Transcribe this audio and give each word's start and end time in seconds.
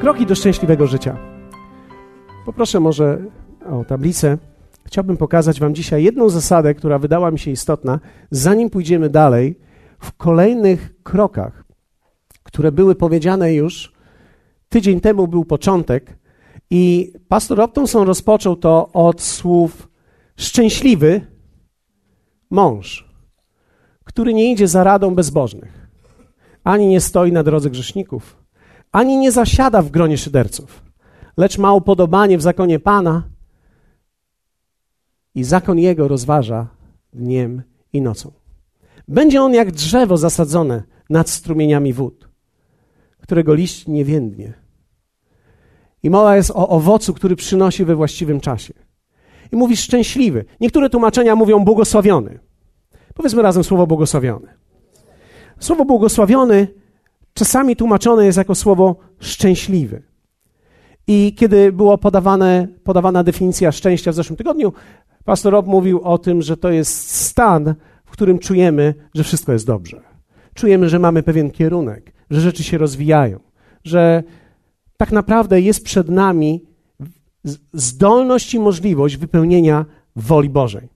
Kroki 0.00 0.26
do 0.26 0.34
szczęśliwego 0.34 0.86
życia. 0.86 1.16
Poproszę 2.46 2.80
może 2.80 3.18
o 3.70 3.84
tablicę. 3.84 4.38
Chciałbym 4.84 5.16
pokazać 5.16 5.60
Wam 5.60 5.74
dzisiaj 5.74 6.04
jedną 6.04 6.28
zasadę, 6.28 6.74
która 6.74 6.98
wydała 6.98 7.30
mi 7.30 7.38
się 7.38 7.50
istotna, 7.50 8.00
zanim 8.30 8.70
pójdziemy 8.70 9.10
dalej 9.10 9.58
w 9.98 10.12
kolejnych 10.12 10.94
krokach, 11.02 11.64
które 12.42 12.72
były 12.72 12.94
powiedziane 12.94 13.54
już. 13.54 13.92
Tydzień 14.68 15.00
temu 15.00 15.28
był 15.28 15.44
początek 15.44 16.18
i 16.70 17.12
pastor 17.28 17.60
Optonson 17.60 18.06
rozpoczął 18.06 18.56
to 18.56 18.88
od 18.92 19.22
słów 19.22 19.88
szczęśliwy 20.36 21.20
mąż, 22.50 23.08
który 24.04 24.34
nie 24.34 24.52
idzie 24.52 24.68
za 24.68 24.84
radą 24.84 25.14
bezbożnych, 25.14 25.88
ani 26.64 26.86
nie 26.86 27.00
stoi 27.00 27.32
na 27.32 27.42
drodze 27.42 27.70
grzeszników, 27.70 28.36
ani 28.92 29.18
nie 29.18 29.32
zasiada 29.32 29.82
w 29.82 29.90
gronie 29.90 30.18
szyderców, 30.18 30.82
lecz 31.36 31.58
ma 31.58 31.72
upodobanie 31.72 32.38
w 32.38 32.42
zakonie 32.42 32.78
Pana 32.78 33.22
i 35.34 35.44
zakon 35.44 35.78
Jego 35.78 36.08
rozważa 36.08 36.66
dniem 37.12 37.62
i 37.92 38.02
nocą. 38.02 38.32
Będzie 39.08 39.42
on 39.42 39.54
jak 39.54 39.72
drzewo 39.72 40.16
zasadzone 40.16 40.82
nad 41.10 41.30
strumieniami 41.30 41.92
wód, 41.92 42.28
którego 43.20 43.54
liść 43.54 43.86
nie 43.86 44.04
więdnie. 44.04 44.52
I 46.02 46.10
mowa 46.10 46.36
jest 46.36 46.50
o 46.50 46.68
owocu, 46.68 47.14
który 47.14 47.36
przynosi 47.36 47.84
we 47.84 47.96
właściwym 47.96 48.40
czasie. 48.40 48.74
I 49.52 49.56
mówi 49.56 49.76
szczęśliwy. 49.76 50.44
Niektóre 50.60 50.90
tłumaczenia 50.90 51.36
mówią 51.36 51.64
błogosławiony. 51.64 52.38
Powiedzmy 53.14 53.42
razem 53.42 53.64
słowo 53.64 53.86
błogosławiony. 53.86 54.48
Słowo 55.60 55.84
błogosławiony 55.84 56.68
czasami 57.38 57.76
tłumaczone 57.76 58.26
jest 58.26 58.38
jako 58.38 58.54
słowo 58.54 58.96
szczęśliwy. 59.20 60.02
I 61.06 61.34
kiedy 61.36 61.72
była 61.72 61.98
podawana 62.84 63.24
definicja 63.24 63.72
szczęścia 63.72 64.12
w 64.12 64.14
zeszłym 64.14 64.36
tygodniu, 64.36 64.72
pastor 65.24 65.52
Rob 65.52 65.66
mówił 65.66 66.00
o 66.00 66.18
tym, 66.18 66.42
że 66.42 66.56
to 66.56 66.70
jest 66.70 67.10
stan, 67.10 67.74
w 68.04 68.10
którym 68.10 68.38
czujemy, 68.38 68.94
że 69.14 69.24
wszystko 69.24 69.52
jest 69.52 69.66
dobrze. 69.66 70.00
Czujemy, 70.54 70.88
że 70.88 70.98
mamy 70.98 71.22
pewien 71.22 71.50
kierunek, 71.50 72.12
że 72.30 72.40
rzeczy 72.40 72.62
się 72.62 72.78
rozwijają, 72.78 73.40
że 73.84 74.22
tak 74.96 75.12
naprawdę 75.12 75.60
jest 75.60 75.84
przed 75.84 76.08
nami 76.08 76.64
zdolność 77.72 78.54
i 78.54 78.58
możliwość 78.58 79.16
wypełnienia 79.16 79.84
woli 80.16 80.50
Bożej. 80.50 80.88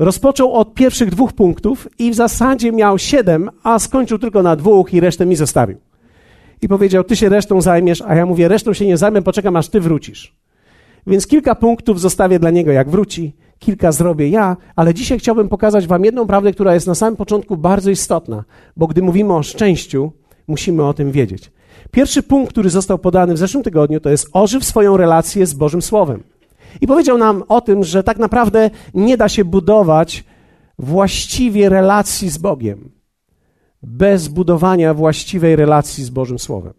Rozpoczął 0.00 0.52
od 0.52 0.74
pierwszych 0.74 1.10
dwóch 1.10 1.32
punktów 1.32 1.88
i 1.98 2.10
w 2.10 2.14
zasadzie 2.14 2.72
miał 2.72 2.98
siedem, 2.98 3.50
a 3.62 3.78
skończył 3.78 4.18
tylko 4.18 4.42
na 4.42 4.56
dwóch 4.56 4.94
i 4.94 5.00
resztę 5.00 5.26
mi 5.26 5.36
zostawił. 5.36 5.78
I 6.62 6.68
powiedział: 6.68 7.04
Ty 7.04 7.16
się 7.16 7.28
resztą 7.28 7.60
zajmiesz, 7.60 8.02
a 8.06 8.14
ja 8.14 8.26
mówię: 8.26 8.48
Resztą 8.48 8.72
się 8.72 8.86
nie 8.86 8.96
zajmę, 8.96 9.22
poczekam 9.22 9.56
aż 9.56 9.68
ty 9.68 9.80
wrócisz. 9.80 10.34
Więc 11.06 11.26
kilka 11.26 11.54
punktów 11.54 12.00
zostawię 12.00 12.38
dla 12.38 12.50
niego, 12.50 12.72
jak 12.72 12.90
wróci, 12.90 13.36
kilka 13.58 13.92
zrobię 13.92 14.28
ja, 14.28 14.56
ale 14.76 14.94
dzisiaj 14.94 15.18
chciałbym 15.18 15.48
pokazać 15.48 15.86
Wam 15.86 16.04
jedną 16.04 16.26
prawdę, 16.26 16.52
która 16.52 16.74
jest 16.74 16.86
na 16.86 16.94
samym 16.94 17.16
początku 17.16 17.56
bardzo 17.56 17.90
istotna, 17.90 18.44
bo 18.76 18.86
gdy 18.86 19.02
mówimy 19.02 19.34
o 19.34 19.42
szczęściu, 19.42 20.12
musimy 20.48 20.84
o 20.84 20.94
tym 20.94 21.12
wiedzieć. 21.12 21.52
Pierwszy 21.90 22.22
punkt, 22.22 22.52
który 22.52 22.70
został 22.70 22.98
podany 22.98 23.34
w 23.34 23.38
zeszłym 23.38 23.62
tygodniu, 23.62 24.00
to 24.00 24.10
jest 24.10 24.28
ożyw 24.32 24.64
swoją 24.64 24.96
relację 24.96 25.46
z 25.46 25.54
Bożym 25.54 25.82
Słowem. 25.82 26.22
I 26.80 26.86
powiedział 26.86 27.18
nam 27.18 27.42
o 27.48 27.60
tym, 27.60 27.84
że 27.84 28.02
tak 28.02 28.18
naprawdę 28.18 28.70
nie 28.94 29.16
da 29.16 29.28
się 29.28 29.44
budować 29.44 30.24
właściwie 30.78 31.68
relacji 31.68 32.28
z 32.28 32.38
Bogiem 32.38 32.90
bez 33.82 34.28
budowania 34.28 34.94
właściwej 34.94 35.56
relacji 35.56 36.04
z 36.04 36.10
Bożym 36.10 36.38
Słowem. 36.38 36.74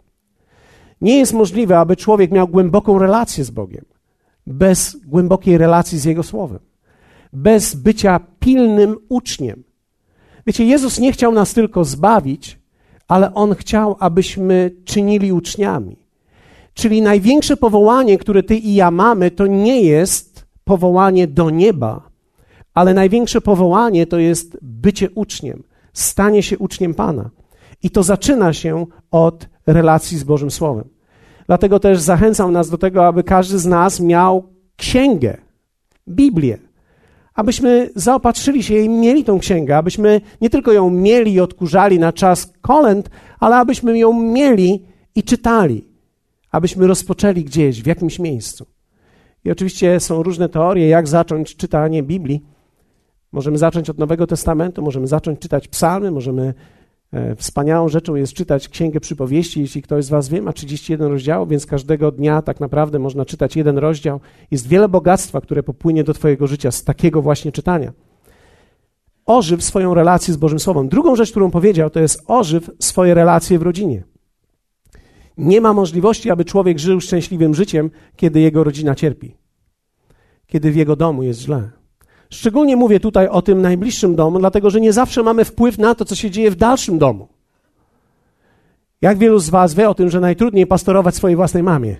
Nie 1.02 1.18
jest 1.18 1.34
możliwe, 1.34 1.80
aby 1.80 1.96
człowiek 1.96 2.32
miał 2.32 2.48
głęboką 2.48 3.00
relację 3.00 3.44
z 3.44 3.50
Bogiem 3.50 3.86
bez 4.48 4.98
głębokiej 5.06 5.58
relacji 5.58 6.00
z 6.00 6.06
Jego 6.06 6.24
Słowem, 6.24 6.60
bez 7.34 7.76
bycia 7.76 8.20
pilnym 8.40 8.98
uczniem. 9.10 9.64
Wiecie, 10.48 10.66
Jezus 10.66 11.00
nie 11.00 11.12
chciał 11.12 11.32
nas 11.32 11.54
tylko 11.54 11.86
zbawić, 11.86 12.60
ale 13.08 13.34
On 13.34 13.56
chciał, 13.56 13.96
abyśmy 14.00 14.72
czynili 14.86 15.32
uczniami. 15.32 16.01
Czyli 16.74 17.02
największe 17.02 17.58
powołanie, 17.58 18.18
które 18.18 18.44
ty 18.44 18.56
i 18.56 18.76
ja 18.76 18.92
mamy, 18.92 19.32
to 19.32 19.48
nie 19.48 19.82
jest 19.82 20.46
powołanie 20.64 21.28
do 21.28 21.50
nieba, 21.50 22.10
ale 22.74 22.94
największe 22.94 23.42
powołanie 23.42 24.08
to 24.08 24.20
jest 24.20 24.58
bycie 24.62 25.10
uczniem, 25.16 25.64
stanie 25.94 26.44
się 26.44 26.58
uczniem 26.58 26.94
Pana. 26.94 27.30
I 27.84 27.90
to 27.90 28.04
zaczyna 28.04 28.54
się 28.54 28.86
od 29.12 29.48
relacji 29.68 30.18
z 30.18 30.24
Bożym 30.24 30.52
Słowem. 30.52 30.90
Dlatego 31.48 31.80
też 31.80 32.00
zachęcam 32.00 32.52
nas 32.52 32.70
do 32.70 32.78
tego, 32.78 33.08
aby 33.08 33.24
każdy 33.24 33.60
z 33.60 33.66
nas 33.66 34.00
miał 34.00 34.44
księgę, 34.76 35.38
Biblię, 36.10 36.58
abyśmy 37.34 37.90
zaopatrzyli 37.96 38.64
się 38.64 38.78
i 38.78 38.90
mieli 38.90 39.24
tą 39.24 39.40
księgę, 39.40 39.78
abyśmy 39.78 40.22
nie 40.42 40.50
tylko 40.50 40.72
ją 40.72 40.90
mieli 40.90 41.34
i 41.34 41.40
odkurzali 41.40 42.00
na 42.00 42.14
czas 42.14 42.54
kolęd, 42.62 43.10
ale 43.40 43.56
abyśmy 43.56 43.98
ją 43.98 44.14
mieli 44.14 44.86
i 45.16 45.24
czytali 45.24 45.91
abyśmy 46.52 46.88
rozpoczęli 46.88 47.44
gdzieś, 47.44 47.84
w 47.84 47.88
jakimś 47.88 48.20
miejscu. 48.20 48.66
I 49.46 49.52
oczywiście 49.52 50.00
są 50.00 50.24
różne 50.24 50.50
teorie, 50.50 50.88
jak 50.88 51.08
zacząć 51.08 51.56
czytanie 51.56 52.04
Biblii. 52.04 52.44
Możemy 53.32 53.58
zacząć 53.58 53.90
od 53.90 53.98
Nowego 53.98 54.28
Testamentu, 54.28 54.82
możemy 54.82 55.08
zacząć 55.08 55.40
czytać 55.40 55.68
psalmy, 55.68 56.12
możemy 56.12 56.54
e, 57.12 57.36
Wspaniałą 57.36 57.90
rzeczą 57.90 58.16
jest 58.16 58.34
czytać 58.34 58.70
Księgę 58.70 59.00
Przypowieści. 59.00 59.62
Jeśli 59.62 59.82
ktoś 59.82 60.06
z 60.06 60.10
Was 60.10 60.30
wie, 60.30 60.42
ma 60.42 60.54
31 60.54 61.08
rozdziałów, 61.08 61.50
więc 61.50 61.66
każdego 61.66 62.12
dnia 62.12 62.42
tak 62.42 62.60
naprawdę 62.60 63.00
można 63.00 63.26
czytać 63.26 63.56
jeden 63.56 63.78
rozdział. 63.78 64.20
Jest 64.52 64.68
wiele 64.68 64.90
bogactwa, 64.90 65.42
które 65.42 65.64
popłynie 65.64 66.04
do 66.04 66.14
Twojego 66.14 66.48
życia 66.48 66.72
z 66.72 66.84
takiego 66.84 67.22
właśnie 67.22 67.52
czytania. 67.52 67.94
Ożyw 69.26 69.64
swoją 69.64 69.94
relację 69.94 70.34
z 70.34 70.38
Bożym 70.38 70.60
Słowem. 70.60 70.90
Drugą 70.90 71.16
rzecz, 71.16 71.32
którą 71.32 71.52
powiedział, 71.52 71.90
to 71.90 72.00
jest 72.00 72.24
ożyw 72.28 72.70
swoje 72.80 73.14
relacje 73.14 73.60
w 73.60 73.62
rodzinie. 73.62 74.11
Nie 75.42 75.62
ma 75.62 75.74
możliwości, 75.74 76.32
aby 76.32 76.46
człowiek 76.46 76.80
żył 76.80 77.02
szczęśliwym 77.02 77.56
życiem, 77.56 77.92
kiedy 78.16 78.40
jego 78.40 78.64
rodzina 78.64 78.96
cierpi, 78.96 79.38
kiedy 80.48 80.72
w 80.72 80.76
jego 80.76 80.96
domu 80.96 81.24
jest 81.24 81.40
źle. 81.40 81.70
Szczególnie 82.30 82.76
mówię 82.76 83.00
tutaj 83.00 83.28
o 83.28 83.42
tym 83.42 83.62
najbliższym 83.62 84.16
domu, 84.16 84.40
dlatego 84.40 84.70
że 84.70 84.82
nie 84.82 84.94
zawsze 84.94 85.24
mamy 85.24 85.46
wpływ 85.46 85.78
na 85.78 85.96
to, 85.96 86.06
co 86.06 86.16
się 86.16 86.32
dzieje 86.32 86.52
w 86.52 86.56
dalszym 86.56 87.00
domu. 87.00 87.28
Jak 89.02 89.18
wielu 89.18 89.40
z 89.40 89.50
Was 89.50 89.74
wie 89.74 89.90
o 89.90 89.94
tym, 89.94 90.10
że 90.10 90.20
najtrudniej 90.20 90.68
pastorować 90.68 91.16
swojej 91.16 91.36
własnej 91.36 91.64
mamie? 91.64 91.96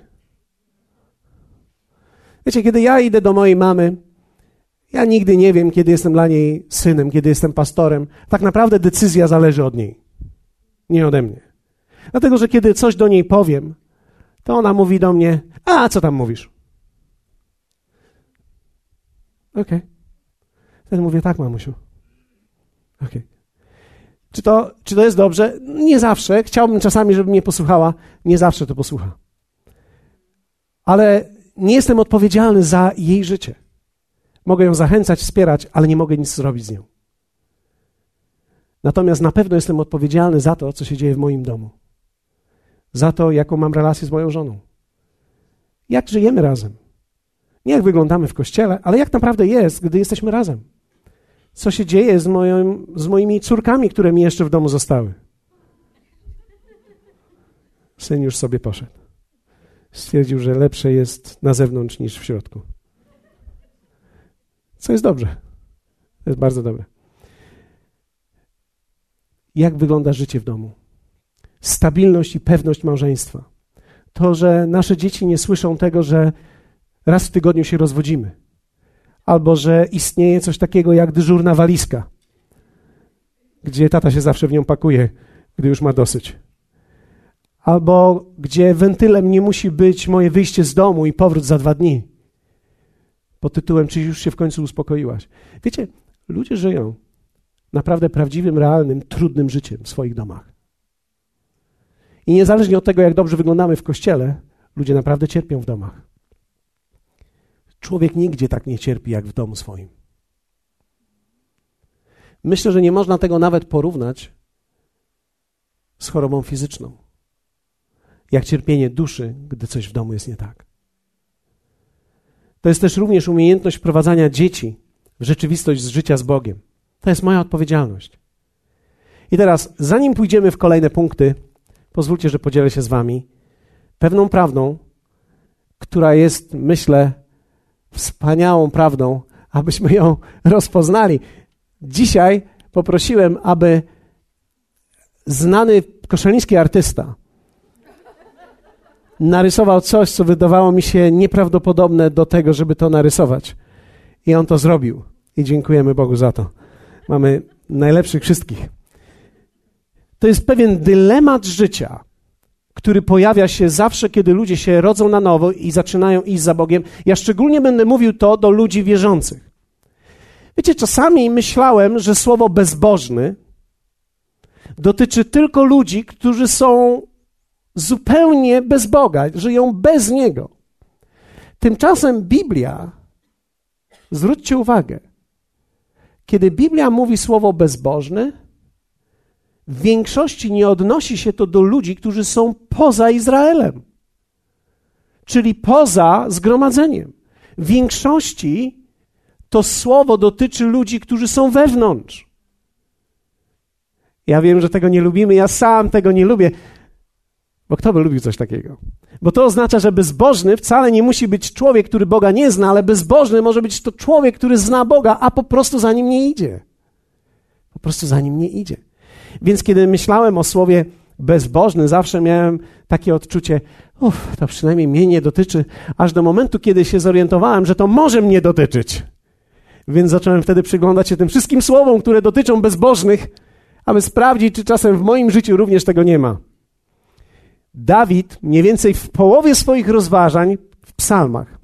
Wiecie, 2.46 2.64
kiedy 2.64 2.82
ja 2.82 3.00
idę 3.00 3.22
do 3.22 3.34
mojej 3.34 3.56
mamy, 3.56 3.96
ja 4.94 5.06
nigdy 5.06 5.38
nie 5.38 5.54
wiem, 5.54 5.72
kiedy 5.72 5.92
jestem 5.92 6.14
dla 6.14 6.28
niej 6.28 6.66
synem, 6.70 7.12
kiedy 7.12 7.30
jestem 7.30 7.54
pastorem. 7.54 8.08
Tak 8.30 8.42
naprawdę 8.42 8.80
decyzja 8.80 9.28
zależy 9.28 9.66
od 9.66 9.76
niej, 9.76 10.00
nie 10.90 11.08
ode 11.08 11.22
mnie. 11.22 11.51
Dlatego, 12.12 12.38
że 12.38 12.48
kiedy 12.48 12.74
coś 12.74 12.96
do 12.96 13.08
niej 13.08 13.24
powiem, 13.24 13.76
to 14.44 14.58
ona 14.58 14.74
mówi 14.74 15.00
do 15.00 15.14
mnie: 15.14 15.42
A 15.66 15.90
co 15.90 16.02
tam 16.02 16.14
mówisz? 16.14 16.52
Okej. 19.52 19.64
Okay. 19.64 19.82
Wtedy 20.86 21.02
mówię: 21.02 21.22
Tak, 21.22 21.40
mamusiu. 21.40 21.74
Okej. 23.02 23.08
Okay. 23.08 23.24
Czy 24.32 24.42
to, 24.42 24.72
czy 24.84 24.96
to 24.96 25.04
jest 25.04 25.18
dobrze? 25.18 25.60
Nie 25.62 26.00
zawsze. 26.00 26.44
Chciałbym 26.44 26.80
czasami, 26.80 27.14
żeby 27.14 27.30
mnie 27.30 27.42
posłuchała. 27.42 27.94
Nie 28.26 28.38
zawsze 28.38 28.68
to 28.68 28.76
posłucha. 28.76 29.18
Ale 30.86 31.30
nie 31.58 31.76
jestem 31.76 32.00
odpowiedzialny 32.00 32.64
za 32.64 32.92
jej 32.98 33.24
życie. 33.24 33.56
Mogę 34.46 34.66
ją 34.66 34.74
zachęcać, 34.74 35.20
wspierać, 35.20 35.68
ale 35.74 35.88
nie 35.88 35.96
mogę 35.96 36.18
nic 36.18 36.36
zrobić 36.36 36.66
z 36.66 36.72
nią. 36.72 36.84
Natomiast 38.84 39.22
na 39.22 39.32
pewno 39.32 39.56
jestem 39.56 39.80
odpowiedzialny 39.80 40.40
za 40.40 40.56
to, 40.56 40.74
co 40.74 40.86
się 40.86 40.98
dzieje 40.98 41.16
w 41.16 41.18
moim 41.18 41.44
domu 41.44 41.70
za 42.94 43.12
to, 43.12 43.32
jaką 43.32 43.58
mam 43.58 43.74
relację 43.74 44.08
z 44.08 44.12
moją 44.12 44.30
żoną. 44.30 44.60
Jak 45.90 46.10
żyjemy 46.10 46.42
razem. 46.42 46.74
Nie 47.66 47.74
jak 47.74 47.84
wyglądamy 47.84 48.28
w 48.28 48.34
kościele, 48.34 48.80
ale 48.84 48.98
jak 48.98 49.14
naprawdę 49.14 49.48
jest, 49.48 49.84
gdy 49.84 49.98
jesteśmy 49.98 50.32
razem. 50.32 50.64
Co 51.54 51.72
się 51.72 51.86
dzieje 51.86 52.20
z, 52.20 52.28
moją, 52.28 52.86
z 52.96 53.08
moimi 53.08 53.40
córkami, 53.40 53.90
które 53.90 54.14
mi 54.14 54.22
jeszcze 54.22 54.46
w 54.46 54.50
domu 54.50 54.70
zostały. 54.70 55.14
Syn 57.98 58.24
już 58.24 58.38
sobie 58.38 58.60
poszedł. 58.60 58.92
Stwierdził, 59.92 60.40
że 60.40 60.54
lepsze 60.54 60.92
jest 60.92 61.44
na 61.44 61.54
zewnątrz 61.54 62.00
niż 62.00 62.20
w 62.20 62.24
środku. 62.24 62.62
Co 64.78 64.92
jest 64.92 65.04
dobrze. 65.04 65.38
To 66.24 66.30
jest 66.30 66.40
bardzo 66.40 66.64
dobre. 66.64 66.84
Jak 69.56 69.78
wygląda 69.78 70.14
życie 70.14 70.40
w 70.40 70.44
domu? 70.44 70.81
Stabilność 71.62 72.36
i 72.36 72.40
pewność 72.40 72.84
małżeństwa. 72.84 73.50
To, 74.14 74.36
że 74.36 74.68
nasze 74.68 74.98
dzieci 74.98 75.26
nie 75.26 75.38
słyszą 75.38 75.78
tego, 75.78 76.04
że 76.04 76.32
raz 77.06 77.28
w 77.28 77.32
tygodniu 77.32 77.64
się 77.64 77.78
rozwodzimy, 77.78 78.32
albo 79.26 79.56
że 79.56 79.86
istnieje 79.92 80.42
coś 80.42 80.58
takiego 80.58 80.94
jak 80.94 81.12
dyżurna 81.12 81.56
walizka, 81.56 82.10
gdzie 83.64 83.90
tata 83.90 84.12
się 84.12 84.22
zawsze 84.22 84.48
w 84.48 84.52
nią 84.52 84.64
pakuje, 84.66 85.10
gdy 85.58 85.70
już 85.70 85.82
ma 85.82 85.94
dosyć. 85.94 86.36
albo 87.62 88.26
gdzie 88.38 88.74
wentylem 88.74 89.32
nie 89.32 89.42
musi 89.42 89.72
być 89.72 90.08
moje 90.08 90.32
wyjście 90.32 90.64
z 90.64 90.74
domu 90.74 91.06
i 91.06 91.14
powrót 91.14 91.46
za 91.46 91.58
dwa 91.58 91.74
dni. 91.74 92.04
Pod 93.40 93.54
tytułem, 93.54 93.88
czy 93.88 94.02
już 94.02 94.20
się 94.20 94.32
w 94.32 94.36
końcu 94.36 94.64
uspokoiłaś. 94.64 95.30
Wiecie, 95.64 95.88
ludzie 96.28 96.58
żyją 96.58 96.96
naprawdę 97.74 98.10
prawdziwym, 98.10 98.58
realnym, 98.58 99.02
trudnym 99.02 99.50
życiem 99.50 99.78
w 99.84 99.90
swoich 99.90 100.14
domach. 100.14 100.51
I 102.28 102.34
niezależnie 102.34 102.78
od 102.78 102.86
tego, 102.86 103.02
jak 103.02 103.14
dobrze 103.14 103.38
wyglądamy 103.38 103.76
w 103.76 103.84
kościele, 103.84 104.42
ludzie 104.76 104.94
naprawdę 104.94 105.28
cierpią 105.28 105.60
w 105.60 105.66
domach. 105.66 106.02
Człowiek 107.80 108.16
nigdzie 108.16 108.50
tak 108.50 108.68
nie 108.68 108.80
cierpi 108.80 109.12
jak 109.12 109.26
w 109.26 109.34
domu 109.34 109.56
swoim. 109.56 109.90
Myślę, 112.44 112.72
że 112.72 112.82
nie 112.82 112.92
można 112.92 113.18
tego 113.18 113.40
nawet 113.40 113.66
porównać 113.66 114.34
z 116.00 116.10
chorobą 116.10 116.42
fizyczną. 116.42 116.98
Jak 118.32 118.46
cierpienie 118.46 118.90
duszy, 118.90 119.36
gdy 119.48 119.68
coś 119.68 119.88
w 119.88 119.92
domu 119.92 120.14
jest 120.14 120.28
nie 120.28 120.36
tak. 120.36 120.66
To 122.62 122.70
jest 122.70 122.82
też 122.82 122.98
również 122.98 123.28
umiejętność 123.28 123.78
wprowadzania 123.78 124.30
dzieci 124.30 124.80
w 125.20 125.24
rzeczywistość 125.24 125.82
z 125.82 125.88
życia 125.88 126.18
z 126.18 126.24
Bogiem. 126.24 126.60
To 127.00 127.10
jest 127.10 127.24
moja 127.24 127.40
odpowiedzialność. 127.40 128.20
I 129.32 129.38
teraz, 129.38 129.74
zanim 129.78 130.14
pójdziemy 130.14 130.52
w 130.52 130.58
kolejne 130.58 130.90
punkty, 130.90 131.36
pozwólcie, 131.92 132.30
że 132.30 132.40
podzielę 132.40 132.70
się 132.70 132.82
z 132.82 132.88
Wami 132.88 133.28
pewną 134.00 134.30
prawdą, 134.30 134.78
która 135.78 136.14
jest, 136.14 136.54
myślę, 136.54 137.12
wspaniałą 137.92 138.72
prawdą, 138.72 139.22
abyśmy 139.52 139.94
ją 139.94 140.18
rozpoznali. 140.44 141.20
Dzisiaj 141.82 142.42
poprosiłem, 142.72 143.38
aby 143.44 143.82
znany 145.26 145.84
koszaliński 146.08 146.58
artysta 146.58 147.16
narysował 149.20 149.82
coś, 149.82 150.12
co 150.12 150.24
wydawało 150.24 150.72
mi 150.72 150.82
się 150.82 151.12
nieprawdopodobne 151.12 152.10
do 152.10 152.26
tego, 152.26 152.54
żeby 152.54 152.76
to 152.76 152.90
narysować. 152.90 153.56
I 154.26 154.36
on 154.36 154.46
to 154.46 154.58
zrobił. 154.58 155.04
I 155.38 155.44
dziękujemy 155.44 155.96
Bogu 155.96 156.16
za 156.16 156.32
to. 156.32 156.50
Mamy 157.10 157.42
najlepszych 157.70 158.24
wszystkich. 158.24 158.70
To 160.22 160.28
jest 160.28 160.48
pewien 160.48 160.80
dylemat 160.80 161.46
życia, 161.46 162.04
który 162.74 163.02
pojawia 163.02 163.48
się 163.48 163.70
zawsze, 163.70 164.10
kiedy 164.10 164.34
ludzie 164.34 164.58
się 164.58 164.82
rodzą 164.82 165.10
na 165.10 165.20
nowo 165.20 165.52
i 165.52 165.72
zaczynają 165.72 166.22
iść 166.22 166.42
za 166.42 166.54
Bogiem. 166.54 166.84
Ja 167.06 167.16
szczególnie 167.16 167.62
będę 167.62 167.86
mówił 167.86 168.14
to 168.14 168.38
do 168.38 168.50
ludzi 168.50 168.84
wierzących. 168.84 169.50
Wiecie, 170.58 170.76
czasami 170.76 171.30
myślałem, 171.30 172.00
że 172.00 172.16
słowo 172.16 172.50
bezbożny 172.50 173.36
dotyczy 174.78 175.26
tylko 175.26 175.64
ludzi, 175.64 176.06
którzy 176.06 176.48
są 176.48 177.02
zupełnie 177.76 178.62
bez 178.62 178.88
Boga, 178.88 179.26
żyją 179.36 179.74
bez 179.74 180.10
Niego. 180.10 180.50
Tymczasem 181.60 182.22
Biblia, 182.22 182.92
zwróćcie 184.12 184.58
uwagę, 184.58 185.00
kiedy 186.26 186.52
Biblia 186.52 186.90
mówi 186.90 187.18
słowo 187.18 187.54
bezbożny, 187.54 188.41
w 189.72 189.82
większości 189.82 190.52
nie 190.52 190.70
odnosi 190.70 191.18
się 191.18 191.34
to 191.34 191.48
do 191.48 191.62
ludzi, 191.62 191.96
którzy 191.96 192.26
są 192.26 192.56
poza 192.70 193.10
Izraelem, 193.10 193.82
czyli 195.26 195.56
poza 195.56 196.26
zgromadzeniem. 196.30 197.14
W 197.58 197.66
większości 197.66 198.86
to 199.50 199.64
słowo 199.64 200.18
dotyczy 200.18 200.66
ludzi, 200.66 201.00
którzy 201.00 201.28
są 201.28 201.52
wewnątrz. 201.52 202.28
Ja 204.28 204.42
wiem, 204.42 204.62
że 204.62 204.70
tego 204.70 204.90
nie 204.90 205.02
lubimy, 205.02 205.34
ja 205.34 205.48
sam 205.48 205.90
tego 205.90 206.12
nie 206.12 206.26
lubię, 206.26 206.52
bo 207.70 207.78
kto 207.78 207.94
by 207.94 208.00
lubił 208.00 208.20
coś 208.20 208.38
takiego? 208.38 208.78
Bo 209.22 209.32
to 209.32 209.46
oznacza, 209.46 209.80
że 209.80 209.92
bezbożny 209.92 210.58
wcale 210.58 210.92
nie 210.92 211.04
musi 211.04 211.28
być 211.28 211.54
człowiek, 211.54 211.90
który 211.90 212.06
Boga 212.06 212.32
nie 212.32 212.52
zna, 212.52 212.70
ale 212.70 212.84
bezbożny 212.84 213.42
może 213.42 213.62
być 213.62 213.82
to 213.82 213.92
człowiek, 213.92 214.36
który 214.36 214.58
zna 214.58 214.86
Boga, 214.86 215.18
a 215.20 215.32
po 215.32 215.44
prostu 215.44 215.80
za 215.80 215.94
nim 215.94 216.10
nie 216.10 216.30
idzie. 216.30 216.60
Po 217.74 217.80
prostu 217.80 218.08
za 218.08 218.22
nim 218.22 218.38
nie 218.38 218.50
idzie. 218.50 218.91
Więc 219.42 219.64
kiedy 219.64 219.88
myślałem 219.88 220.38
o 220.38 220.44
słowie 220.44 220.86
bezbożny, 221.20 221.88
zawsze 221.88 222.22
miałem 222.22 222.60
takie 222.88 223.16
odczucie, 223.16 223.62
uff, 224.00 224.36
to 224.40 224.48
przynajmniej 224.48 224.88
mnie 224.88 225.08
nie 225.08 225.22
dotyczy, 225.22 225.66
aż 225.98 226.14
do 226.14 226.22
momentu, 226.22 226.60
kiedy 226.60 226.86
się 226.86 227.00
zorientowałem, 227.00 227.66
że 227.66 227.76
to 227.76 227.88
może 227.88 228.22
mnie 228.22 228.42
dotyczyć. 228.42 229.04
Więc 229.88 230.12
zacząłem 230.12 230.44
wtedy 230.44 230.64
przyglądać 230.64 231.10
się 231.10 231.18
tym 231.18 231.28
wszystkim 231.28 231.62
słowom, 231.62 232.02
które 232.02 232.22
dotyczą 232.22 232.62
bezbożnych, 232.62 233.28
aby 233.86 234.02
sprawdzić, 234.02 234.56
czy 234.56 234.64
czasem 234.64 234.98
w 234.98 235.02
moim 235.02 235.32
życiu 235.32 235.58
również 235.58 235.84
tego 235.84 236.04
nie 236.04 236.20
ma. 236.20 236.38
Dawid 237.74 238.38
mniej 238.42 238.64
więcej 238.64 238.94
w 238.94 239.10
połowie 239.10 239.56
swoich 239.56 239.90
rozważań 239.90 240.58
w 240.86 240.94
psalmach, 240.94 241.58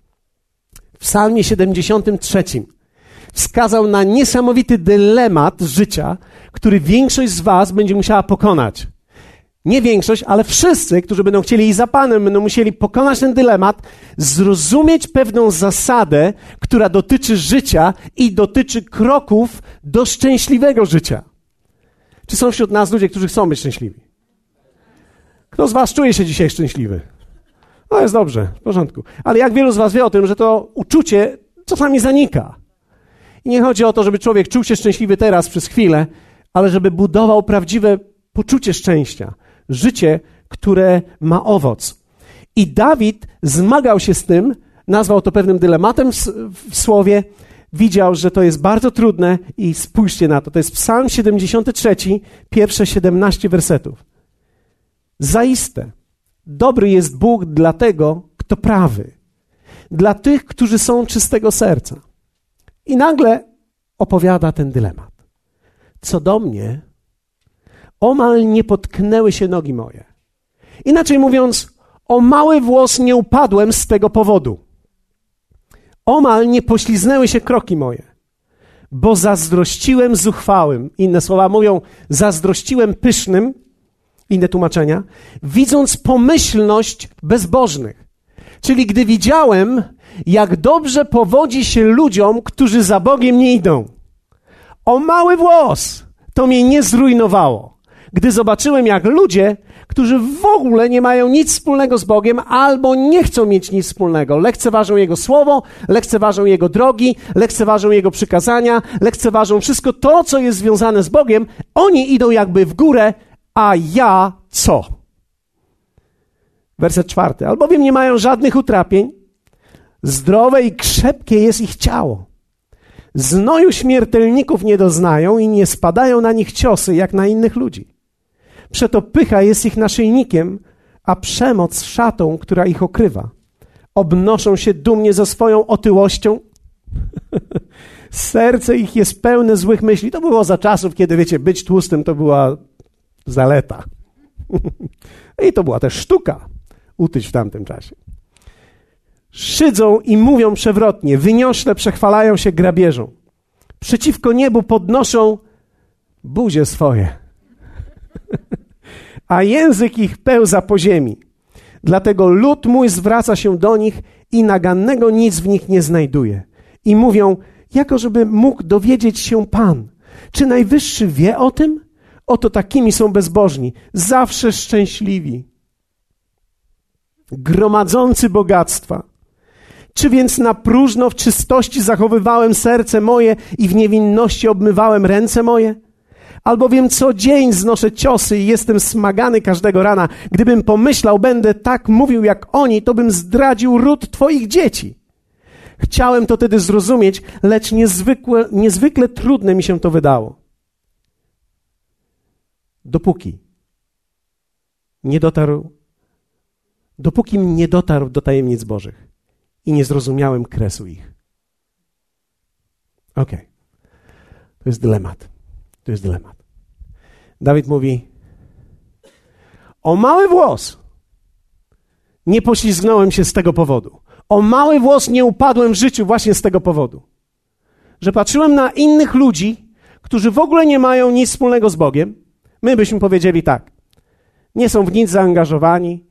w 0.93 0.97
psalmie 0.97 1.43
73, 1.43 2.43
wskazał 3.33 3.87
na 3.87 4.03
niesamowity 4.03 4.77
dylemat 4.77 5.61
życia, 5.61 6.17
który 6.57 6.79
większość 6.79 7.31
z 7.31 7.41
was 7.41 7.71
będzie 7.71 7.95
musiała 7.95 8.23
pokonać. 8.23 8.87
Nie 9.65 9.81
większość, 9.81 10.23
ale 10.23 10.43
wszyscy, 10.43 11.01
którzy 11.01 11.23
będą 11.23 11.41
chcieli 11.41 11.67
iść 11.67 11.77
za 11.77 11.87
Panem, 11.87 12.23
będą 12.23 12.41
musieli 12.41 12.73
pokonać 12.73 13.19
ten 13.19 13.33
dylemat, 13.33 13.81
zrozumieć 14.17 15.07
pewną 15.07 15.51
zasadę, 15.51 16.33
która 16.59 16.89
dotyczy 16.89 17.37
życia 17.37 17.93
i 18.15 18.33
dotyczy 18.33 18.81
kroków 18.81 19.61
do 19.83 20.05
szczęśliwego 20.05 20.85
życia. 20.85 21.23
Czy 22.27 22.35
są 22.35 22.51
wśród 22.51 22.71
nas 22.71 22.91
ludzie, 22.91 23.09
którzy 23.09 23.27
chcą 23.27 23.49
być 23.49 23.59
szczęśliwi? 23.59 24.01
Kto 25.49 25.67
z 25.67 25.73
Was 25.73 25.93
czuje 25.93 26.13
się 26.13 26.25
dzisiaj 26.25 26.49
szczęśliwy? 26.49 27.01
No 27.91 28.01
jest 28.01 28.13
dobrze, 28.13 28.47
w 28.55 28.61
porządku. 28.61 29.03
Ale 29.23 29.39
jak 29.39 29.53
wielu 29.53 29.71
z 29.71 29.77
Was 29.77 29.93
wie 29.93 30.05
o 30.05 30.09
tym, 30.09 30.27
że 30.27 30.35
to 30.35 30.71
uczucie 30.73 31.37
czasami 31.65 31.99
zanika. 31.99 32.55
I 33.45 33.49
nie 33.49 33.61
chodzi 33.61 33.83
o 33.83 33.93
to, 33.93 34.03
żeby 34.03 34.19
człowiek 34.19 34.47
czuł 34.47 34.63
się 34.63 34.75
szczęśliwy 34.75 35.17
teraz 35.17 35.49
przez 35.49 35.67
chwilę, 35.67 36.07
ale 36.53 36.69
żeby 36.69 36.91
budował 36.91 37.43
prawdziwe 37.43 37.97
poczucie 38.33 38.73
szczęścia. 38.73 39.33
Życie, 39.69 40.19
które 40.49 41.01
ma 41.19 41.43
owoc. 41.43 42.03
I 42.55 42.67
Dawid 42.67 43.27
zmagał 43.43 43.99
się 43.99 44.13
z 44.13 44.25
tym, 44.25 44.55
nazwał 44.87 45.21
to 45.21 45.31
pewnym 45.31 45.59
dylematem 45.59 46.11
w 46.69 46.75
słowie, 46.75 47.23
widział, 47.73 48.15
że 48.15 48.31
to 48.31 48.43
jest 48.43 48.61
bardzo 48.61 48.91
trudne 48.91 49.37
i 49.57 49.73
spójrzcie 49.73 50.27
na 50.27 50.41
to. 50.41 50.51
To 50.51 50.59
jest 50.59 50.71
Psalm 50.71 51.09
73, 51.09 51.95
pierwsze 52.49 52.85
17 52.85 53.49
wersetów. 53.49 54.05
Zaiste, 55.19 55.91
dobry 56.45 56.89
jest 56.89 57.17
Bóg 57.17 57.45
dla 57.45 57.73
tego, 57.73 58.29
kto 58.37 58.57
prawy, 58.57 59.11
dla 59.91 60.13
tych, 60.13 60.45
którzy 60.45 60.79
są 60.79 61.05
czystego 61.05 61.51
serca. 61.51 62.01
I 62.85 62.97
nagle 62.97 63.43
opowiada 63.97 64.51
ten 64.51 64.71
dylemat. 64.71 65.16
Co 66.01 66.19
do 66.19 66.39
mnie, 66.39 66.81
omal 67.99 68.47
nie 68.47 68.63
potknęły 68.63 69.31
się 69.31 69.47
nogi 69.47 69.73
moje. 69.73 70.03
Inaczej 70.85 71.19
mówiąc, 71.19 71.77
o 72.05 72.21
mały 72.21 72.61
włos 72.61 72.99
nie 72.99 73.15
upadłem 73.15 73.73
z 73.73 73.87
tego 73.87 74.09
powodu. 74.09 74.59
Omal 76.05 76.47
nie 76.47 76.61
pośliznęły 76.61 77.27
się 77.27 77.41
kroki 77.41 77.77
moje, 77.77 78.03
bo 78.91 79.15
zazdrościłem 79.15 80.15
zuchwałym. 80.15 80.89
Inne 80.97 81.21
słowa 81.21 81.49
mówią, 81.49 81.81
zazdrościłem 82.09 82.93
pysznym, 82.93 83.53
inne 84.29 84.47
tłumaczenia, 84.47 85.03
widząc 85.43 85.97
pomyślność 85.97 87.09
bezbożnych. 87.23 88.07
Czyli 88.61 88.85
gdy 88.85 89.05
widziałem, 89.05 89.83
jak 90.25 90.57
dobrze 90.57 91.05
powodzi 91.05 91.65
się 91.65 91.83
ludziom, 91.83 92.41
którzy 92.41 92.83
za 92.83 92.99
Bogiem 92.99 93.37
nie 93.37 93.53
idą. 93.53 93.96
O 94.87 94.99
mały 94.99 95.37
włos! 95.37 96.03
To 96.33 96.47
mnie 96.47 96.63
nie 96.63 96.83
zrujnowało. 96.83 97.77
Gdy 98.13 98.31
zobaczyłem, 98.31 98.87
jak 98.87 99.05
ludzie, 99.05 99.57
którzy 99.87 100.19
w 100.19 100.45
ogóle 100.45 100.89
nie 100.89 101.01
mają 101.01 101.27
nic 101.27 101.51
wspólnego 101.51 101.97
z 101.97 102.03
Bogiem 102.03 102.39
albo 102.39 102.95
nie 102.95 103.23
chcą 103.23 103.45
mieć 103.45 103.71
nic 103.71 103.85
wspólnego, 103.85 104.37
lekceważą 104.37 104.95
Jego 104.95 105.15
słowo, 105.15 105.63
lekceważą 105.87 106.45
Jego 106.45 106.69
drogi, 106.69 107.15
lekceważą 107.35 107.91
Jego 107.91 108.11
przykazania, 108.11 108.81
lekceważą 109.01 109.61
wszystko 109.61 109.93
to, 109.93 110.23
co 110.23 110.37
jest 110.37 110.57
związane 110.57 111.03
z 111.03 111.09
Bogiem, 111.09 111.45
oni 111.75 112.13
idą 112.13 112.29
jakby 112.29 112.65
w 112.65 112.73
górę, 112.73 113.13
a 113.55 113.73
ja 113.93 114.31
co? 114.49 114.81
Werset 116.79 117.07
czwarty. 117.07 117.47
Albowiem 117.47 117.81
nie 117.81 117.91
mają 117.91 118.17
żadnych 118.17 118.55
utrapień, 118.55 119.11
zdrowe 120.03 120.61
i 120.61 120.75
krzepkie 120.75 121.39
jest 121.39 121.61
ich 121.61 121.75
ciało. 121.75 122.36
Znoju 123.17 123.71
śmiertelników 123.71 124.63
nie 124.63 124.77
doznają 124.77 125.37
i 125.37 125.47
nie 125.47 125.65
spadają 125.65 126.21
na 126.21 126.31
nich 126.31 126.51
ciosy 126.51 126.95
jak 126.95 127.13
na 127.13 127.27
innych 127.27 127.55
ludzi. 127.55 127.87
Przeto 128.71 129.01
pycha 129.01 129.41
jest 129.41 129.65
ich 129.65 129.77
naszyjnikiem, 129.77 130.59
a 131.03 131.15
przemoc 131.15 131.83
szatą, 131.83 132.37
która 132.37 132.65
ich 132.65 132.83
okrywa. 132.83 133.29
Obnoszą 133.95 134.55
się 134.55 134.73
dumnie 134.73 135.13
ze 135.13 135.25
swoją 135.25 135.67
otyłością. 135.67 136.39
Serce 138.11 138.77
ich 138.77 138.95
jest 138.95 139.21
pełne 139.21 139.57
złych 139.57 139.81
myśli. 139.81 140.11
To 140.11 140.21
było 140.21 140.43
za 140.43 140.57
czasów, 140.57 140.95
kiedy, 140.95 141.17
wiecie, 141.17 141.39
być 141.39 141.63
tłustym 141.63 142.03
to 142.03 142.15
była 142.15 142.57
zaleta. 143.25 143.83
I 145.47 145.53
to 145.53 145.63
była 145.63 145.79
też 145.79 145.93
sztuka 145.93 146.49
utyć 146.97 147.27
w 147.27 147.31
tamtym 147.31 147.65
czasie. 147.65 147.95
Szydzą 149.31 149.99
i 149.99 150.17
mówią 150.17 150.53
przewrotnie, 150.53 151.17
wyniośle 151.17 151.75
przechwalają 151.75 152.37
się 152.37 152.51
grabieżą. 152.51 153.11
Przeciwko 153.79 154.31
niebu 154.31 154.63
podnoszą 154.63 155.37
buzie 156.23 156.65
swoje, 156.65 157.17
a 159.27 159.43
język 159.43 159.97
ich 159.97 160.17
pełza 160.17 160.61
po 160.61 160.77
ziemi. 160.77 161.17
Dlatego 161.83 162.27
lud 162.27 162.65
mój 162.65 162.89
zwraca 162.89 163.35
się 163.35 163.57
do 163.57 163.77
nich 163.77 164.01
i 164.31 164.43
nagannego 164.43 165.09
nic 165.09 165.39
w 165.39 165.47
nich 165.47 165.69
nie 165.69 165.81
znajduje. 165.81 166.43
I 166.85 166.95
mówią, 166.95 167.37
jako 167.73 167.97
żeby 167.97 168.25
mógł 168.25 168.63
dowiedzieć 168.63 169.19
się 169.19 169.45
Pan. 169.45 169.87
Czy 170.31 170.45
Najwyższy 170.45 171.07
wie 171.07 171.37
o 171.37 171.51
tym? 171.51 171.85
Oto 172.27 172.49
takimi 172.49 172.91
są 172.91 173.07
bezbożni, 173.07 173.73
zawsze 173.93 174.51
szczęśliwi, 174.51 175.47
gromadzący 177.31 178.29
bogactwa. 178.29 179.03
Czy 179.97 180.09
więc 180.09 180.37
na 180.37 180.53
próżno 180.53 181.09
w 181.09 181.15
czystości 181.15 181.81
zachowywałem 181.81 182.53
serce 182.53 183.01
moje 183.01 183.35
i 183.57 183.67
w 183.67 183.75
niewinności 183.75 184.47
obmywałem 184.47 185.05
ręce 185.05 185.43
moje? 185.43 185.75
Albowiem 186.43 186.89
co 186.89 187.13
dzień 187.13 187.53
znoszę 187.53 187.91
ciosy 187.91 188.37
i 188.37 188.45
jestem 188.45 188.79
smagany 188.79 189.41
każdego 189.41 189.83
rana. 189.83 190.09
Gdybym 190.31 190.63
pomyślał, 190.63 191.19
będę 191.19 191.53
tak 191.53 191.89
mówił 191.89 192.23
jak 192.23 192.55
oni, 192.55 192.81
to 192.81 192.93
bym 192.93 193.11
zdradził 193.11 193.77
ród 193.77 194.11
Twoich 194.11 194.47
dzieci. 194.47 194.97
Chciałem 195.79 196.25
to 196.25 196.35
wtedy 196.35 196.59
zrozumieć, 196.59 197.21
lecz 197.43 197.71
niezwykle, 197.71 198.45
niezwykle 198.51 199.09
trudne 199.09 199.55
mi 199.55 199.63
się 199.63 199.79
to 199.79 199.91
wydało. 199.91 200.35
Dopóki 202.85 203.37
nie 205.03 205.19
dotarł, 205.19 205.71
dopóki 206.99 207.39
nie 207.39 207.67
dotarł 207.67 208.09
do 208.09 208.21
tajemnic 208.21 208.63
Bożych 208.63 209.06
i 209.67 209.73
nie 209.73 209.85
zrozumiałem 209.85 210.45
kresu 210.45 210.87
ich. 210.87 211.13
Okay. 213.15 213.45
To 214.59 214.69
jest 214.69 214.81
dylemat. 214.81 215.29
To 215.83 215.91
jest 215.91 216.03
dylemat. 216.03 216.43
Dawid 217.41 217.67
mówi: 217.67 218.07
O 219.83 219.95
mały 219.95 220.27
włos 220.27 220.77
nie 222.25 222.41
poślizgnąłem 222.41 223.11
się 223.11 223.25
z 223.25 223.33
tego 223.33 223.53
powodu. 223.53 223.99
O 224.29 224.41
mały 224.41 224.79
włos 224.79 225.09
nie 225.09 225.25
upadłem 225.25 225.71
w 225.71 225.77
życiu 225.77 226.05
właśnie 226.05 226.33
z 226.33 226.41
tego 226.41 226.61
powodu. 226.61 227.01
Że 228.01 228.11
patrzyłem 228.11 228.55
na 228.55 228.71
innych 228.71 229.15
ludzi, 229.15 229.69
którzy 230.01 230.31
w 230.31 230.39
ogóle 230.39 230.65
nie 230.65 230.79
mają 230.79 231.11
nic 231.11 231.29
wspólnego 231.29 231.69
z 231.69 231.75
Bogiem. 231.75 232.15
My 232.61 232.75
byśmy 232.75 232.99
powiedzieli 232.99 233.43
tak. 233.43 233.71
Nie 234.55 234.69
są 234.69 234.85
w 234.85 234.91
nic 234.91 235.09
zaangażowani, 235.09 236.05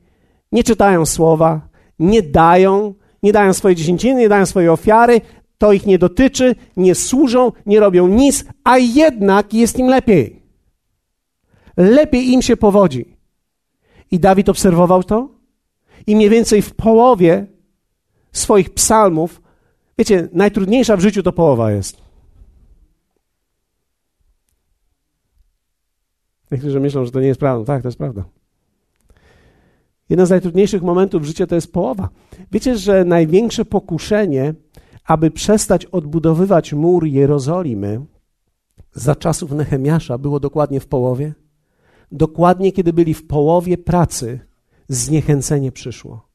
nie 0.51 0.63
czytają 0.63 1.05
słowa, 1.05 1.69
nie 1.99 2.21
dają, 2.21 2.93
nie 3.27 3.33
dają 3.33 3.53
swojej 3.53 3.75
dziesięciny, 3.75 4.21
nie 4.21 4.29
dają 4.29 4.45
swojej 4.45 4.69
ofiary, 4.69 5.21
to 5.57 5.73
ich 5.73 5.85
nie 5.85 5.99
dotyczy, 5.99 6.55
nie 6.77 6.95
służą, 6.95 7.51
nie 7.65 7.79
robią 7.79 8.07
nic, 8.07 8.45
a 8.63 8.77
jednak 8.77 9.53
jest 9.53 9.79
im 9.79 9.87
lepiej. 9.87 10.41
Lepiej 11.77 12.31
im 12.31 12.41
się 12.41 12.57
powodzi. 12.57 13.17
I 14.11 14.19
Dawid 14.19 14.49
obserwował 14.49 15.03
to 15.03 15.29
i 16.07 16.15
mniej 16.15 16.29
więcej 16.29 16.61
w 16.61 16.75
połowie 16.75 17.45
swoich 18.31 18.69
psalmów, 18.73 19.41
wiecie, 19.97 20.29
najtrudniejsza 20.33 20.97
w 20.97 21.01
życiu 21.01 21.23
to 21.23 21.31
połowa 21.31 21.71
jest. 21.71 22.01
Niektórzy 26.51 26.79
myślą, 26.79 27.05
że 27.05 27.11
to 27.11 27.19
nie 27.21 27.27
jest 27.27 27.39
prawda. 27.39 27.73
Tak, 27.73 27.81
to 27.81 27.87
jest 27.87 27.97
prawda. 27.97 28.23
Jeden 30.09 30.25
z 30.25 30.29
najtrudniejszych 30.29 30.81
momentów 30.81 31.21
w 31.21 31.25
życiu 31.25 31.47
to 31.47 31.55
jest 31.55 31.73
połowa. 31.73 32.09
Wiecie, 32.51 32.77
że 32.77 33.05
największe 33.05 33.65
pokuszenie, 33.65 34.53
aby 35.05 35.31
przestać 35.31 35.85
odbudowywać 35.85 36.73
mur 36.73 37.05
Jerozolimy 37.05 38.05
za 38.93 39.15
czasów 39.15 39.51
Nehemiasza 39.51 40.17
było 40.17 40.39
dokładnie 40.39 40.79
w 40.79 40.87
połowie? 40.87 41.33
Dokładnie 42.11 42.71
kiedy 42.71 42.93
byli 42.93 43.13
w 43.13 43.27
połowie 43.27 43.77
pracy, 43.77 44.39
zniechęcenie 44.87 45.71
przyszło. 45.71 46.27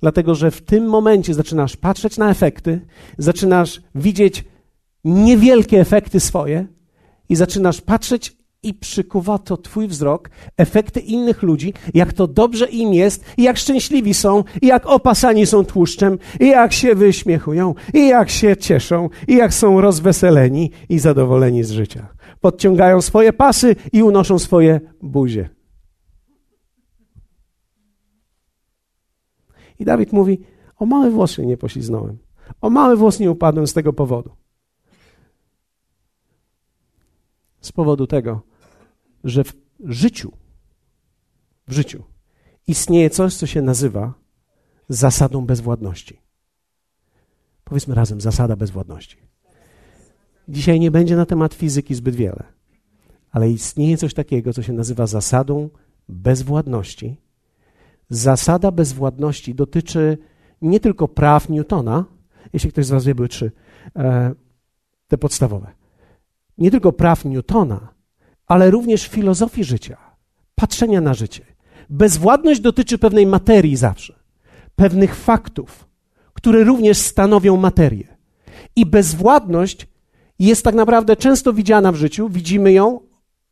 Dlatego, 0.00 0.34
że 0.34 0.50
w 0.50 0.62
tym 0.62 0.84
momencie 0.84 1.34
zaczynasz 1.34 1.76
patrzeć 1.76 2.18
na 2.18 2.30
efekty, 2.30 2.80
zaczynasz 3.18 3.82
widzieć 3.94 4.44
niewielkie 5.04 5.80
efekty 5.80 6.20
swoje 6.20 6.66
i 7.28 7.36
zaczynasz 7.36 7.80
patrzeć 7.80 8.36
i 8.64 8.74
przykuwa 8.74 9.38
to 9.38 9.56
Twój 9.56 9.88
wzrok, 9.88 10.30
efekty 10.56 11.00
innych 11.00 11.42
ludzi, 11.42 11.74
jak 11.94 12.12
to 12.12 12.26
dobrze 12.26 12.66
im 12.66 12.94
jest, 12.94 13.24
i 13.36 13.42
jak 13.42 13.56
szczęśliwi 13.56 14.14
są, 14.14 14.44
i 14.62 14.66
jak 14.66 14.86
opasani 14.86 15.46
są 15.46 15.64
tłuszczem, 15.64 16.18
i 16.40 16.46
jak 16.46 16.72
się 16.72 16.94
wyśmiechują, 16.94 17.74
i 17.94 18.08
jak 18.08 18.30
się 18.30 18.56
cieszą, 18.56 19.08
i 19.28 19.36
jak 19.36 19.54
są 19.54 19.80
rozweseleni 19.80 20.70
i 20.88 20.98
zadowoleni 20.98 21.64
z 21.64 21.70
życia. 21.70 22.08
Podciągają 22.40 23.00
swoje 23.00 23.32
pasy 23.32 23.76
i 23.92 24.02
unoszą 24.02 24.38
swoje 24.38 24.80
buzie. 25.02 25.48
I 29.78 29.84
Dawid 29.84 30.12
mówi: 30.12 30.40
O 30.78 30.86
mały 30.86 31.10
włos 31.10 31.30
się 31.30 31.46
nie 31.46 31.56
pośliznąłem. 31.56 32.18
O 32.60 32.70
mały 32.70 32.96
włos 32.96 33.20
nie 33.20 33.30
upadłem 33.30 33.66
z 33.66 33.72
tego 33.72 33.92
powodu. 33.92 34.30
Z 37.60 37.72
powodu 37.72 38.06
tego, 38.06 38.40
że 39.24 39.44
w 39.44 39.52
życiu, 39.80 40.32
w 41.68 41.72
życiu 41.72 42.04
istnieje 42.66 43.10
coś, 43.10 43.34
co 43.34 43.46
się 43.46 43.62
nazywa 43.62 44.14
zasadą 44.88 45.46
bezwładności. 45.46 46.20
Powiedzmy 47.64 47.94
razem, 47.94 48.20
zasada 48.20 48.56
bezwładności. 48.56 49.16
Dzisiaj 50.48 50.80
nie 50.80 50.90
będzie 50.90 51.16
na 51.16 51.26
temat 51.26 51.54
fizyki 51.54 51.94
zbyt 51.94 52.14
wiele, 52.14 52.42
ale 53.30 53.50
istnieje 53.50 53.96
coś 53.96 54.14
takiego, 54.14 54.52
co 54.52 54.62
się 54.62 54.72
nazywa 54.72 55.06
zasadą 55.06 55.70
bezwładności. 56.08 57.16
Zasada 58.08 58.70
bezwładności 58.70 59.54
dotyczy 59.54 60.18
nie 60.62 60.80
tylko 60.80 61.08
praw 61.08 61.48
Newtona, 61.48 62.04
jeśli 62.52 62.70
ktoś 62.70 62.86
z 62.86 62.90
Was 62.90 63.04
wie, 63.04 63.14
były 63.14 63.28
trzy, 63.28 63.52
e, 63.96 64.34
te 65.08 65.18
podstawowe. 65.18 65.72
Nie 66.58 66.70
tylko 66.70 66.92
praw 66.92 67.24
Newtona, 67.24 67.93
ale 68.46 68.70
również 68.70 69.08
filozofii 69.08 69.64
życia, 69.64 69.96
patrzenia 70.54 71.00
na 71.00 71.14
życie. 71.14 71.44
Bezwładność 71.90 72.60
dotyczy 72.60 72.98
pewnej 72.98 73.26
materii 73.26 73.76
zawsze, 73.76 74.14
pewnych 74.76 75.16
faktów, 75.16 75.88
które 76.34 76.64
również 76.64 76.98
stanowią 76.98 77.56
materię. 77.56 78.16
I 78.76 78.86
bezwładność 78.86 79.86
jest 80.38 80.64
tak 80.64 80.74
naprawdę 80.74 81.16
często 81.16 81.52
widziana 81.52 81.92
w 81.92 81.96
życiu, 81.96 82.28
widzimy 82.28 82.72
ją, 82.72 83.00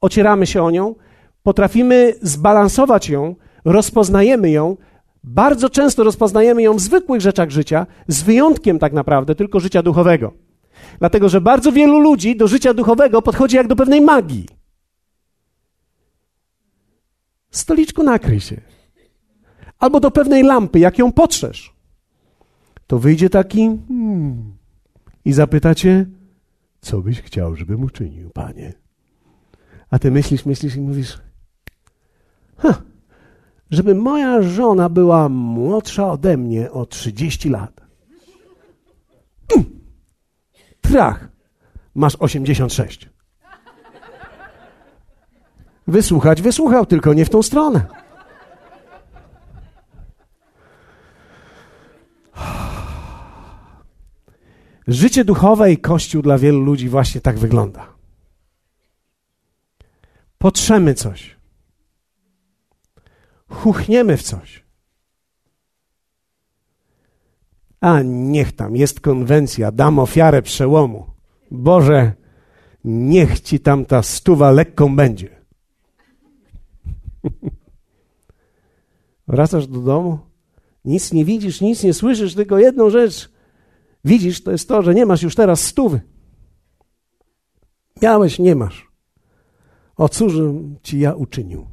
ocieramy 0.01 0.47
się 0.47 0.63
o 0.63 0.71
nią, 0.71 0.95
potrafimy 1.43 2.15
zbalansować 2.23 3.09
ją, 3.09 3.35
rozpoznajemy 3.65 4.51
ją. 4.51 4.77
Bardzo 5.25 5.71
często 5.71 6.05
rozpoznajemy 6.05 6.63
ją 6.63 6.75
w 6.75 6.81
zwykłych 6.81 7.21
rzeczach 7.21 7.51
życia, 7.51 7.87
z 8.09 8.23
wyjątkiem 8.23 8.79
tak 8.79 8.93
naprawdę 8.93 9.35
tylko 9.35 9.61
życia 9.61 9.83
duchowego. 9.83 10.33
Dlatego, 10.99 11.29
że 11.29 11.41
bardzo 11.41 11.73
wielu 11.73 12.01
ludzi 12.01 12.37
do 12.37 12.49
życia 12.49 12.75
duchowego 12.75 13.23
podchodzi 13.23 13.57
jak 13.57 13.67
do 13.67 13.77
pewnej 13.77 14.01
magii. 14.01 14.47
Stoliczku 17.53 18.03
nakryj 18.03 18.41
się. 18.41 18.61
Albo 19.79 20.01
do 20.01 20.11
pewnej 20.11 20.43
lampy, 20.43 20.79
jak 20.79 20.99
ją 20.99 21.13
potrzesz. 21.13 21.75
To 22.87 22.99
wyjdzie 22.99 23.31
taki 23.31 23.79
hmm, 23.89 24.57
i 25.25 25.33
zapytacie, 25.33 26.07
co 26.81 27.01
byś 27.01 27.21
chciał, 27.21 27.57
żebym 27.57 27.83
uczynił, 27.83 28.31
panie? 28.31 28.73
A 29.91 29.99
ty 29.99 30.11
myślisz, 30.11 30.47
myślisz 30.47 30.77
i 30.77 30.81
mówisz, 30.81 31.19
ha, 32.57 32.83
żeby 33.71 33.95
moja 33.95 34.43
żona 34.43 34.89
była 34.89 35.29
młodsza 35.29 36.11
ode 36.11 36.37
mnie 36.37 36.71
o 36.71 36.87
30 36.87 37.49
lat. 37.49 37.81
Mm. 39.57 39.81
Trach, 40.81 41.29
masz 41.95 42.17
86. 42.19 43.12
Wysłuchać 45.87 46.43
wysłuchał, 46.43 46.87
tylko 46.87 47.15
nie 47.15 47.25
w 47.25 47.31
tą 47.31 47.43
stronę. 47.43 47.87
Życie 54.89 55.25
duchowe 55.25 55.73
i 55.73 55.79
Kościół 55.79 56.23
dla 56.23 56.39
wielu 56.39 56.61
ludzi 56.61 56.89
właśnie 56.89 57.21
tak 57.21 57.39
wygląda. 57.39 57.87
Potrzemy 60.39 60.95
coś. 60.95 61.37
Chuchniemy 63.49 64.17
w 64.17 64.23
coś. 64.23 64.63
A 67.81 68.03
niech 68.03 68.53
tam 68.53 68.77
jest 68.77 69.01
konwencja, 69.01 69.73
dam 69.73 69.99
ofiarę 69.99 70.43
przełomu. 70.43 71.07
Boże, 71.51 72.13
niech 72.85 73.41
ci 73.41 73.61
tam 73.61 73.85
ta 73.85 74.03
stuwa 74.03 74.51
lekką 74.51 74.97
będzie. 74.97 75.42
Wracasz 79.29 79.67
do 79.67 79.81
domu, 79.81 80.19
nic 80.85 81.13
nie 81.13 81.25
widzisz, 81.25 81.61
nic 81.61 81.83
nie 81.83 81.95
słyszysz, 81.95 82.35
tylko 82.35 82.59
jedną 82.59 82.91
rzecz 82.91 83.33
widzisz, 84.05 84.43
to 84.43 84.51
jest 84.53 84.69
to, 84.69 84.83
że 84.83 84.95
nie 84.95 85.07
masz 85.07 85.23
już 85.23 85.35
teraz 85.35 85.65
stówy. 85.65 86.01
Miałeś, 88.03 88.39
nie 88.39 88.55
masz. 88.55 88.93
O 89.97 90.09
cóżem 90.09 90.77
ci 90.83 90.99
ja 90.99 91.15
uczynił? 91.15 91.67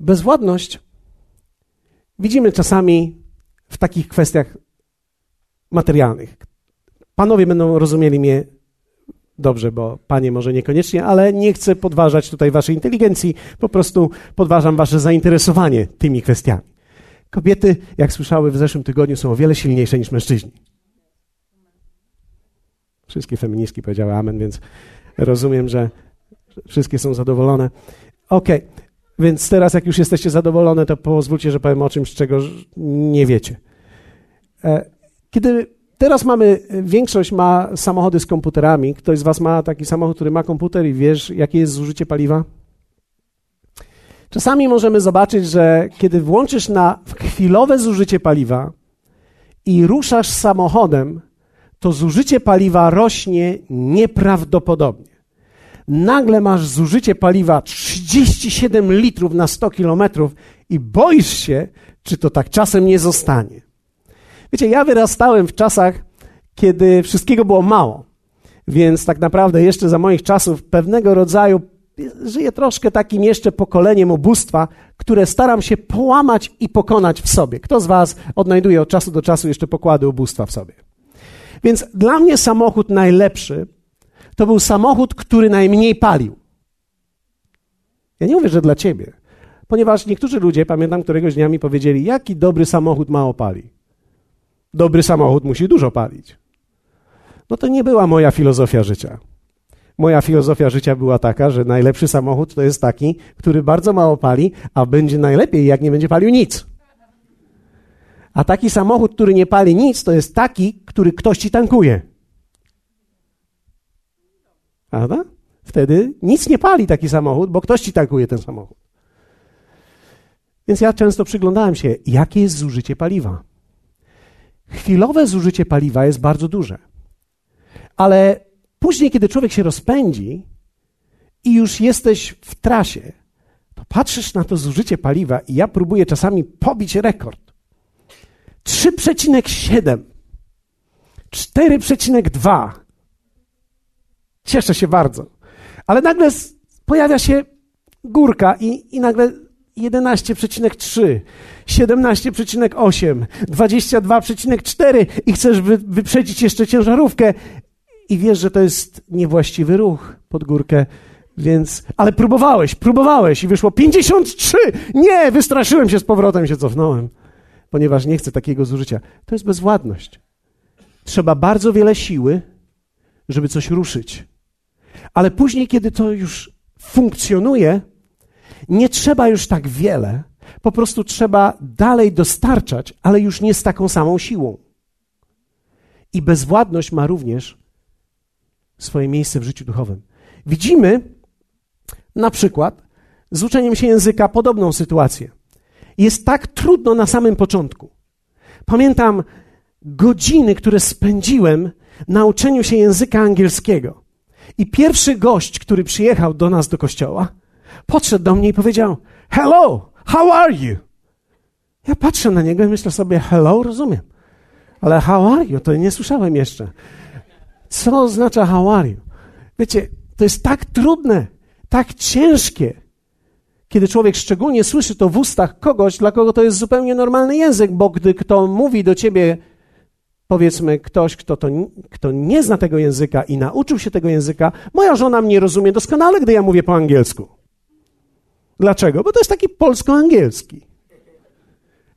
Bezwładność 0.00 0.80
widzimy 2.18 2.52
czasami 2.52 3.22
w 3.68 3.78
takich 3.78 4.08
kwestiach 4.08 4.56
materialnych. 5.70 6.36
Panowie 7.14 7.46
będą 7.46 7.78
rozumieli 7.78 8.20
mnie 8.20 8.44
dobrze, 9.40 9.72
bo 9.72 9.98
panie 10.06 10.32
może 10.32 10.52
niekoniecznie, 10.52 11.04
ale 11.04 11.32
nie 11.32 11.52
chcę 11.52 11.76
podważać 11.76 12.30
tutaj 12.30 12.50
waszej 12.50 12.74
inteligencji, 12.74 13.34
po 13.58 13.68
prostu 13.68 14.10
podważam 14.34 14.76
wasze 14.76 15.00
zainteresowanie 15.00 15.86
tymi 15.86 16.22
kwestiami. 16.22 16.62
Kobiety, 17.30 17.76
jak 17.98 18.12
słyszały 18.12 18.50
w 18.50 18.56
zeszłym 18.56 18.84
tygodniu, 18.84 19.16
są 19.16 19.30
o 19.32 19.36
wiele 19.36 19.54
silniejsze 19.54 19.98
niż 19.98 20.12
mężczyźni. 20.12 20.52
Wszystkie 23.06 23.36
feministki 23.36 23.82
powiedziały 23.82 24.14
amen, 24.14 24.38
więc 24.38 24.60
rozumiem, 25.18 25.68
że 25.68 25.90
wszystkie 26.68 26.98
są 26.98 27.14
zadowolone. 27.14 27.70
Okej, 28.28 28.56
okay. 28.56 28.68
więc 29.18 29.48
teraz 29.48 29.74
jak 29.74 29.86
już 29.86 29.98
jesteście 29.98 30.30
zadowolone, 30.30 30.86
to 30.86 30.96
pozwólcie, 30.96 31.50
że 31.50 31.60
powiem 31.60 31.82
o 31.82 31.90
czymś, 31.90 32.14
czego 32.14 32.38
nie 32.76 33.26
wiecie. 33.26 33.56
E, 34.64 34.90
kiedy 35.30 35.79
teraz 36.00 36.24
mamy, 36.24 36.60
większość 36.82 37.32
ma 37.32 37.68
samochody 37.76 38.20
z 38.20 38.26
komputerami, 38.26 38.94
ktoś 38.94 39.18
z 39.18 39.22
was 39.22 39.40
ma 39.40 39.62
taki 39.62 39.84
samochód, 39.84 40.16
który 40.16 40.30
ma 40.30 40.42
komputer 40.42 40.86
i 40.86 40.92
wiesz, 40.92 41.30
jakie 41.30 41.58
jest 41.58 41.72
zużycie 41.72 42.06
paliwa? 42.06 42.44
Czasami 44.30 44.68
możemy 44.68 45.00
zobaczyć, 45.00 45.46
że 45.46 45.88
kiedy 45.98 46.20
włączysz 46.20 46.68
na 46.68 46.98
chwilowe 47.18 47.78
zużycie 47.78 48.20
paliwa 48.20 48.72
i 49.66 49.86
ruszasz 49.86 50.28
samochodem, 50.28 51.20
to 51.78 51.92
zużycie 51.92 52.40
paliwa 52.40 52.90
rośnie 52.90 53.58
nieprawdopodobnie. 53.70 55.10
Nagle 55.88 56.40
masz 56.40 56.66
zużycie 56.66 57.14
paliwa 57.14 57.62
37 57.62 58.92
litrów 58.92 59.34
na 59.34 59.46
100 59.46 59.70
kilometrów 59.70 60.34
i 60.68 60.78
boisz 60.78 61.38
się, 61.38 61.68
czy 62.02 62.18
to 62.18 62.30
tak 62.30 62.50
czasem 62.50 62.86
nie 62.86 62.98
zostanie. 62.98 63.69
Wiecie, 64.52 64.68
ja 64.68 64.84
wyrastałem 64.84 65.46
w 65.46 65.54
czasach, 65.54 66.04
kiedy 66.54 67.02
wszystkiego 67.02 67.44
było 67.44 67.62
mało. 67.62 68.04
Więc 68.68 69.04
tak 69.04 69.18
naprawdę 69.18 69.62
jeszcze 69.62 69.88
za 69.88 69.98
moich 69.98 70.22
czasów 70.22 70.62
pewnego 70.62 71.14
rodzaju 71.14 71.60
żyję 72.24 72.52
troszkę 72.52 72.90
takim 72.90 73.24
jeszcze 73.24 73.52
pokoleniem 73.52 74.10
ubóstwa, 74.10 74.68
które 74.96 75.26
staram 75.26 75.62
się 75.62 75.76
połamać 75.76 76.50
i 76.60 76.68
pokonać 76.68 77.20
w 77.20 77.28
sobie. 77.28 77.60
Kto 77.60 77.80
z 77.80 77.86
Was 77.86 78.16
odnajduje 78.34 78.82
od 78.82 78.88
czasu 78.88 79.10
do 79.10 79.22
czasu 79.22 79.48
jeszcze 79.48 79.66
pokłady 79.66 80.08
ubóstwa 80.08 80.46
w 80.46 80.50
sobie? 80.50 80.74
Więc 81.64 81.86
dla 81.94 82.18
mnie 82.18 82.36
samochód 82.36 82.90
najlepszy 82.90 83.66
to 84.36 84.46
był 84.46 84.60
samochód, 84.60 85.14
który 85.14 85.50
najmniej 85.50 85.94
palił. 85.94 86.36
Ja 88.20 88.26
nie 88.26 88.34
mówię, 88.34 88.48
że 88.48 88.62
dla 88.62 88.74
ciebie, 88.74 89.12
ponieważ 89.66 90.06
niektórzy 90.06 90.40
ludzie, 90.40 90.66
pamiętam, 90.66 91.02
któregoś 91.02 91.34
dnia 91.34 91.48
mi 91.48 91.58
powiedzieli, 91.58 92.04
jaki 92.04 92.36
dobry 92.36 92.66
samochód 92.66 93.08
mało 93.08 93.34
pali. 93.34 93.70
Dobry 94.74 95.02
samochód 95.02 95.44
musi 95.44 95.68
dużo 95.68 95.90
palić. 95.90 96.38
No 97.50 97.56
to 97.56 97.68
nie 97.68 97.84
była 97.84 98.06
moja 98.06 98.30
filozofia 98.30 98.82
życia. 98.82 99.18
Moja 99.98 100.20
filozofia 100.20 100.70
życia 100.70 100.96
była 100.96 101.18
taka, 101.18 101.50
że 101.50 101.64
najlepszy 101.64 102.08
samochód 102.08 102.54
to 102.54 102.62
jest 102.62 102.80
taki, 102.80 103.18
który 103.36 103.62
bardzo 103.62 103.92
mało 103.92 104.16
pali, 104.16 104.52
a 104.74 104.86
będzie 104.86 105.18
najlepiej, 105.18 105.66
jak 105.66 105.80
nie 105.80 105.90
będzie 105.90 106.08
palił 106.08 106.30
nic. 106.30 106.66
A 108.32 108.44
taki 108.44 108.70
samochód, 108.70 109.14
który 109.14 109.34
nie 109.34 109.46
pali 109.46 109.74
nic, 109.74 110.04
to 110.04 110.12
jest 110.12 110.34
taki, 110.34 110.82
który 110.84 111.12
ktoś 111.12 111.38
ci 111.38 111.50
tankuje. 111.50 112.00
Prawda? 114.90 115.24
Wtedy 115.62 116.14
nic 116.22 116.48
nie 116.48 116.58
pali 116.58 116.86
taki 116.86 117.08
samochód, 117.08 117.50
bo 117.50 117.60
ktoś 117.60 117.80
ci 117.80 117.92
tankuje 117.92 118.26
ten 118.26 118.38
samochód. 118.38 118.78
Więc 120.68 120.80
ja 120.80 120.92
często 120.92 121.24
przyglądałem 121.24 121.74
się, 121.74 121.96
jakie 122.06 122.40
jest 122.40 122.56
zużycie 122.56 122.96
paliwa. 122.96 123.49
Chwilowe 124.70 125.26
zużycie 125.26 125.66
paliwa 125.66 126.06
jest 126.06 126.20
bardzo 126.20 126.48
duże. 126.48 126.78
Ale 127.96 128.40
później, 128.78 129.10
kiedy 129.10 129.28
człowiek 129.28 129.52
się 129.52 129.62
rozpędzi 129.62 130.46
i 131.44 131.54
już 131.54 131.80
jesteś 131.80 132.34
w 132.40 132.54
trasie, 132.54 133.12
to 133.74 133.84
patrzysz 133.88 134.34
na 134.34 134.44
to 134.44 134.56
zużycie 134.56 134.98
paliwa 134.98 135.38
i 135.40 135.54
ja 135.54 135.68
próbuję 135.68 136.06
czasami 136.06 136.44
pobić 136.44 136.94
rekord. 136.94 137.40
3,7, 138.64 139.98
4,2. 141.30 142.70
Cieszę 144.44 144.74
się 144.74 144.88
bardzo. 144.88 145.26
Ale 145.86 146.00
nagle 146.00 146.30
pojawia 146.84 147.18
się 147.18 147.44
górka 148.04 148.56
i, 148.60 148.96
i 148.96 149.00
nagle 149.00 149.32
11,3, 149.78 151.20
17,8, 151.66 153.26
22,4 153.50 155.06
i 155.26 155.32
chcesz 155.32 155.60
wy, 155.60 155.78
wyprzedzić 155.78 156.42
jeszcze 156.42 156.66
ciężarówkę 156.66 157.34
i 158.08 158.18
wiesz, 158.18 158.38
że 158.38 158.50
to 158.50 158.60
jest 158.60 159.02
niewłaściwy 159.08 159.76
ruch 159.76 160.16
pod 160.28 160.44
górkę, 160.44 160.86
więc... 161.38 161.82
Ale 161.96 162.12
próbowałeś, 162.12 162.74
próbowałeś 162.74 163.44
i 163.44 163.48
wyszło 163.48 163.70
53! 163.70 164.56
Nie, 164.94 165.32
wystraszyłem 165.32 165.88
się 165.88 165.98
z 165.98 166.04
powrotem, 166.04 166.46
się 166.46 166.56
cofnąłem 166.56 167.08
ponieważ 167.70 168.06
nie 168.06 168.18
chcę 168.18 168.32
takiego 168.32 168.64
zużycia. 168.64 169.00
To 169.26 169.34
jest 169.34 169.44
bezwładność. 169.44 170.20
Trzeba 171.04 171.34
bardzo 171.34 171.72
wiele 171.72 171.94
siły, 171.94 172.42
żeby 173.28 173.48
coś 173.48 173.70
ruszyć. 173.70 174.24
Ale 175.14 175.30
później, 175.30 175.68
kiedy 175.68 175.90
to 175.90 176.12
już 176.12 176.52
funkcjonuje, 176.80 177.80
nie 178.68 178.88
trzeba 178.88 179.28
już 179.28 179.46
tak 179.46 179.68
wiele, 179.68 180.22
po 180.62 180.72
prostu 180.72 181.04
trzeba 181.04 181.58
dalej 181.60 182.12
dostarczać, 182.12 182.94
ale 183.02 183.20
już 183.20 183.40
nie 183.40 183.54
z 183.54 183.62
taką 183.62 183.88
samą 183.88 184.18
siłą. 184.18 184.58
I 186.12 186.22
bezwładność 186.22 186.92
ma 186.92 187.06
również 187.06 187.58
swoje 188.78 189.08
miejsce 189.08 189.40
w 189.40 189.44
życiu 189.44 189.64
duchowym. 189.64 190.02
Widzimy 190.46 191.00
na 192.16 192.30
przykład 192.30 192.82
z 193.30 193.42
uczeniem 193.42 193.76
się 193.76 193.86
języka 193.86 194.28
podobną 194.28 194.72
sytuację 194.72 195.30
jest 195.98 196.26
tak 196.26 196.46
trudno 196.46 196.94
na 196.94 197.06
samym 197.06 197.36
początku. 197.36 197.90
Pamiętam 198.66 199.22
godziny, 199.82 200.54
które 200.54 200.80
spędziłem 200.80 201.70
na 202.08 202.24
uczeniu 202.24 202.62
się 202.62 202.76
języka 202.76 203.20
angielskiego. 203.20 204.02
I 204.58 204.66
pierwszy 204.66 205.16
gość, 205.16 205.58
który 205.58 205.84
przyjechał 205.84 206.34
do 206.34 206.50
nas 206.50 206.68
do 206.68 206.78
kościoła, 206.78 207.28
podszedł 207.86 208.24
do 208.24 208.34
mnie 208.34 208.48
i 208.48 208.54
powiedział: 208.54 208.96
Hello, 209.30 209.90
how 210.06 210.32
are 210.32 210.52
you? 210.52 210.76
Ja 211.88 211.96
patrzę 211.96 212.30
na 212.30 212.42
niego 212.42 212.64
i 212.64 212.68
myślę 212.68 212.90
sobie: 212.90 213.18
Hello, 213.18 213.62
rozumiem. 213.62 214.00
Ale 214.80 215.00
how 215.00 215.32
are 215.32 215.44
you? 215.44 215.60
To 215.60 215.76
nie 215.76 215.90
słyszałem 215.90 216.36
jeszcze. 216.36 216.68
Co 217.68 218.02
oznacza 218.02 218.46
how 218.46 218.70
are 218.70 218.88
you? 218.88 218.96
Wiecie, 219.58 219.88
to 220.16 220.24
jest 220.24 220.42
tak 220.42 220.64
trudne, 220.64 221.26
tak 221.68 221.94
ciężkie, 221.94 222.80
kiedy 223.68 223.88
człowiek 223.88 224.16
szczególnie 224.16 224.64
słyszy 224.64 224.94
to 224.94 225.08
w 225.08 225.16
ustach 225.16 225.58
kogoś, 225.58 225.98
dla 225.98 226.12
kogo 226.12 226.32
to 226.32 226.42
jest 226.42 226.58
zupełnie 226.58 226.94
normalny 226.94 227.36
język, 227.36 227.72
bo 227.72 227.90
gdy 227.90 228.14
kto 228.14 228.46
mówi 228.46 228.84
do 228.84 228.94
ciebie, 228.94 229.38
powiedzmy, 230.26 230.78
ktoś, 230.78 231.16
kto, 231.16 231.36
to, 231.36 231.48
kto 231.90 232.12
nie 232.12 232.42
zna 232.42 232.58
tego 232.58 232.78
języka 232.78 233.22
i 233.22 233.36
nauczył 233.36 233.78
się 233.78 233.90
tego 233.90 234.08
języka, 234.08 234.52
moja 234.74 234.96
żona 234.96 235.22
mnie 235.22 235.40
rozumie 235.40 235.72
doskonale, 235.72 236.20
gdy 236.20 236.32
ja 236.32 236.42
mówię 236.42 236.62
po 236.62 236.74
angielsku. 236.74 237.39
Dlaczego? 238.60 239.02
Bo 239.02 239.12
to 239.12 239.20
jest 239.20 239.30
taki 239.30 239.48
polsko-angielski. 239.48 240.66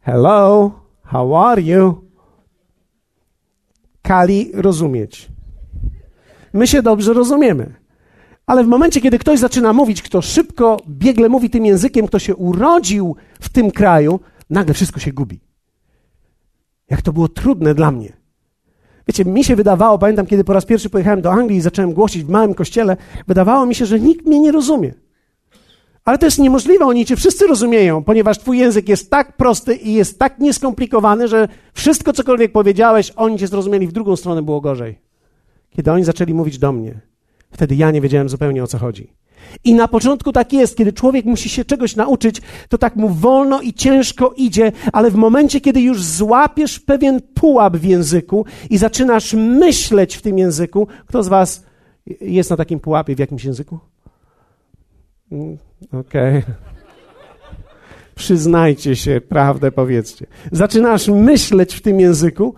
Hello, 0.01 0.71
how 1.03 1.37
are 1.47 1.61
you? 1.61 2.01
Kali 4.01 4.51
rozumieć. 4.53 5.29
My 6.53 6.67
się 6.67 6.81
dobrze 6.81 7.13
rozumiemy. 7.13 7.73
Ale 8.45 8.63
w 8.63 8.67
momencie, 8.67 9.01
kiedy 9.01 9.19
ktoś 9.19 9.39
zaczyna 9.39 9.73
mówić, 9.73 10.01
kto 10.01 10.21
szybko, 10.21 10.77
biegle 10.89 11.29
mówi 11.29 11.49
tym 11.49 11.65
językiem, 11.65 12.07
kto 12.07 12.19
się 12.19 12.35
urodził 12.35 13.15
w 13.39 13.49
tym 13.49 13.71
kraju, 13.71 14.19
nagle 14.49 14.73
wszystko 14.73 14.99
się 14.99 15.11
gubi. 15.11 15.39
Jak 16.89 17.01
to 17.01 17.13
było 17.13 17.27
trudne 17.27 17.75
dla 17.75 17.91
mnie. 17.91 18.13
Wiecie, 19.07 19.25
mi 19.25 19.43
się 19.43 19.55
wydawało, 19.55 19.97
pamiętam, 19.97 20.25
kiedy 20.25 20.43
po 20.43 20.53
raz 20.53 20.65
pierwszy 20.65 20.89
pojechałem 20.89 21.21
do 21.21 21.31
Anglii 21.31 21.57
i 21.57 21.61
zacząłem 21.61 21.93
głosić 21.93 22.23
w 22.23 22.29
małym 22.29 22.53
kościele, 22.53 22.97
wydawało 23.27 23.65
mi 23.65 23.75
się, 23.75 23.85
że 23.85 23.99
nikt 23.99 24.25
mnie 24.25 24.39
nie 24.39 24.51
rozumie. 24.51 25.02
Ale 26.05 26.17
to 26.17 26.25
jest 26.25 26.39
niemożliwe, 26.39 26.85
oni 26.85 27.05
cię 27.05 27.15
wszyscy 27.15 27.47
rozumieją, 27.47 28.03
ponieważ 28.03 28.39
twój 28.39 28.57
język 28.57 28.89
jest 28.89 29.09
tak 29.09 29.37
prosty 29.37 29.75
i 29.75 29.93
jest 29.93 30.19
tak 30.19 30.39
nieskomplikowany, 30.39 31.27
że 31.27 31.47
wszystko, 31.73 32.13
cokolwiek 32.13 32.51
powiedziałeś, 32.51 33.11
oni 33.15 33.39
cię 33.39 33.47
zrozumieli, 33.47 33.87
w 33.87 33.91
drugą 33.91 34.15
stronę 34.15 34.41
było 34.41 34.61
gorzej. 34.61 34.99
Kiedy 35.69 35.91
oni 35.91 36.03
zaczęli 36.03 36.33
mówić 36.33 36.57
do 36.57 36.71
mnie, 36.71 37.01
Wtedy 37.53 37.75
ja 37.75 37.91
nie 37.91 38.01
wiedziałem 38.01 38.29
zupełnie 38.29 38.63
o 38.63 38.67
co 38.67 38.77
chodzi. 38.77 39.13
I 39.63 39.73
na 39.73 39.87
początku 39.87 40.31
tak 40.31 40.53
jest, 40.53 40.77
kiedy 40.77 40.93
człowiek 40.93 41.25
musi 41.25 41.49
się 41.49 41.65
czegoś 41.65 41.95
nauczyć, 41.95 42.41
to 42.69 42.77
tak 42.77 42.95
mu 42.95 43.09
wolno 43.09 43.61
i 43.61 43.73
ciężko 43.73 44.33
idzie, 44.37 44.71
ale 44.93 45.11
w 45.11 45.15
momencie, 45.15 45.61
kiedy 45.61 45.81
już 45.81 46.03
złapiesz 46.03 46.79
pewien 46.79 47.21
pułap 47.33 47.77
w 47.77 47.83
języku 47.83 48.45
i 48.69 48.77
zaczynasz 48.77 49.33
myśleć 49.33 50.15
w 50.15 50.21
tym 50.21 50.37
języku, 50.37 50.87
kto 51.07 51.23
z 51.23 51.27
Was 51.27 51.63
jest 52.21 52.49
na 52.49 52.57
takim 52.57 52.79
pułapie 52.79 53.15
w 53.15 53.19
jakimś 53.19 53.45
języku? 53.45 53.79
Mm, 55.33 55.57
okej. 55.91 56.37
Okay. 56.39 56.53
Przyznajcie 58.15 58.95
się, 58.95 59.21
prawdę 59.21 59.71
powiedzcie. 59.71 60.25
Zaczynasz 60.51 61.07
myśleć 61.07 61.75
w 61.75 61.81
tym 61.81 61.99
języku, 61.99 62.55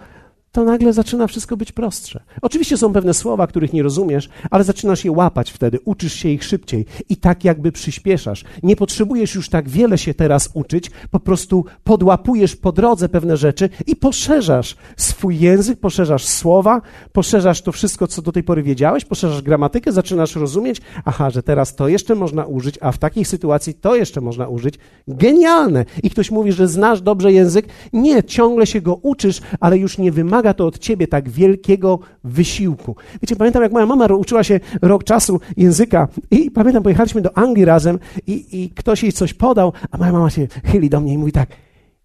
to 0.55 0.63
nagle 0.63 0.93
zaczyna 0.93 1.27
wszystko 1.27 1.57
być 1.57 1.71
prostsze. 1.71 2.23
Oczywiście 2.41 2.77
są 2.77 2.93
pewne 2.93 3.13
słowa, 3.13 3.47
których 3.47 3.73
nie 3.73 3.83
rozumiesz, 3.83 4.29
ale 4.51 4.63
zaczynasz 4.63 5.05
je 5.05 5.11
łapać 5.11 5.51
wtedy, 5.51 5.79
uczysz 5.85 6.13
się 6.13 6.29
ich 6.29 6.43
szybciej 6.43 6.85
i 7.09 7.17
tak 7.17 7.43
jakby 7.43 7.71
przyspieszasz. 7.71 8.43
Nie 8.63 8.75
potrzebujesz 8.75 9.35
już 9.35 9.49
tak 9.49 9.69
wiele 9.69 9.97
się 9.97 10.13
teraz 10.13 10.49
uczyć, 10.53 10.91
po 11.11 11.19
prostu 11.19 11.65
podłapujesz 11.83 12.55
po 12.55 12.71
drodze 12.71 13.09
pewne 13.09 13.37
rzeczy 13.37 13.69
i 13.87 13.95
poszerzasz 13.95 14.75
swój 14.97 15.39
język, 15.39 15.79
poszerzasz 15.79 16.25
słowa, 16.25 16.81
poszerzasz 17.11 17.61
to 17.61 17.71
wszystko, 17.71 18.07
co 18.07 18.21
do 18.21 18.31
tej 18.31 18.43
pory 18.43 18.63
wiedziałeś, 18.63 19.05
poszerzasz 19.05 19.41
gramatykę, 19.41 19.91
zaczynasz 19.91 20.35
rozumieć, 20.35 20.81
aha, 21.05 21.29
że 21.29 21.43
teraz 21.43 21.75
to 21.75 21.87
jeszcze 21.87 22.15
można 22.15 22.45
użyć, 22.45 22.79
a 22.81 22.91
w 22.91 22.97
takiej 22.97 23.25
sytuacji 23.25 23.73
to 23.73 23.95
jeszcze 23.95 24.21
można 24.21 24.47
użyć. 24.47 24.75
Genialne! 25.07 25.85
I 26.03 26.09
ktoś 26.09 26.31
mówi, 26.31 26.51
że 26.51 26.67
znasz 26.67 27.01
dobrze 27.01 27.31
język. 27.31 27.67
Nie, 27.93 28.23
ciągle 28.23 28.67
się 28.67 28.81
go 28.81 28.95
uczysz, 28.95 29.41
ale 29.59 29.77
już 29.77 29.97
nie 29.97 30.11
wymaga 30.11 30.44
wymaga 30.45 30.53
to 30.53 30.67
od 30.67 30.79
ciebie 30.79 31.07
tak 31.07 31.29
wielkiego 31.29 31.99
wysiłku. 32.23 32.95
Wiecie, 33.21 33.35
pamiętam, 33.35 33.63
jak 33.63 33.71
moja 33.71 33.85
mama 33.85 34.05
uczyła 34.05 34.43
się 34.43 34.59
rok 34.81 35.03
czasu 35.03 35.39
języka 35.57 36.07
i 36.31 36.51
pamiętam, 36.51 36.83
pojechaliśmy 36.83 37.21
do 37.21 37.37
Anglii 37.37 37.65
razem 37.65 37.99
i, 38.27 38.63
i 38.63 38.69
ktoś 38.69 39.03
jej 39.03 39.13
coś 39.13 39.33
podał, 39.33 39.73
a 39.91 39.97
moja 39.97 40.11
mama 40.11 40.29
się 40.29 40.47
chyli 40.63 40.89
do 40.89 41.01
mnie 41.01 41.13
i 41.13 41.17
mówi 41.17 41.31
tak, 41.31 41.49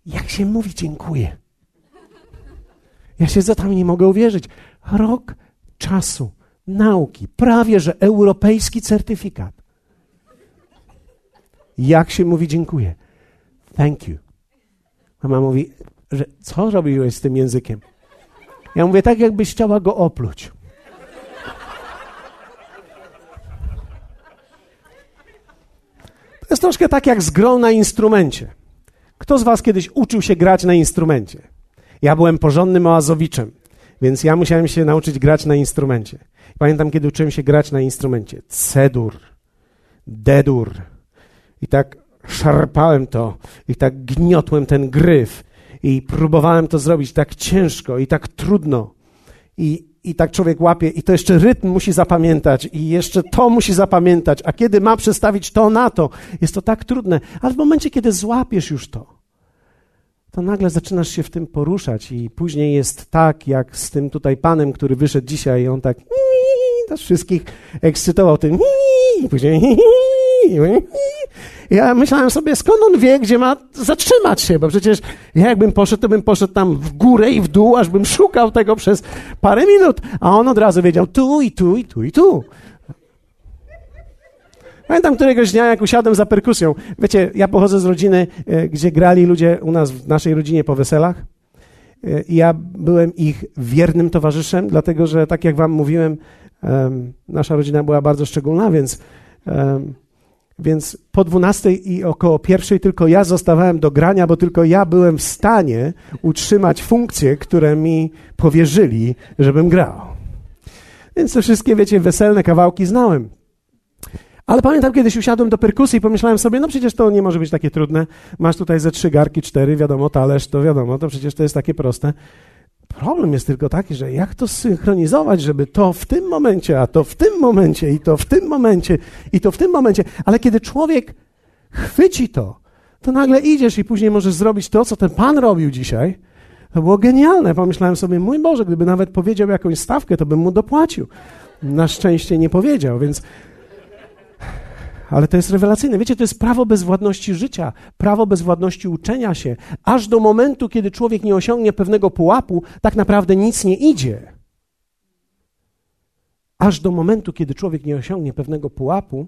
jak 0.07 0.29
się 0.29 0.47
mówi 0.47 0.75
dziękuję? 0.75 1.37
Ja 3.19 3.27
się 3.27 3.43
za 3.43 3.55
tam 3.55 3.75
nie 3.75 3.85
mogę 3.85 4.09
uwierzyć. 4.09 4.45
Rok 4.93 5.35
czasu 5.79 6.31
nauki, 6.67 7.29
prawie 7.29 7.81
że 7.81 8.01
europejski 8.01 8.81
certyfikat. 8.81 9.55
Jak 11.79 12.11
się 12.11 12.25
mówi 12.25 12.49
dziękuję? 12.49 12.95
Thank 13.77 14.09
you. 14.09 14.19
Mama 15.23 15.41
mówi, 15.41 15.71
że 16.13 16.25
co 16.43 16.71
robiłeś 16.71 17.15
z 17.15 17.21
tym 17.21 17.37
językiem? 17.37 17.81
Ja 18.77 18.87
mówię, 18.87 19.03
tak 19.03 19.19
jakbyś 19.19 19.51
chciała 19.51 19.81
go 19.81 19.97
opluć. 19.97 20.53
To 26.41 26.55
jest 26.55 26.63
troszkę 26.63 26.89
tak 26.89 27.07
jak 27.07 27.23
z 27.23 27.31
grą 27.31 27.59
na 27.59 27.71
instrumencie. 27.71 28.55
Kto 29.19 29.39
z 29.39 29.43
was 29.43 29.63
kiedyś 29.63 29.91
uczył 29.95 30.23
się 30.23 30.37
grać 30.37 30.65
na 30.65 30.75
instrumencie? 30.75 31.43
Ja 32.03 32.17
byłem 32.17 32.39
porządnym 32.39 32.87
oazowiczem, 32.87 33.51
więc 34.03 34.25
ja 34.25 34.37
musiałem 34.37 34.69
się 34.69 34.85
nauczyć 34.85 35.19
grać 35.19 35.47
na 35.47 35.55
instrumencie. 35.55 36.19
Pamiętam, 36.59 36.91
kiedy 36.91 37.09
uczyłem 37.09 37.31
się 37.31 37.43
grać 37.43 37.73
na 37.73 37.81
instrumencie. 37.81 38.43
Cedur, 38.49 39.17
dedur. 40.07 40.73
I 41.63 41.67
tak 41.67 41.97
szarpałem 42.29 43.07
to, 43.07 43.37
i 43.69 43.75
tak 43.75 44.05
gniotłem 44.05 44.67
ten 44.67 44.91
gryf, 44.91 45.45
i 45.83 46.03
próbowałem 46.03 46.69
to 46.69 46.79
zrobić 46.79 47.13
tak 47.13 47.35
ciężko 47.35 47.99
i 47.99 48.07
tak 48.07 48.29
trudno. 48.29 48.95
I, 49.57 49.87
I 50.05 50.15
tak 50.15 50.31
człowiek 50.31 50.61
łapie, 50.61 50.89
i 50.89 51.03
to 51.03 51.13
jeszcze 51.13 51.39
rytm 51.39 51.69
musi 51.69 51.93
zapamiętać, 51.93 52.69
i 52.73 52.89
jeszcze 52.89 53.23
to 53.23 53.51
musi 53.51 53.75
zapamiętać, 53.75 54.43
a 54.45 54.53
kiedy 54.53 54.81
ma 54.81 54.97
przestawić 54.97 55.51
to 55.51 55.71
na 55.71 55.91
to, 55.91 56.11
jest 56.41 56.55
to 56.55 56.63
tak 56.63 56.85
trudne. 56.85 57.21
Ale 57.41 57.55
w 57.55 57.57
momencie, 57.57 57.91
kiedy 57.91 58.13
złapiesz 58.13 58.71
już 58.71 58.91
to, 58.91 59.07
to 60.31 60.43
nagle 60.43 60.71
zaczynasz 60.71 61.09
się 61.09 61.23
w 61.23 61.31
tym 61.31 61.47
poruszać, 61.47 62.13
i 62.13 62.31
później 62.31 62.75
jest 62.75 63.11
tak, 63.11 63.49
jak 63.49 63.77
z 63.77 63.91
tym 63.91 64.11
tutaj 64.11 64.37
panem, 64.37 64.73
który 64.73 64.97
wyszedł 64.97 65.27
dzisiaj, 65.27 65.63
i 65.63 65.69
on 65.69 65.81
tak 65.81 65.99
to 66.89 66.97
wszystkich 66.97 67.45
ekscytował 67.83 68.39
tym 68.39 68.59
i 69.25 69.29
później 69.29 69.77
ja 71.71 71.95
myślałem 71.95 72.31
sobie, 72.31 72.57
skąd 72.57 72.79
on 72.87 73.01
wie, 73.01 73.19
gdzie 73.19 73.39
ma 73.39 73.57
zatrzymać 73.73 74.41
się, 74.41 74.59
bo 74.59 74.69
przecież 74.69 74.99
ja 75.35 75.49
jakbym 75.49 75.73
poszedł, 75.73 76.03
to 76.03 76.09
bym 76.09 76.23
poszedł 76.23 76.53
tam 76.53 76.77
w 76.77 76.93
górę 76.93 77.31
i 77.31 77.41
w 77.41 77.49
dół, 77.49 77.77
aż 77.77 77.89
bym 77.89 78.05
szukał 78.05 78.51
tego 78.51 78.77
przez 78.77 79.03
parę 79.41 79.67
minut, 79.67 80.01
a 80.21 80.31
on 80.39 80.49
od 80.49 80.59
razu 80.59 80.83
wiedział 80.83 81.07
tu 81.07 81.41
i 81.41 81.53
tu 81.53 81.77
i 81.77 81.85
tu 81.85 82.03
i 82.03 82.13
tu. 82.13 82.45
Pamiętam 84.89 85.17
któregoś 85.17 85.53
dnia, 85.53 85.67
jak 85.67 85.83
usiadłem 85.83 86.15
za 86.15 86.27
perkusją. 86.27 86.75
Wiecie, 86.99 87.31
ja 87.35 87.49
pochodzę 87.49 87.81
z 87.81 87.85
rodziny, 87.85 88.27
e, 88.47 88.69
gdzie 88.69 88.93
grali 88.93 89.27
ludzie 89.27 89.59
u 89.63 89.73
nas, 89.73 89.91
w 89.91 90.09
naszej 90.09 90.35
rodzinie 90.35 90.65
po 90.65 90.75
weselach. 90.75 91.25
E, 92.05 92.23
I 92.23 92.35
ja 92.35 92.55
byłem 92.55 93.17
ich 93.17 93.45
wiernym 93.57 94.11
towarzyszem, 94.11 94.69
dlatego 94.69 95.07
że, 95.07 95.27
tak 95.27 95.45
jak 95.45 95.57
wam 95.57 95.71
mówiłem, 95.71 96.17
nasza 97.29 97.57
rodzina 97.57 97.85
była 97.85 98.03
bardzo 98.03 98.27
szczególna, 98.27 98.71
więc 98.71 98.99
więc 100.61 100.99
po 101.13 101.25
dwunastej 101.25 101.93
i 101.93 102.05
około 102.05 102.39
pierwszej 102.39 102.81
tylko 102.81 103.09
ja 103.09 103.25
zostawałem 103.25 103.81
do 103.81 103.91
grania, 103.91 104.27
bo 104.27 104.37
tylko 104.37 104.65
ja 104.65 104.87
byłem 104.87 105.19
w 105.19 105.23
stanie 105.23 105.93
utrzymać 106.23 106.83
funkcje, 106.83 107.37
które 107.37 107.77
mi 107.77 108.13
powierzyli, 108.37 109.15
żebym 109.39 109.69
grał. 109.69 109.93
Więc 111.17 111.33
te 111.33 111.43
wszystkie, 111.43 111.77
wiecie, 111.77 112.01
weselne 112.01 112.43
kawałki 112.43 112.87
znałem. 112.87 113.29
Ale 114.47 114.63
pamiętam, 114.63 114.93
kiedyś 114.93 115.17
usiadłem 115.17 115.49
do 115.49 115.59
perkusji 115.59 115.97
i 115.97 116.01
pomyślałem 116.01 116.39
sobie, 116.39 116.61
no 116.61 116.69
przecież 116.69 116.95
to 116.95 117.11
nie 117.11 117.23
może 117.23 117.39
być 117.39 117.51
takie 117.51 117.71
trudne. 117.71 118.07
Masz 118.39 118.57
tutaj 118.57 118.81
ze 118.81 118.91
trzy 118.91 119.11
garki, 119.11 119.43
cztery, 119.43 119.77
wiadomo, 119.77 120.11
talerz, 120.11 120.49
to 120.49 120.63
wiadomo, 120.63 120.99
to 120.99 121.09
przecież 121.09 121.35
to 121.35 121.43
jest 121.43 121.55
takie 121.55 121.75
proste. 121.75 122.13
Problem 122.99 123.33
jest 123.33 123.47
tylko 123.47 123.69
taki, 123.69 123.95
że 123.95 124.13
jak 124.13 124.35
to 124.35 124.49
synchronizować, 124.49 125.41
żeby 125.41 125.67
to 125.67 125.93
w 125.93 126.07
tym 126.07 126.29
momencie, 126.29 126.81
a 126.81 126.87
to 126.87 127.05
w 127.05 127.15
tym 127.15 127.41
momencie, 127.41 127.91
i 127.91 128.01
to 128.01 128.17
w 128.17 128.25
tym 128.25 128.49
momencie, 128.49 128.99
i 129.33 129.41
to 129.41 129.51
w 129.51 129.57
tym 129.57 129.71
momencie. 129.71 130.05
Ale 130.25 130.39
kiedy 130.39 130.61
człowiek 130.61 131.15
chwyci 131.71 132.29
to, 132.29 132.61
to 133.01 133.13
nagle 133.13 133.41
idziesz 133.41 133.79
i 133.79 133.85
później 133.85 134.11
możesz 134.11 134.35
zrobić 134.35 134.69
to, 134.69 134.85
co 134.85 134.97
ten 134.97 135.11
Pan 135.11 135.39
robił 135.39 135.71
dzisiaj. 135.71 136.19
To 136.75 136.83
było 136.83 136.99
genialne. 136.99 137.55
Pomyślałem 137.55 137.97
sobie, 137.97 138.21
mój 138.21 138.39
Boże, 138.39 138.65
gdyby 138.65 138.87
nawet 138.87 139.11
powiedział 139.11 139.49
jakąś 139.49 139.79
stawkę, 139.79 140.17
to 140.17 140.27
bym 140.27 140.39
mu 140.39 140.53
dopłacił. 140.53 141.07
Na 141.63 141.89
szczęście 141.89 142.39
nie 142.39 142.51
powiedział, 142.51 142.99
więc 142.99 143.23
ale 145.11 145.29
to 145.29 145.37
jest 145.37 145.51
rewelacyjne. 145.51 145.99
Wiecie, 145.99 146.17
to 146.17 146.23
jest 146.23 146.39
prawo 146.39 146.67
bezwładności 146.67 147.35
życia, 147.35 147.73
prawo 147.97 148.27
bezwładności 148.27 148.89
uczenia 148.89 149.35
się. 149.35 149.57
Aż 149.85 150.09
do 150.09 150.21
momentu, 150.21 150.69
kiedy 150.69 150.91
człowiek 150.91 151.23
nie 151.23 151.35
osiągnie 151.35 151.73
pewnego 151.73 152.11
pułapu, 152.11 152.63
tak 152.81 152.97
naprawdę 152.97 153.37
nic 153.37 153.65
nie 153.65 153.77
idzie. 153.77 154.33
Aż 156.59 156.81
do 156.81 156.91
momentu, 156.91 157.33
kiedy 157.33 157.55
człowiek 157.55 157.87
nie 157.87 157.97
osiągnie 157.97 158.33
pewnego 158.33 158.71
pułapu, 158.71 159.27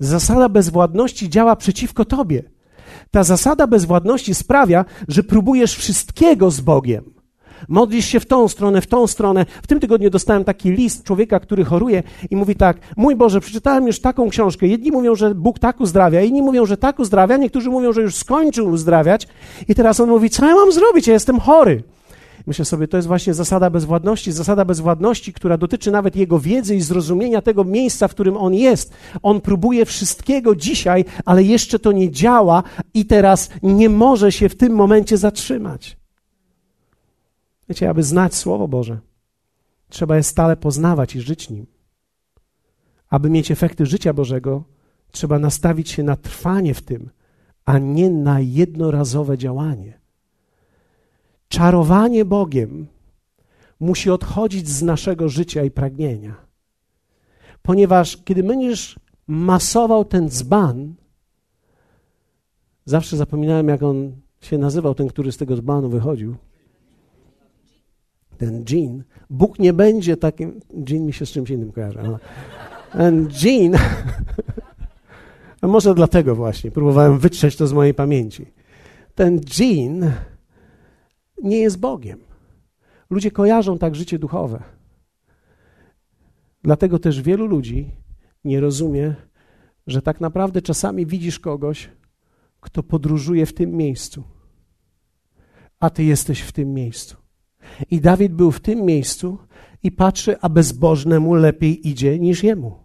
zasada 0.00 0.48
bezwładności 0.48 1.30
działa 1.30 1.56
przeciwko 1.56 2.04
tobie. 2.04 2.42
Ta 3.10 3.24
zasada 3.24 3.66
bezwładności 3.66 4.34
sprawia, 4.34 4.84
że 5.08 5.22
próbujesz 5.22 5.74
wszystkiego 5.74 6.50
z 6.50 6.60
Bogiem. 6.60 7.17
Modlisz 7.68 8.06
się 8.06 8.20
w 8.20 8.26
tą 8.26 8.48
stronę, 8.48 8.80
w 8.80 8.86
tą 8.86 9.06
stronę. 9.06 9.46
W 9.62 9.66
tym 9.66 9.80
tygodniu 9.80 10.10
dostałem 10.10 10.44
taki 10.44 10.70
list 10.70 11.04
człowieka, 11.04 11.40
który 11.40 11.64
choruje 11.64 12.02
i 12.30 12.36
mówi 12.36 12.56
tak: 12.56 12.76
Mój 12.96 13.16
Boże, 13.16 13.40
przeczytałem 13.40 13.86
już 13.86 14.00
taką 14.00 14.28
książkę. 14.28 14.66
Jedni 14.66 14.92
mówią, 14.92 15.14
że 15.14 15.34
Bóg 15.34 15.58
tak 15.58 15.80
uzdrawia, 15.80 16.22
inni 16.22 16.42
mówią, 16.42 16.66
że 16.66 16.76
tak 16.76 16.98
uzdrawia, 16.98 17.36
niektórzy 17.36 17.70
mówią, 17.70 17.92
że 17.92 18.02
już 18.02 18.14
skończył 18.14 18.68
uzdrawiać. 18.68 19.28
I 19.68 19.74
teraz 19.74 20.00
on 20.00 20.08
mówi: 20.08 20.30
Co 20.30 20.46
ja 20.46 20.54
mam 20.54 20.72
zrobić? 20.72 21.06
Ja 21.06 21.12
jestem 21.12 21.40
chory. 21.40 21.82
Myślę 22.48 22.64
sobie, 22.64 22.88
to 22.88 22.96
jest 22.96 23.08
właśnie 23.08 23.34
zasada 23.34 23.70
bezwładności, 23.70 24.32
zasada 24.32 24.64
bezwładności, 24.64 25.32
która 25.32 25.58
dotyczy 25.58 25.90
nawet 25.90 26.16
jego 26.16 26.38
wiedzy 26.38 26.76
i 26.76 26.80
zrozumienia 26.80 27.42
tego 27.42 27.64
miejsca, 27.64 28.08
w 28.08 28.10
którym 28.10 28.36
on 28.36 28.54
jest. 28.54 28.92
On 29.22 29.40
próbuje 29.40 29.84
wszystkiego 29.84 30.56
dzisiaj, 30.56 31.04
ale 31.24 31.42
jeszcze 31.42 31.78
to 31.78 31.92
nie 31.92 32.10
działa 32.10 32.62
i 32.94 33.06
teraz 33.06 33.50
nie 33.62 33.88
może 33.88 34.32
się 34.32 34.48
w 34.48 34.56
tym 34.56 34.72
momencie 34.72 35.16
zatrzymać. 35.16 35.97
Wiecie, 37.68 37.90
aby 37.90 38.02
znać 38.02 38.34
Słowo 38.34 38.68
Boże, 38.68 38.98
trzeba 39.88 40.16
je 40.16 40.22
stale 40.22 40.56
poznawać 40.56 41.16
i 41.16 41.20
żyć 41.20 41.50
nim. 41.50 41.66
Aby 43.08 43.30
mieć 43.30 43.50
efekty 43.50 43.86
życia 43.86 44.12
Bożego, 44.12 44.64
trzeba 45.10 45.38
nastawić 45.38 45.90
się 45.90 46.02
na 46.02 46.16
trwanie 46.16 46.74
w 46.74 46.82
tym, 46.82 47.10
a 47.64 47.78
nie 47.78 48.10
na 48.10 48.40
jednorazowe 48.40 49.38
działanie. 49.38 50.00
Czarowanie 51.48 52.24
Bogiem 52.24 52.86
musi 53.80 54.10
odchodzić 54.10 54.68
z 54.68 54.82
naszego 54.82 55.28
życia 55.28 55.64
i 55.64 55.70
pragnienia. 55.70 56.34
Ponieważ 57.62 58.16
kiedy 58.24 58.42
będziesz 58.42 59.00
masował 59.26 60.04
ten 60.04 60.28
dzban, 60.28 60.94
zawsze 62.84 63.16
zapominałem, 63.16 63.68
jak 63.68 63.82
on 63.82 64.12
się 64.40 64.58
nazywał, 64.58 64.94
ten, 64.94 65.08
który 65.08 65.32
z 65.32 65.36
tego 65.36 65.56
dzbanu 65.56 65.88
wychodził 65.88 66.36
ten 68.38 68.64
dżin, 68.64 69.04
Bóg 69.30 69.58
nie 69.58 69.72
będzie 69.72 70.16
takim, 70.16 70.60
dżin 70.84 71.06
mi 71.06 71.12
się 71.12 71.26
z 71.26 71.30
czymś 71.30 71.50
innym 71.50 71.72
kojarzy, 71.72 72.00
ale 72.00 72.18
ten 72.92 73.28
dżin, 73.28 73.76
A 75.60 75.66
może 75.66 75.94
dlatego 75.94 76.34
właśnie 76.34 76.70
próbowałem 76.70 77.18
wytrzeć 77.18 77.56
to 77.56 77.66
z 77.66 77.72
mojej 77.72 77.94
pamięci. 77.94 78.46
Ten 79.14 79.40
dżin 79.40 80.12
nie 81.42 81.58
jest 81.58 81.80
Bogiem. 81.80 82.18
Ludzie 83.10 83.30
kojarzą 83.30 83.78
tak 83.78 83.94
życie 83.94 84.18
duchowe. 84.18 84.62
Dlatego 86.62 86.98
też 86.98 87.22
wielu 87.22 87.46
ludzi 87.46 87.90
nie 88.44 88.60
rozumie, 88.60 89.14
że 89.86 90.02
tak 90.02 90.20
naprawdę 90.20 90.62
czasami 90.62 91.06
widzisz 91.06 91.38
kogoś, 91.38 91.90
kto 92.60 92.82
podróżuje 92.82 93.46
w 93.46 93.54
tym 93.54 93.72
miejscu, 93.72 94.24
a 95.80 95.90
ty 95.90 96.04
jesteś 96.04 96.40
w 96.40 96.52
tym 96.52 96.74
miejscu. 96.74 97.16
I 97.90 98.00
Dawid 98.00 98.32
był 98.32 98.50
w 98.52 98.60
tym 98.60 98.84
miejscu 98.84 99.38
i 99.82 99.92
patrzy, 99.92 100.40
a 100.40 100.48
bezbożnemu 100.48 101.34
lepiej 101.34 101.88
idzie 101.88 102.18
niż 102.18 102.42
jemu. 102.42 102.76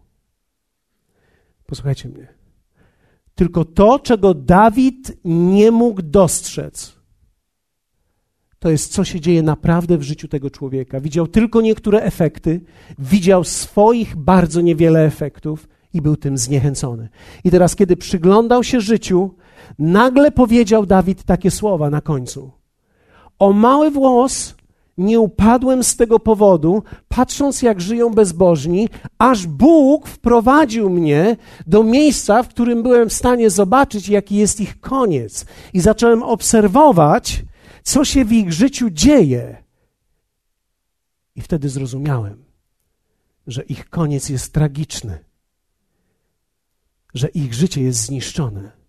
Posłuchajcie 1.65 2.09
mnie. 2.09 2.27
Tylko 3.35 3.65
to, 3.65 3.99
czego 3.99 4.33
Dawid 4.33 5.17
nie 5.25 5.71
mógł 5.71 6.01
dostrzec, 6.01 7.03
to 8.59 8.69
jest, 8.69 8.93
co 8.93 9.03
się 9.03 9.21
dzieje 9.21 9.43
naprawdę 9.43 9.97
w 9.97 10.03
życiu 10.03 10.27
tego 10.27 10.49
człowieka. 10.49 10.99
Widział 10.99 11.27
tylko 11.27 11.61
niektóre 11.61 12.01
efekty, 12.01 12.61
widział 12.99 13.43
swoich 13.43 14.15
bardzo 14.15 14.61
niewiele 14.61 15.05
efektów 15.05 15.67
i 15.93 16.01
był 16.01 16.15
tym 16.15 16.37
zniechęcony. 16.37 17.09
I 17.43 17.51
teraz, 17.51 17.75
kiedy 17.75 17.97
przyglądał 17.97 18.63
się 18.63 18.81
życiu, 18.81 19.35
nagle 19.79 20.31
powiedział 20.31 20.85
Dawid 20.85 21.23
takie 21.23 21.51
słowa 21.51 21.89
na 21.89 22.01
końcu. 22.01 22.51
O 23.39 23.53
mały 23.53 23.91
włos 23.91 24.55
nie 24.97 25.19
upadłem 25.19 25.83
z 25.83 25.95
tego 25.95 26.19
powodu, 26.19 26.83
patrząc 27.07 27.61
jak 27.61 27.81
żyją 27.81 28.09
bezbożni, 28.09 28.89
aż 29.17 29.47
Bóg 29.47 30.07
wprowadził 30.07 30.89
mnie 30.89 31.37
do 31.67 31.83
miejsca, 31.83 32.43
w 32.43 32.47
którym 32.47 32.83
byłem 32.83 33.09
w 33.09 33.13
stanie 33.13 33.49
zobaczyć, 33.49 34.09
jaki 34.09 34.35
jest 34.35 34.61
ich 34.61 34.79
koniec. 34.79 35.45
I 35.73 35.79
zacząłem 35.79 36.23
obserwować, 36.23 37.43
co 37.83 38.05
się 38.05 38.25
w 38.25 38.31
ich 38.31 38.53
życiu 38.53 38.89
dzieje. 38.89 39.63
I 41.35 41.41
wtedy 41.41 41.69
zrozumiałem, 41.69 42.43
że 43.47 43.63
ich 43.63 43.89
koniec 43.89 44.29
jest 44.29 44.53
tragiczny, 44.53 45.19
że 47.13 47.27
ich 47.27 47.53
życie 47.53 47.81
jest 47.81 47.99
zniszczone. 47.99 48.82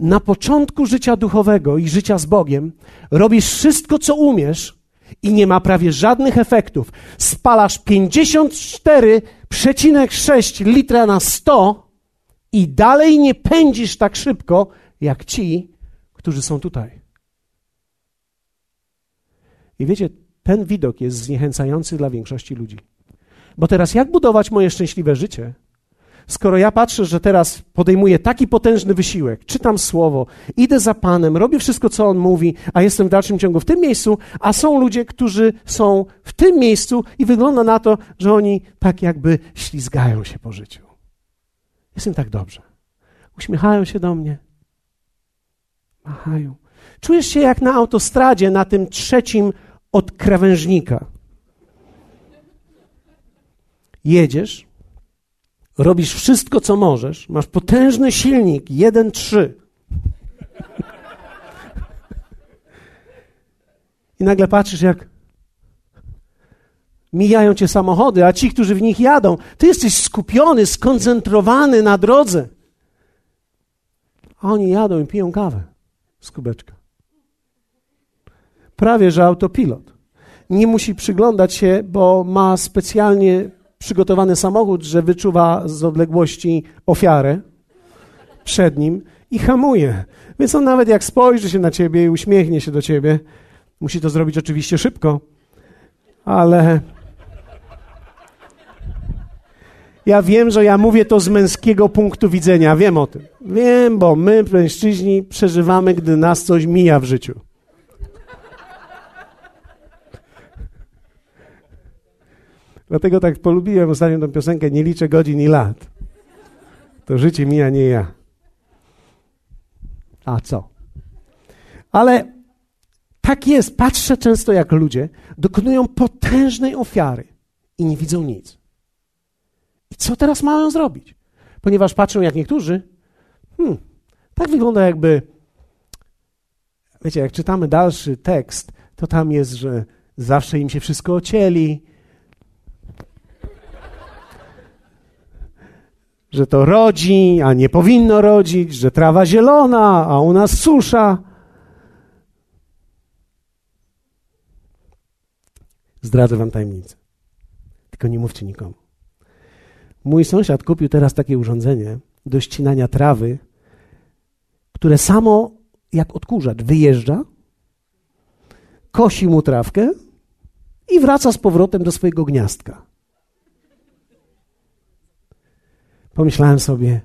Na 0.00 0.20
początku 0.20 0.86
życia 0.86 1.16
duchowego 1.16 1.78
i 1.78 1.88
życia 1.88 2.18
z 2.18 2.26
Bogiem 2.26 2.72
robisz 3.10 3.46
wszystko, 3.46 3.98
co 3.98 4.14
umiesz, 4.14 4.80
i 5.22 5.32
nie 5.32 5.46
ma 5.46 5.60
prawie 5.60 5.92
żadnych 5.92 6.38
efektów. 6.38 6.92
Spalasz 7.18 7.80
54,6 7.80 10.66
litra 10.66 11.06
na 11.06 11.20
100 11.20 11.90
i 12.52 12.68
dalej 12.68 13.18
nie 13.18 13.34
pędzisz 13.34 13.96
tak 13.96 14.16
szybko 14.16 14.68
jak 15.00 15.24
ci, 15.24 15.70
którzy 16.12 16.42
są 16.42 16.60
tutaj. 16.60 17.00
I 19.78 19.86
wiecie, 19.86 20.08
ten 20.42 20.64
widok 20.64 21.00
jest 21.00 21.16
zniechęcający 21.16 21.96
dla 21.96 22.10
większości 22.10 22.54
ludzi. 22.54 22.78
Bo 23.58 23.68
teraz 23.68 23.94
jak 23.94 24.10
budować 24.10 24.50
moje 24.50 24.70
szczęśliwe 24.70 25.16
życie, 25.16 25.54
skoro 26.30 26.58
ja 26.58 26.72
patrzę, 26.72 27.04
że 27.04 27.20
teraz 27.20 27.62
podejmuję 27.72 28.18
taki 28.18 28.48
potężny 28.48 28.94
wysiłek, 28.94 29.44
czytam 29.44 29.78
słowo, 29.78 30.26
idę 30.56 30.80
za 30.80 30.94
Panem, 30.94 31.36
robię 31.36 31.58
wszystko, 31.58 31.88
co 31.88 32.06
On 32.06 32.18
mówi, 32.18 32.54
a 32.74 32.82
jestem 32.82 33.06
w 33.06 33.10
dalszym 33.10 33.38
ciągu 33.38 33.60
w 33.60 33.64
tym 33.64 33.80
miejscu, 33.80 34.18
a 34.40 34.52
są 34.52 34.80
ludzie, 34.80 35.04
którzy 35.04 35.52
są 35.64 36.04
w 36.24 36.32
tym 36.32 36.58
miejscu 36.58 37.04
i 37.18 37.26
wygląda 37.26 37.64
na 37.64 37.78
to, 37.78 37.98
że 38.18 38.32
oni 38.34 38.62
tak 38.78 39.02
jakby 39.02 39.38
ślizgają 39.54 40.24
się 40.24 40.38
po 40.38 40.52
życiu. 40.52 40.82
Jestem 41.96 42.14
tak 42.14 42.30
dobrze. 42.30 42.62
Uśmiechają 43.38 43.84
się 43.84 44.00
do 44.00 44.14
mnie, 44.14 44.38
machają. 46.04 46.54
Czujesz 47.00 47.26
się 47.26 47.40
jak 47.40 47.62
na 47.62 47.74
autostradzie, 47.74 48.50
na 48.50 48.64
tym 48.64 48.86
trzecim 48.86 49.52
od 49.92 50.12
krawężnika. 50.12 51.04
Jedziesz, 54.04 54.69
robisz 55.82 56.14
wszystko, 56.14 56.60
co 56.60 56.76
możesz, 56.76 57.28
masz 57.28 57.46
potężny 57.46 58.12
silnik 58.12 58.64
1.3. 58.64 59.48
I 64.20 64.24
nagle 64.24 64.48
patrzysz, 64.48 64.82
jak 64.82 65.08
mijają 67.12 67.54
cię 67.54 67.68
samochody, 67.68 68.26
a 68.26 68.32
ci, 68.32 68.50
którzy 68.50 68.74
w 68.74 68.82
nich 68.82 69.00
jadą, 69.00 69.36
ty 69.58 69.66
jesteś 69.66 69.94
skupiony, 70.02 70.66
skoncentrowany 70.66 71.82
na 71.82 71.98
drodze. 71.98 72.48
A 74.40 74.52
oni 74.52 74.70
jadą 74.70 75.00
i 75.00 75.06
piją 75.06 75.32
kawę 75.32 75.62
z 76.20 76.30
kubeczka 76.30 76.80
prawie 78.80 79.10
że 79.10 79.24
autopilot. 79.24 79.92
Nie 80.50 80.66
musi 80.66 80.94
przyglądać 80.94 81.54
się, 81.54 81.82
bo 81.84 82.24
ma 82.24 82.56
specjalnie 82.56 83.50
przygotowany 83.80 84.36
samochód, 84.36 84.82
że 84.82 85.02
wyczuwa 85.02 85.62
z 85.64 85.84
odległości 85.84 86.64
ofiarę 86.86 87.38
przed 88.44 88.78
nim 88.78 89.02
i 89.30 89.38
hamuje. 89.38 90.04
Więc 90.38 90.54
on 90.54 90.64
nawet 90.64 90.88
jak 90.88 91.04
spojrzy 91.04 91.50
się 91.50 91.58
na 91.58 91.70
ciebie 91.70 92.04
i 92.04 92.08
uśmiechnie 92.08 92.60
się 92.60 92.70
do 92.70 92.82
ciebie, 92.82 93.18
musi 93.80 94.00
to 94.00 94.10
zrobić 94.10 94.38
oczywiście 94.38 94.78
szybko, 94.78 95.20
ale 96.24 96.80
ja 100.06 100.22
wiem, 100.22 100.50
że 100.50 100.64
ja 100.64 100.78
mówię 100.78 101.04
to 101.04 101.20
z 101.20 101.28
męskiego 101.28 101.88
punktu 101.88 102.30
widzenia, 102.30 102.76
wiem 102.76 102.98
o 102.98 103.06
tym. 103.06 103.22
Wiem, 103.40 103.98
bo 103.98 104.16
my, 104.16 104.44
mężczyźni, 104.52 105.22
przeżywamy, 105.22 105.94
gdy 105.94 106.16
nas 106.16 106.44
coś 106.44 106.66
mija 106.66 107.00
w 107.00 107.04
życiu. 107.04 107.40
Dlatego 112.90 113.20
tak 113.20 113.38
polubiłem 113.38 113.90
ostatnio 113.90 114.18
tę 114.18 114.28
piosenkę 114.28 114.70
Nie 114.70 114.82
liczę 114.82 115.08
godzin 115.08 115.40
i 115.40 115.46
lat. 115.46 115.90
To 117.04 117.18
życie 117.18 117.46
mija, 117.46 117.70
nie 117.70 117.84
ja. 117.84 118.12
A 120.24 120.40
co? 120.40 120.68
Ale 121.92 122.32
tak 123.20 123.46
jest. 123.46 123.76
Patrzę 123.76 124.16
często, 124.16 124.52
jak 124.52 124.72
ludzie 124.72 125.08
dokonują 125.38 125.88
potężnej 125.88 126.74
ofiary 126.74 127.24
i 127.78 127.84
nie 127.84 127.96
widzą 127.96 128.22
nic. 128.22 128.58
I 129.90 129.94
co 129.94 130.16
teraz 130.16 130.42
mają 130.42 130.70
zrobić? 130.70 131.14
Ponieważ 131.60 131.94
patrzą, 131.94 132.20
jak 132.20 132.34
niektórzy, 132.34 132.88
hmm, 133.56 133.78
tak 134.34 134.50
wygląda 134.50 134.86
jakby, 134.86 135.22
wiecie, 137.04 137.20
jak 137.20 137.32
czytamy 137.32 137.68
dalszy 137.68 138.16
tekst, 138.16 138.72
to 138.96 139.06
tam 139.06 139.32
jest, 139.32 139.52
że 139.52 139.84
zawsze 140.16 140.58
im 140.58 140.68
się 140.68 140.80
wszystko 140.80 141.14
ocieli, 141.14 141.89
że 146.30 146.46
to 146.46 146.64
rodzi, 146.64 147.40
a 147.44 147.52
nie 147.52 147.68
powinno 147.68 148.20
rodzić, 148.20 148.74
że 148.74 148.90
trawa 148.90 149.26
zielona, 149.26 150.06
a 150.06 150.20
u 150.20 150.32
nas 150.32 150.58
susza. 150.58 151.18
Zdradzę 156.02 156.36
wam 156.36 156.50
tajemnicę. 156.50 156.96
Tylko 157.90 158.08
nie 158.08 158.18
mówcie 158.18 158.46
nikomu. 158.46 158.74
Mój 160.04 160.24
sąsiad 160.24 160.62
kupił 160.62 160.88
teraz 160.88 161.14
takie 161.14 161.38
urządzenie 161.38 161.98
do 162.26 162.40
ścinania 162.40 162.88
trawy, 162.88 163.38
które 164.72 164.98
samo 164.98 165.50
jak 165.92 166.16
odkurzacz 166.16 166.62
wyjeżdża, 166.62 167.24
kosi 168.90 169.28
mu 169.28 169.42
trawkę 169.42 169.90
i 170.90 171.00
wraca 171.00 171.32
z 171.32 171.38
powrotem 171.38 171.82
do 171.82 171.92
swojego 171.92 172.24
gniazdka. 172.24 172.89
Pomyślałem 176.14 176.60
sobie, 176.60 177.00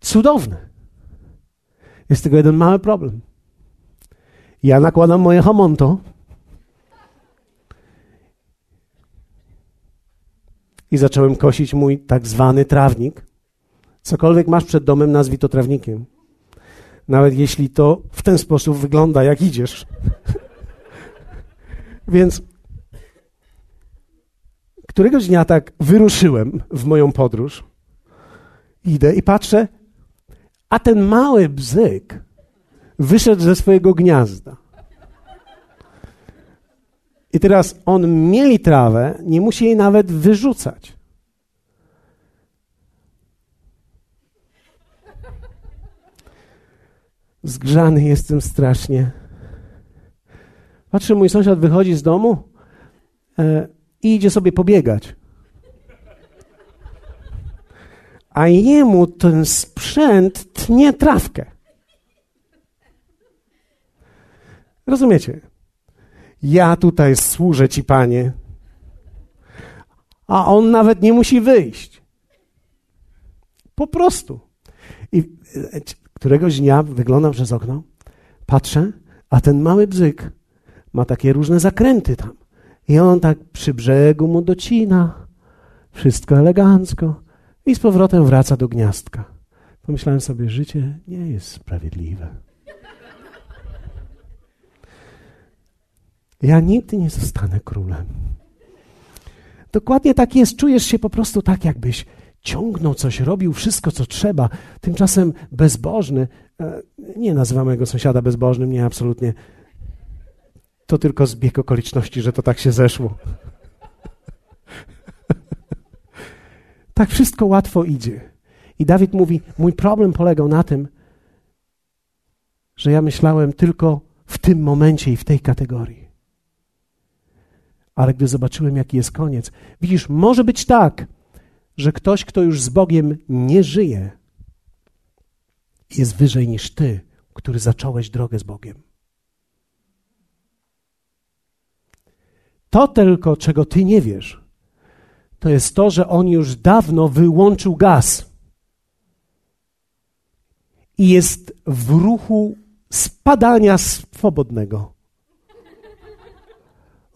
cudowne. 0.00 0.68
Jest 2.10 2.22
tylko 2.22 2.36
jeden 2.36 2.56
mały 2.56 2.78
problem. 2.78 3.20
Ja 4.62 4.80
nakładam 4.80 5.20
moje 5.20 5.42
homonto 5.42 5.98
i 10.90 10.96
zacząłem 10.96 11.36
kosić 11.36 11.74
mój 11.74 11.98
tak 11.98 12.26
zwany 12.26 12.64
trawnik. 12.64 13.26
Cokolwiek 14.02 14.48
masz 14.48 14.64
przed 14.64 14.84
domem, 14.84 15.12
nazwij 15.12 15.38
to 15.38 15.48
trawnikiem. 15.48 16.04
Nawet 17.08 17.34
jeśli 17.34 17.70
to 17.70 18.02
w 18.10 18.22
ten 18.22 18.38
sposób 18.38 18.76
wygląda, 18.76 19.24
jak 19.24 19.42
idziesz. 19.42 19.86
Więc 22.08 22.42
któregoś 24.88 25.28
dnia 25.28 25.44
tak 25.44 25.72
wyruszyłem 25.80 26.62
w 26.70 26.84
moją 26.84 27.12
podróż 27.12 27.71
Idę 28.84 29.14
i 29.14 29.22
patrzę, 29.22 29.68
a 30.68 30.78
ten 30.78 31.02
mały 31.02 31.48
bzyk 31.48 32.24
wyszedł 32.98 33.42
ze 33.42 33.56
swojego 33.56 33.94
gniazda. 33.94 34.56
I 37.32 37.40
teraz 37.40 37.80
on 37.86 38.30
mieli 38.30 38.60
trawę, 38.60 39.18
nie 39.22 39.40
musi 39.40 39.64
jej 39.64 39.76
nawet 39.76 40.12
wyrzucać. 40.12 40.96
Zgrzany 47.42 48.04
jestem 48.04 48.40
strasznie. 48.40 49.10
Patrzę, 50.90 51.14
mój 51.14 51.28
sąsiad 51.28 51.58
wychodzi 51.58 51.94
z 51.94 52.02
domu 52.02 52.48
e, 53.38 53.68
i 54.02 54.14
idzie 54.14 54.30
sobie 54.30 54.52
pobiegać. 54.52 55.16
A 58.34 58.48
jemu 58.48 59.06
ten 59.06 59.46
sprzęt 59.46 60.52
tnie 60.52 60.92
trawkę. 60.92 61.44
Rozumiecie? 64.86 65.40
Ja 66.42 66.76
tutaj 66.76 67.16
służę 67.16 67.68
ci, 67.68 67.84
panie, 67.84 68.32
a 70.26 70.46
on 70.46 70.70
nawet 70.70 71.02
nie 71.02 71.12
musi 71.12 71.40
wyjść. 71.40 72.02
Po 73.74 73.86
prostu. 73.86 74.40
I 75.12 75.18
e, 75.72 75.80
któregoś 76.14 76.60
dnia 76.60 76.82
wyglądam 76.82 77.32
przez 77.32 77.52
okno, 77.52 77.82
patrzę, 78.46 78.92
a 79.30 79.40
ten 79.40 79.60
mały 79.60 79.86
bzyk 79.86 80.32
ma 80.92 81.04
takie 81.04 81.32
różne 81.32 81.60
zakręty 81.60 82.16
tam. 82.16 82.32
I 82.88 82.98
on 82.98 83.20
tak 83.20 83.38
przy 83.52 83.74
brzegu 83.74 84.28
mu 84.28 84.42
docina, 84.42 85.26
wszystko 85.92 86.38
elegancko 86.38 87.22
i 87.66 87.74
z 87.74 87.78
powrotem 87.78 88.24
wraca 88.24 88.56
do 88.56 88.68
gniazdka. 88.68 89.24
Pomyślałem 89.82 90.20
sobie, 90.20 90.50
życie 90.50 90.98
nie 91.08 91.30
jest 91.30 91.46
sprawiedliwe. 91.46 92.36
Ja 96.42 96.60
nigdy 96.60 96.96
nie 96.96 97.10
zostanę 97.10 97.60
królem. 97.60 98.06
Dokładnie 99.72 100.14
tak 100.14 100.36
jest. 100.36 100.56
Czujesz 100.56 100.84
się 100.84 100.98
po 100.98 101.10
prostu 101.10 101.42
tak, 101.42 101.64
jakbyś 101.64 102.06
ciągnął 102.40 102.94
coś, 102.94 103.20
robił 103.20 103.52
wszystko, 103.52 103.92
co 103.92 104.06
trzeba. 104.06 104.48
Tymczasem 104.80 105.32
bezbożny, 105.52 106.28
e, 106.60 106.82
nie 107.16 107.34
nazywam 107.34 107.64
mojego 107.64 107.86
sąsiada 107.86 108.22
bezbożnym, 108.22 108.72
nie, 108.72 108.84
absolutnie. 108.84 109.34
To 110.86 110.98
tylko 110.98 111.26
zbieg 111.26 111.58
okoliczności, 111.58 112.22
że 112.22 112.32
to 112.32 112.42
tak 112.42 112.58
się 112.58 112.72
zeszło. 112.72 113.14
Tak 116.94 117.10
wszystko 117.10 117.46
łatwo 117.46 117.84
idzie. 117.84 118.32
I 118.78 118.86
Dawid 118.86 119.12
mówi: 119.12 119.40
Mój 119.58 119.72
problem 119.72 120.12
polegał 120.12 120.48
na 120.48 120.62
tym, 120.62 120.88
że 122.76 122.90
ja 122.90 123.02
myślałem 123.02 123.52
tylko 123.52 124.00
w 124.26 124.38
tym 124.38 124.62
momencie 124.62 125.12
i 125.12 125.16
w 125.16 125.24
tej 125.24 125.40
kategorii. 125.40 126.08
Ale 127.94 128.14
gdy 128.14 128.28
zobaczyłem, 128.28 128.76
jaki 128.76 128.96
jest 128.96 129.12
koniec, 129.12 129.52
widzisz, 129.80 130.08
może 130.08 130.44
być 130.44 130.66
tak, 130.66 131.06
że 131.76 131.92
ktoś, 131.92 132.24
kto 132.24 132.42
już 132.42 132.60
z 132.60 132.68
Bogiem 132.68 133.16
nie 133.28 133.64
żyje, 133.64 134.10
jest 135.90 136.16
wyżej 136.16 136.48
niż 136.48 136.74
ty, 136.74 137.00
który 137.34 137.58
zacząłeś 137.58 138.10
drogę 138.10 138.38
z 138.38 138.42
Bogiem. 138.42 138.82
To 142.70 142.88
tylko, 142.88 143.36
czego 143.36 143.64
ty 143.64 143.84
nie 143.84 144.00
wiesz, 144.00 144.41
to 145.42 145.48
jest 145.48 145.74
to, 145.74 145.90
że 145.90 146.08
on 146.08 146.28
już 146.28 146.56
dawno 146.56 147.08
wyłączył 147.08 147.76
gaz 147.76 148.30
i 150.98 151.08
jest 151.08 151.52
w 151.66 151.90
ruchu 151.90 152.56
spadania 152.90 153.78
swobodnego 153.78 154.92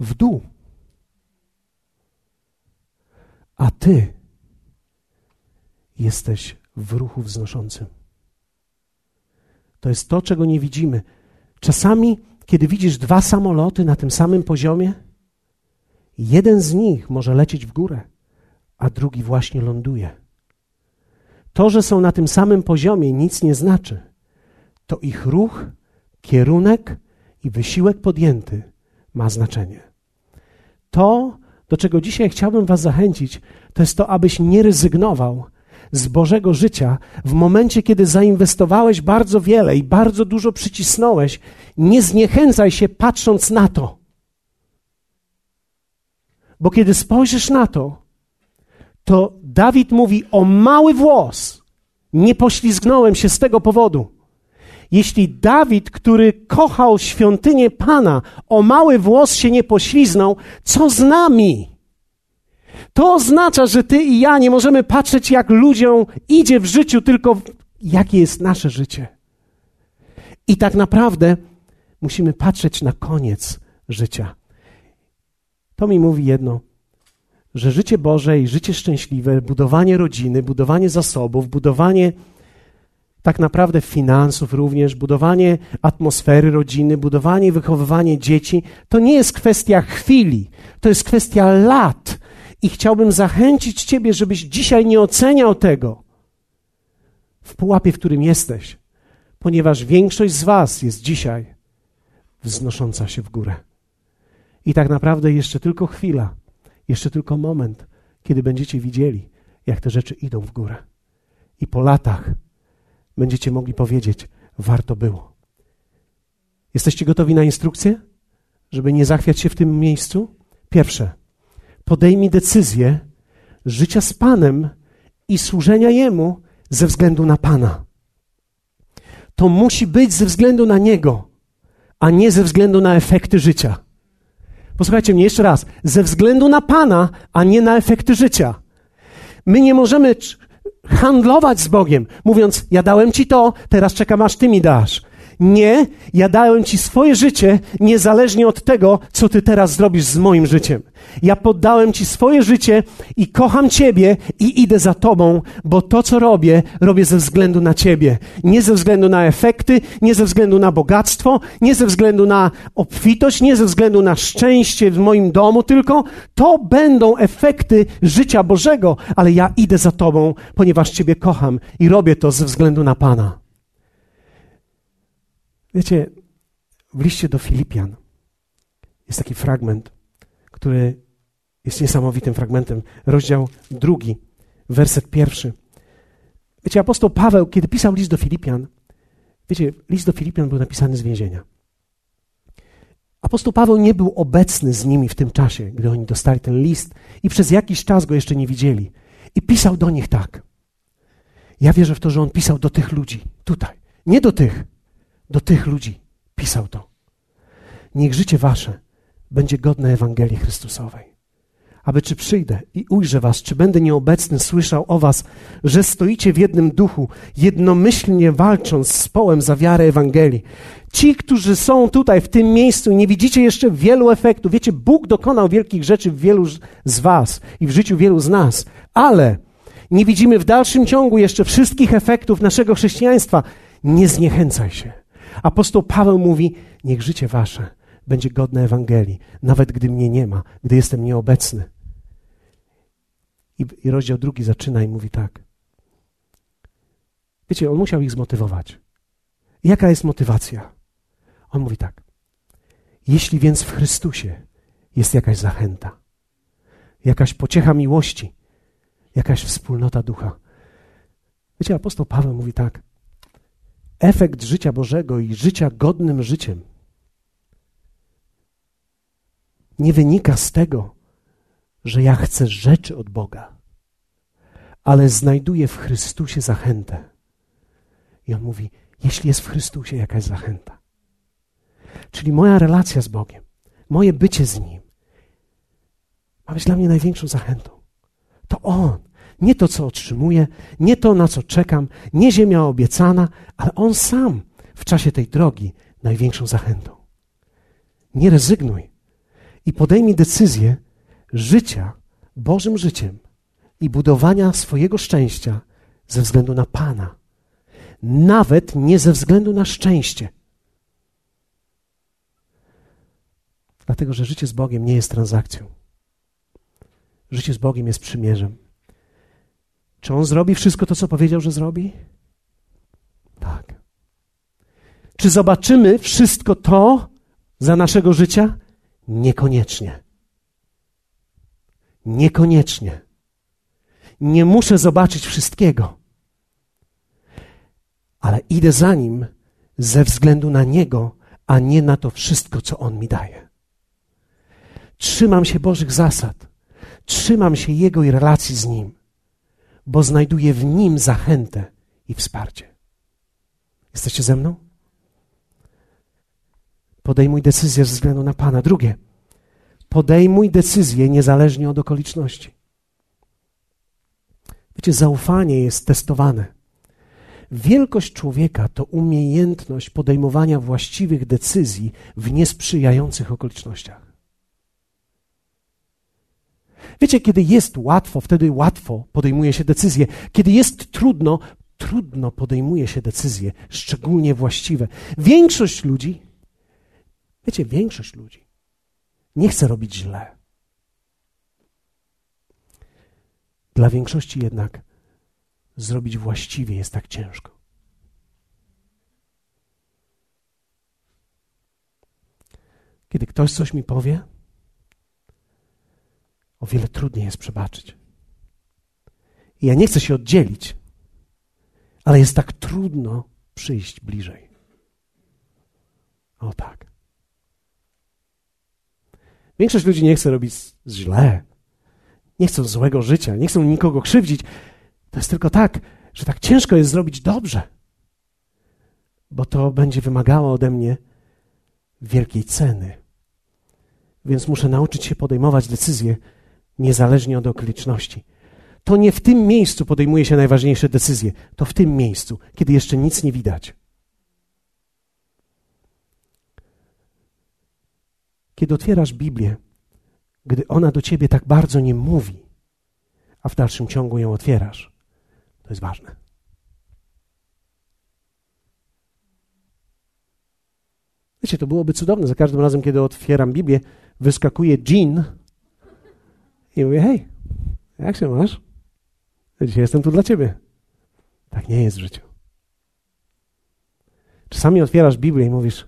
w 0.01 0.15
dół. 0.15 0.41
A 3.57 3.71
ty 3.71 4.15
jesteś 5.99 6.57
w 6.77 6.93
ruchu 6.93 7.23
wznoszącym. 7.23 7.87
To 9.81 9.89
jest 9.89 10.09
to, 10.09 10.23
czego 10.23 10.45
nie 10.45 10.61
widzimy. 10.61 11.03
Czasami, 11.61 12.19
kiedy 12.47 12.69
widzisz 12.69 12.99
dwa 12.99 13.21
samoloty 13.21 13.85
na 13.85 13.97
tym 13.97 14.11
samym 14.11 14.43
poziomie, 14.43 14.93
jeden 16.19 16.61
z 16.61 16.75
nich 16.75 17.11
może 17.11 17.35
lecieć 17.35 17.67
w 17.67 17.73
górę, 17.73 18.16
a 18.79 18.91
drugi 18.91 19.23
właśnie 19.23 19.61
ląduje. 19.61 20.11
To, 21.53 21.71
że 21.71 21.83
są 21.83 22.01
na 22.01 22.13
tym 22.13 22.29
samym 22.29 22.63
poziomie, 22.63 23.13
nic 23.13 23.43
nie 23.43 23.55
znaczy. 23.55 24.03
To 24.87 24.99
ich 24.99 25.27
ruch, 25.27 25.67
kierunek 26.21 26.97
i 27.45 27.51
wysiłek 27.51 28.01
podjęty 28.01 28.63
ma 29.15 29.31
znaczenie. 29.31 29.81
To, 30.91 31.39
do 31.69 31.77
czego 31.77 32.01
dzisiaj 32.01 32.31
chciałbym 32.31 32.67
Was 32.67 32.81
zachęcić, 32.81 33.41
to 33.73 33.83
jest 33.83 33.97
to, 33.97 34.09
abyś 34.09 34.41
nie 34.41 34.63
rezygnował 34.63 35.45
z 35.93 36.09
Bożego 36.09 36.55
życia 36.55 36.99
w 37.25 37.33
momencie, 37.33 37.83
kiedy 37.83 38.07
zainwestowałeś 38.07 39.01
bardzo 39.01 39.41
wiele 39.41 39.77
i 39.77 39.83
bardzo 39.83 40.25
dużo 40.25 40.53
przycisnąłeś. 40.53 41.41
Nie 41.77 42.03
zniechęcaj 42.03 42.71
się 42.71 42.89
patrząc 42.89 43.51
na 43.51 43.69
to. 43.69 43.99
Bo 46.61 46.71
kiedy 46.71 46.95
spojrzysz 46.95 47.51
na 47.51 47.67
to, 47.67 48.06
to 49.07 49.33
Dawid 49.43 49.93
mówi 49.93 50.25
o 50.31 50.45
mały 50.45 50.95
włos. 50.95 51.63
Nie 52.13 52.35
poślizgnąłem 52.35 53.15
się 53.15 53.29
z 53.29 53.39
tego 53.39 53.61
powodu. 53.61 54.13
Jeśli 54.91 55.29
Dawid, 55.29 55.91
który 55.91 56.33
kochał 56.33 56.99
świątynię 56.99 57.71
Pana, 57.71 58.23
o 58.49 58.63
mały 58.63 58.99
włos 58.99 59.35
się 59.35 59.51
nie 59.51 59.65
pośliznął, 59.65 60.37
co 60.65 60.91
z 60.91 61.01
nami? 61.01 61.71
To 62.93 63.15
oznacza, 63.15 63.67
że 63.67 63.85
ty 63.85 64.03
i 64.03 64.21
ja 64.21 64.39
nie 64.39 64.51
możemy 64.51 64.83
patrzeć, 64.83 65.31
jak 65.31 65.51
ludziom 65.51 66.07
idzie 66.29 66.61
w 66.61 66.67
życiu, 66.67 67.03
tylko 67.03 67.41
jakie 67.83 68.19
jest 68.19 68.41
nasze 68.41 68.71
życie. 68.71 69.09
I 70.49 70.57
tak 70.57 70.75
naprawdę 70.75 71.37
musimy 72.01 72.33
patrzeć 72.33 72.83
na 72.83 72.93
koniec 72.93 73.61
życia. 73.89 74.35
To 75.77 75.87
mi 75.87 76.01
mówi 76.01 76.25
jedno, 76.25 76.61
że 77.57 77.73
życie 77.73 77.99
Boże 77.99 78.41
i 78.41 78.49
życie 78.49 78.75
szczęśliwe, 78.75 79.43
budowanie 79.43 79.97
rodziny, 79.97 80.43
budowanie 80.43 80.89
zasobów, 80.89 81.49
budowanie 81.49 82.13
tak 83.23 83.39
naprawdę 83.39 83.81
finansów 83.81 84.53
również, 84.53 84.95
budowanie 84.95 85.59
atmosfery 85.83 86.51
rodziny, 86.51 86.97
budowanie 86.97 87.47
i 87.47 87.53
wychowywanie 87.53 88.19
dzieci, 88.19 88.63
to 88.89 88.99
nie 88.99 89.15
jest 89.15 89.33
kwestia 89.33 89.83
chwili, 89.83 90.51
to 90.81 90.89
jest 90.89 91.05
kwestia 91.05 91.53
lat. 91.53 92.19
I 92.63 92.69
chciałbym 92.69 93.13
zachęcić 93.13 93.85
Ciebie, 93.85 94.13
żebyś 94.13 94.41
dzisiaj 94.41 94.87
nie 94.87 95.01
oceniał 95.01 95.55
tego 95.55 96.03
w 97.43 97.57
pułapie, 97.57 97.93
w 97.93 97.99
którym 97.99 98.23
jesteś, 98.23 98.79
ponieważ 99.39 99.85
większość 99.85 100.35
z 100.35 100.45
Was 100.45 100.83
jest 100.83 101.03
dzisiaj 101.03 101.47
wznosząca 102.43 103.09
się 103.09 103.23
w 103.23 103.31
górę. 103.31 103.55
I 104.65 104.75
tak 104.75 104.89
naprawdę 104.89 105.33
jeszcze 105.33 105.61
tylko 105.61 105.87
chwila, 105.87 106.35
jeszcze 106.89 107.11
tylko 107.11 107.37
moment, 107.37 107.87
kiedy 108.23 108.43
będziecie 108.43 108.81
widzieli, 108.81 109.29
jak 109.67 109.81
te 109.81 109.91
rzeczy 109.91 110.15
idą 110.15 110.41
w 110.41 110.53
górę. 110.53 110.77
I 111.61 111.67
po 111.67 111.81
latach 111.81 112.31
będziecie 113.17 113.51
mogli 113.51 113.75
powiedzieć: 113.75 114.29
warto 114.59 114.97
było. 114.97 115.37
Jesteście 116.75 117.05
gotowi 117.05 117.35
na 117.35 117.45
instrukcję, 117.45 118.01
żeby 118.73 118.93
nie 118.93 119.05
zachwiać 119.05 119.41
się 119.41 119.49
w 119.49 119.55
tym 119.55 119.81
miejscu? 119.81 120.37
Pierwsze, 120.69 121.13
podejmij 121.85 122.31
decyzję 122.31 122.99
życia 123.65 124.01
z 124.01 124.13
Panem 124.15 124.69
i 125.29 125.39
służenia 125.39 125.91
Jemu 125.91 126.41
ze 126.71 126.87
względu 126.87 127.27
na 127.27 127.37
Pana. 127.37 127.85
To 129.35 129.49
musi 129.49 129.87
być 129.87 130.13
ze 130.13 130.27
względu 130.27 130.67
na 130.67 130.79
Niego, 130.79 131.29
a 132.01 132.11
nie 132.11 132.31
ze 132.33 132.45
względu 132.45 132.81
na 132.81 132.97
efekty 132.97 133.39
życia. 133.39 133.86
Posłuchajcie 134.79 135.15
mnie 135.15 135.25
jeszcze 135.25 135.43
raz. 135.43 135.67
Ze 135.85 136.03
względu 136.03 136.49
na 136.49 136.61
Pana, 136.61 137.09
a 137.33 137.45
nie 137.45 137.61
na 137.61 137.77
efekty 137.77 138.15
życia. 138.15 138.55
My 139.47 139.61
nie 139.61 139.75
możemy 139.75 140.17
handlować 140.89 141.61
z 141.61 141.69
Bogiem, 141.69 142.07
mówiąc: 142.25 142.67
Ja 142.71 142.83
dałem 142.83 143.13
ci 143.13 143.27
to, 143.27 143.53
teraz 143.69 143.95
czekam, 143.95 144.23
aż 144.23 144.37
ty 144.37 144.49
mi 144.49 144.61
dasz. 144.61 145.03
Nie, 145.41 145.87
ja 146.15 146.29
dałem 146.29 146.65
ci 146.65 146.79
swoje 146.79 147.17
życie, 147.17 147.59
niezależnie 147.81 148.49
od 148.49 148.65
tego, 148.65 148.99
co 149.13 149.29
ty 149.29 149.43
teraz 149.43 149.73
zrobisz 149.73 150.05
z 150.05 150.19
moim 150.19 150.47
życiem. 150.47 150.83
Ja 151.23 151.37
poddałem 151.37 151.93
ci 151.93 152.07
swoje 152.07 152.43
życie 152.43 152.83
i 153.17 153.29
kocham 153.29 153.71
ciebie 153.71 154.17
i 154.41 154.63
idę 154.63 154.79
za 154.79 154.95
tobą, 154.95 155.43
bo 155.65 155.83
to, 155.83 156.03
co 156.03 156.19
robię, 156.19 156.63
robię 156.81 157.05
ze 157.05 157.17
względu 157.17 157.61
na 157.61 157.75
ciebie. 157.75 158.19
Nie 158.45 158.63
ze 158.63 158.75
względu 158.75 159.09
na 159.09 159.25
efekty, 159.25 159.81
nie 160.03 160.15
ze 160.15 160.25
względu 160.25 160.59
na 160.59 160.73
bogactwo, 160.73 161.41
nie 161.61 161.75
ze 161.75 161.87
względu 161.87 162.27
na 162.27 162.51
obfitość, 162.75 163.41
nie 163.41 163.57
ze 163.57 163.65
względu 163.65 164.03
na 164.03 164.17
szczęście 164.17 164.91
w 164.91 164.99
moim 164.99 165.33
domu, 165.33 165.63
tylko 165.63 166.05
to 166.35 166.59
będą 166.59 167.17
efekty 167.17 167.87
życia 168.03 168.43
Bożego, 168.43 168.97
ale 169.17 169.33
ja 169.33 169.53
idę 169.57 169.79
za 169.79 169.93
tobą, 169.93 170.35
ponieważ 170.55 170.91
ciebie 170.91 171.17
kocham 171.17 171.61
i 171.79 171.89
robię 171.89 172.17
to 172.17 172.33
ze 172.33 172.45
względu 172.45 172.85
na 172.85 172.95
Pana. 172.95 173.46
Wiecie, 175.77 176.11
w 176.95 177.05
liście 177.05 177.29
do 177.29 177.39
Filipian 177.39 177.97
jest 179.07 179.19
taki 179.19 179.35
fragment, 179.35 179.93
który 180.51 181.01
jest 181.65 181.81
niesamowitym 181.81 182.35
fragmentem. 182.35 182.83
Rozdział 183.07 183.49
drugi, 183.71 184.17
werset 184.69 185.11
pierwszy. 185.11 185.53
Wiecie, 186.65 186.81
apostoł 186.81 187.11
Paweł, 187.11 187.47
kiedy 187.47 187.69
pisał 187.69 187.95
list 187.95 188.11
do 188.11 188.17
Filipian, 188.17 188.67
Wiecie, 189.49 189.73
list 189.91 190.07
do 190.07 190.13
Filipian 190.13 190.49
był 190.49 190.59
napisany 190.59 190.97
z 190.97 191.03
więzienia. 191.03 191.45
Apostoł 193.23 193.53
Paweł 193.53 193.77
nie 193.77 193.95
był 193.95 194.13
obecny 194.17 194.73
z 194.73 194.85
nimi 194.85 195.09
w 195.09 195.15
tym 195.15 195.31
czasie, 195.31 195.71
gdy 195.71 195.91
oni 195.91 196.07
dostali 196.07 196.41
ten 196.41 196.63
list 196.63 196.95
i 197.23 197.29
przez 197.29 197.51
jakiś 197.51 197.85
czas 197.85 198.07
go 198.07 198.15
jeszcze 198.15 198.37
nie 198.37 198.47
widzieli. 198.47 198.93
I 199.35 199.43
pisał 199.43 199.77
do 199.77 199.91
nich 199.91 200.09
tak. 200.09 200.43
Ja 201.61 201.73
wierzę 201.73 201.95
w 201.95 202.01
to, 202.01 202.11
że 202.11 202.23
on 202.23 202.31
pisał 202.31 202.59
do 202.59 202.71
tych 202.71 202.93
ludzi, 202.93 203.25
tutaj. 203.45 203.77
Nie 204.07 204.21
do 204.21 204.33
tych, 204.33 204.65
do 205.31 205.41
tych 205.41 205.67
ludzi 205.67 206.01
pisał 206.35 206.69
to. 206.69 206.89
Niech 207.95 208.15
życie 208.15 208.39
wasze 208.39 208.81
będzie 209.31 209.59
godne 209.59 209.93
Ewangelii 209.93 210.37
Chrystusowej 210.37 211.17
aby 211.87 212.03
czy 212.03 212.17
przyjdę 212.17 212.59
i 212.75 212.85
ujrzę 212.91 213.21
was, 213.21 213.43
czy 213.43 213.57
będę 213.57 213.81
nieobecny, 213.81 214.39
słyszał 214.39 214.85
o 214.89 214.99
was, 214.99 215.25
że 215.65 215.83
stoicie 215.83 216.33
w 216.33 216.39
jednym 216.39 216.71
duchu, 216.71 217.09
jednomyślnie 217.37 218.33
walcząc 218.33 218.93
z 218.93 219.09
połem 219.09 219.43
za 219.43 219.57
wiarę 219.57 219.85
Ewangelii. 219.85 220.43
Ci, 220.93 221.15
którzy 221.15 221.57
są 221.57 221.91
tutaj 221.91 222.21
w 222.21 222.29
tym 222.29 222.53
miejscu, 222.53 222.93
nie 222.93 223.07
widzicie 223.07 223.43
jeszcze 223.43 223.71
wielu 223.71 224.11
efektów. 224.11 224.53
Wiecie, 224.53 224.73
Bóg 224.73 225.07
dokonał 225.07 225.49
wielkich 225.49 225.85
rzeczy 225.85 226.11
w 226.11 226.21
wielu 226.21 226.47
z 226.85 227.01
was 227.01 227.41
i 227.61 227.67
w 227.67 227.71
życiu 227.71 227.97
wielu 227.97 228.21
z 228.21 228.29
nas, 228.29 228.65
ale 228.95 229.37
nie 229.91 230.05
widzimy 230.05 230.39
w 230.39 230.45
dalszym 230.45 230.87
ciągu 230.87 231.19
jeszcze 231.19 231.45
wszystkich 231.45 231.95
efektów 231.95 232.41
naszego 232.41 232.75
chrześcijaństwa. 232.75 233.43
Nie 233.85 234.09
zniechęcaj 234.09 234.71
się. 234.71 235.06
Apostoł 235.43 235.83
Paweł 235.83 236.19
mówi: 236.19 236.55
Niech 236.85 237.03
życie 237.03 237.29
wasze 237.29 237.71
będzie 238.07 238.31
godne 238.31 238.65
Ewangelii, 238.65 239.19
nawet 239.43 239.73
gdy 239.73 239.91
mnie 239.91 240.11
nie 240.11 240.27
ma, 240.27 240.43
gdy 240.65 240.77
jestem 240.77 241.05
nieobecny. 241.05 241.71
I, 243.59 243.67
I 243.85 243.91
rozdział 243.91 244.19
drugi 244.19 244.45
zaczyna 244.45 244.83
i 244.83 244.89
mówi 244.89 245.11
tak. 245.11 245.45
Wiecie, 247.51 247.71
on 247.71 247.77
musiał 247.77 248.01
ich 248.01 248.11
zmotywować. 248.11 248.81
Jaka 249.65 249.89
jest 249.89 250.05
motywacja? 250.05 250.73
On 251.51 251.63
mówi 251.63 251.77
tak. 251.77 252.03
Jeśli 253.07 253.39
więc 253.39 253.63
w 253.63 253.73
Chrystusie 253.73 254.47
jest 254.97 255.15
jakaś 255.15 255.39
zachęta, 255.39 255.99
jakaś 257.05 257.35
pociecha 257.35 257.75
miłości, 257.75 258.35
jakaś 259.15 259.45
wspólnota 259.45 260.03
ducha. 260.03 260.39
Wiecie, 261.61 261.75
apostoł 261.75 262.07
Paweł 262.07 262.35
mówi 262.35 262.53
tak. 262.53 262.83
Efekt 263.99 264.43
życia 264.43 264.73
Bożego 264.73 265.19
i 265.19 265.35
życia 265.35 265.71
godnym 265.71 266.23
życiem 266.23 266.61
nie 269.79 269.93
wynika 269.93 270.37
z 270.37 270.53
tego, 270.53 270.95
że 271.85 272.03
ja 272.03 272.15
chcę 272.15 272.47
rzeczy 272.47 272.97
od 272.97 273.11
Boga, 273.11 273.57
ale 274.85 275.09
znajduję 275.09 275.69
w 275.69 275.77
Chrystusie 275.77 276.41
zachętę. 276.41 277.11
I 278.27 278.35
on 278.35 278.43
mówi: 278.43 278.71
Jeśli 279.05 279.29
jest 279.29 279.41
w 279.41 279.49
Chrystusie 279.49 279.97
jakaś 279.97 280.25
zachęta, 280.25 280.79
czyli 282.11 282.33
moja 282.33 282.59
relacja 282.59 283.03
z 283.03 283.09
Bogiem, 283.09 283.45
moje 283.89 284.13
bycie 284.13 284.47
z 284.47 284.61
Nim, 284.61 284.81
ma 286.49 286.55
być 286.55 286.65
dla 286.65 286.77
mnie 286.77 286.89
największą 286.89 287.29
zachętą. 287.29 287.71
To 288.49 288.61
On, 288.63 288.99
nie 289.41 289.55
to, 289.55 289.69
co 289.69 289.87
otrzymuję, 289.87 290.47
nie 290.81 290.97
to, 290.97 291.15
na 291.15 291.29
co 291.29 291.43
czekam, 291.43 291.89
nie 292.13 292.33
ziemia 292.33 292.63
obiecana, 292.63 293.29
ale 293.57 293.75
On 293.75 293.95
sam 293.95 294.43
w 294.75 294.85
czasie 294.85 295.13
tej 295.13 295.27
drogi 295.27 295.73
największą 296.03 296.47
zachętą. 296.47 296.97
Nie 298.15 298.31
rezygnuj 298.31 298.91
i 299.67 299.73
podejmij 299.73 300.15
decyzję, 300.15 300.77
życia 301.33 301.93
Bożym 302.37 302.79
życiem 302.79 303.19
i 303.81 303.91
budowania 303.91 304.53
swojego 304.53 304.99
szczęścia 304.99 305.61
ze 306.09 306.23
względu 306.23 306.55
na 306.55 306.67
Pana, 306.67 307.15
nawet 308.03 308.75
nie 308.75 308.99
ze 308.99 309.13
względu 309.13 309.53
na 309.53 309.65
szczęście. 309.65 310.29
Dlatego, 313.87 314.13
że 314.13 314.25
życie 314.25 314.47
z 314.47 314.53
Bogiem 314.53 314.85
nie 314.85 314.95
jest 314.95 315.11
transakcją. 315.11 315.67
Życie 317.31 317.55
z 317.55 317.59
Bogiem 317.59 317.87
jest 317.87 317.99
przymierzem. 317.99 318.66
Czy 320.07 320.15
On 320.15 320.25
zrobi 320.25 320.55
wszystko 320.55 320.87
to, 320.87 320.95
co 320.95 321.09
powiedział, 321.09 321.41
że 321.41 321.53
zrobi? 321.53 321.93
Tak. 323.41 323.75
Czy 325.17 325.31
zobaczymy 325.31 325.99
wszystko 325.99 326.55
to 326.55 327.09
za 327.59 327.77
naszego 327.77 328.13
życia? 328.13 328.59
Niekoniecznie. 329.09 330.03
Niekoniecznie. 332.05 333.01
Nie 334.21 334.45
muszę 334.45 334.79
zobaczyć 334.79 335.27
wszystkiego, 335.27 335.99
ale 338.21 338.41
idę 338.51 338.73
za 338.73 338.95
nim 338.95 339.27
ze 339.79 340.05
względu 340.05 340.51
na 340.51 340.65
niego, 340.65 341.17
a 341.47 341.59
nie 341.59 341.83
na 341.83 341.97
to 341.97 342.11
wszystko, 342.11 342.61
co 342.61 342.79
on 342.79 342.99
mi 342.99 343.09
daje. 343.09 343.49
Trzymam 344.99 345.45
się 345.45 345.61
Bożych 345.61 345.93
zasad, 345.93 346.49
trzymam 347.05 347.57
się 347.57 347.73
jego 347.73 348.03
i 348.03 348.11
relacji 348.11 348.57
z 348.57 348.67
nim, 348.67 348.97
bo 349.87 350.03
znajduję 350.03 350.55
w 350.55 350.65
nim 350.65 350.99
zachętę 350.99 351.65
i 352.09 352.15
wsparcie. 352.15 352.75
Jesteście 353.95 354.23
ze 354.23 354.37
mną? 354.37 354.55
Podejmuj 357.03 357.43
decyzję 357.43 357.85
ze 357.85 357.95
względu 357.95 358.23
na 358.23 358.35
Pana. 358.35 358.63
Drugie, 358.63 358.95
podejmuj 359.89 360.51
decyzję 360.51 361.09
niezależnie 361.09 361.71
od 361.71 361.79
okoliczności. 361.79 362.55
Wiecie, 364.77 364.93
zaufanie 364.93 365.61
jest 365.61 365.87
testowane. 365.87 366.57
Wielkość 367.51 368.13
człowieka 368.13 368.69
to 368.69 368.85
umiejętność 368.85 369.91
podejmowania 369.91 370.61
właściwych 370.61 371.27
decyzji 371.27 371.93
w 372.17 372.33
niesprzyjających 372.33 373.33
okolicznościach. 373.33 374.06
Wiecie, 377.01 377.21
kiedy 377.21 377.43
jest 377.43 377.77
łatwo, 377.79 378.21
wtedy 378.21 378.53
łatwo 378.53 379.05
podejmuje 379.13 379.53
się 379.53 379.65
decyzje. 379.65 380.07
Kiedy 380.33 380.51
jest 380.53 380.91
trudno, 380.93 381.39
trudno 381.77 382.31
podejmuje 382.31 382.87
się 382.87 383.03
decyzje, 383.03 383.53
szczególnie 383.69 384.35
właściwe. 384.35 384.89
Większość 385.19 385.85
ludzi, 385.85 386.23
wiecie, 387.47 387.65
większość 387.65 388.15
ludzi 388.15 388.47
nie 389.37 389.49
chce 389.49 389.69
robić 389.69 389.95
źle. 389.95 390.37
Dla 393.75 393.91
większości 393.91 394.41
jednak 394.43 394.81
zrobić 395.77 396.19
właściwie 396.19 396.77
jest 396.77 396.93
tak 396.93 397.09
ciężko. 397.09 397.57
Kiedy 403.09 403.27
ktoś 403.27 403.53
coś 403.53 403.75
mi 403.75 403.85
powie, 403.85 404.23
o 406.61 406.67
wiele 406.67 406.89
trudniej 406.89 407.25
jest 407.25 407.37
przebaczyć. 407.37 407.97
I 409.63 409.67
ja 409.67 409.75
nie 409.75 409.87
chcę 409.87 410.01
się 410.01 410.15
oddzielić, 410.15 410.77
ale 412.05 412.19
jest 412.19 412.37
tak 412.37 412.53
trudno 412.53 413.25
przyjść 413.55 414.01
bliżej. 414.01 414.49
O 416.39 416.53
tak. 416.53 416.87
Większość 419.59 419.87
ludzi 419.87 420.05
nie 420.05 420.17
chce 420.17 420.31
robić 420.31 420.55
źle. 420.87 421.43
Nie 422.39 422.47
chcą 422.47 422.65
złego 422.65 423.03
życia, 423.03 423.37
nie 423.37 423.47
chcą 423.47 423.63
nikogo 423.63 424.03
krzywdzić. 424.03 424.41
To 425.11 425.19
jest 425.19 425.31
tylko 425.31 425.51
tak, 425.51 425.81
że 426.15 426.25
tak 426.25 426.41
ciężko 426.41 426.77
jest 426.77 426.91
zrobić 426.91 427.21
dobrze, 427.21 427.63
bo 429.31 429.45
to 429.45 429.71
będzie 429.71 430.01
wymagało 430.01 430.53
ode 430.53 430.71
mnie 430.71 430.97
wielkiej 432.01 432.45
ceny. 432.45 433.03
Więc 434.25 434.49
muszę 434.49 434.69
nauczyć 434.69 435.05
się 435.05 435.17
podejmować 435.17 435.69
decyzje 435.69 436.17
niezależnie 436.79 437.39
od 437.39 437.47
okoliczności. 437.47 438.25
To 438.85 438.97
nie 438.97 439.13
w 439.13 439.21
tym 439.21 439.47
miejscu 439.47 439.87
podejmuje 439.87 440.25
się 440.25 440.37
najważniejsze 440.37 440.89
decyzje, 440.89 441.33
to 441.57 441.65
w 441.65 441.73
tym 441.73 441.97
miejscu, 441.97 442.39
kiedy 442.55 442.73
jeszcze 442.73 442.97
nic 442.97 443.23
nie 443.23 443.33
widać. 443.33 443.75
Kiedy 448.55 448.75
otwierasz 448.75 449.15
Biblię, 449.15 449.57
gdy 450.47 450.69
ona 450.69 450.93
do 450.93 451.03
ciebie 451.03 451.29
tak 451.29 451.45
bardzo 451.45 451.81
nie 451.81 451.95
mówi, 451.95 452.43
a 453.43 453.49
w 453.49 453.55
dalszym 453.55 453.87
ciągu 453.87 454.19
ją 454.19 454.33
otwierasz, 454.33 454.93
to 455.63 455.69
jest 455.71 455.81
ważne. 455.81 456.17
Wiecie, 461.43 461.59
to 461.59 461.67
byłoby 461.67 461.93
cudowne. 461.93 462.27
Za 462.27 462.35
każdym 462.35 462.61
razem, 462.61 462.83
kiedy 462.83 463.03
otwieram 463.03 463.53
Biblię, 463.53 463.81
wyskakuje 464.21 464.77
Jean 464.89 465.25
i 466.77 466.85
mówię, 466.85 467.01
hej, 467.01 467.29
jak 467.99 468.17
się 468.17 468.29
masz? 468.29 468.61
Dzisiaj 469.61 469.81
jestem 469.81 470.03
tu 470.03 470.11
dla 470.11 470.23
ciebie. 470.23 470.55
Tak 471.51 471.69
nie 471.69 471.83
jest 471.83 471.97
w 471.97 472.01
życiu. 472.01 472.21
Czasami 474.49 474.83
otwierasz 474.83 475.19
Biblię 475.19 475.47
i 475.47 475.51
mówisz, 475.51 475.87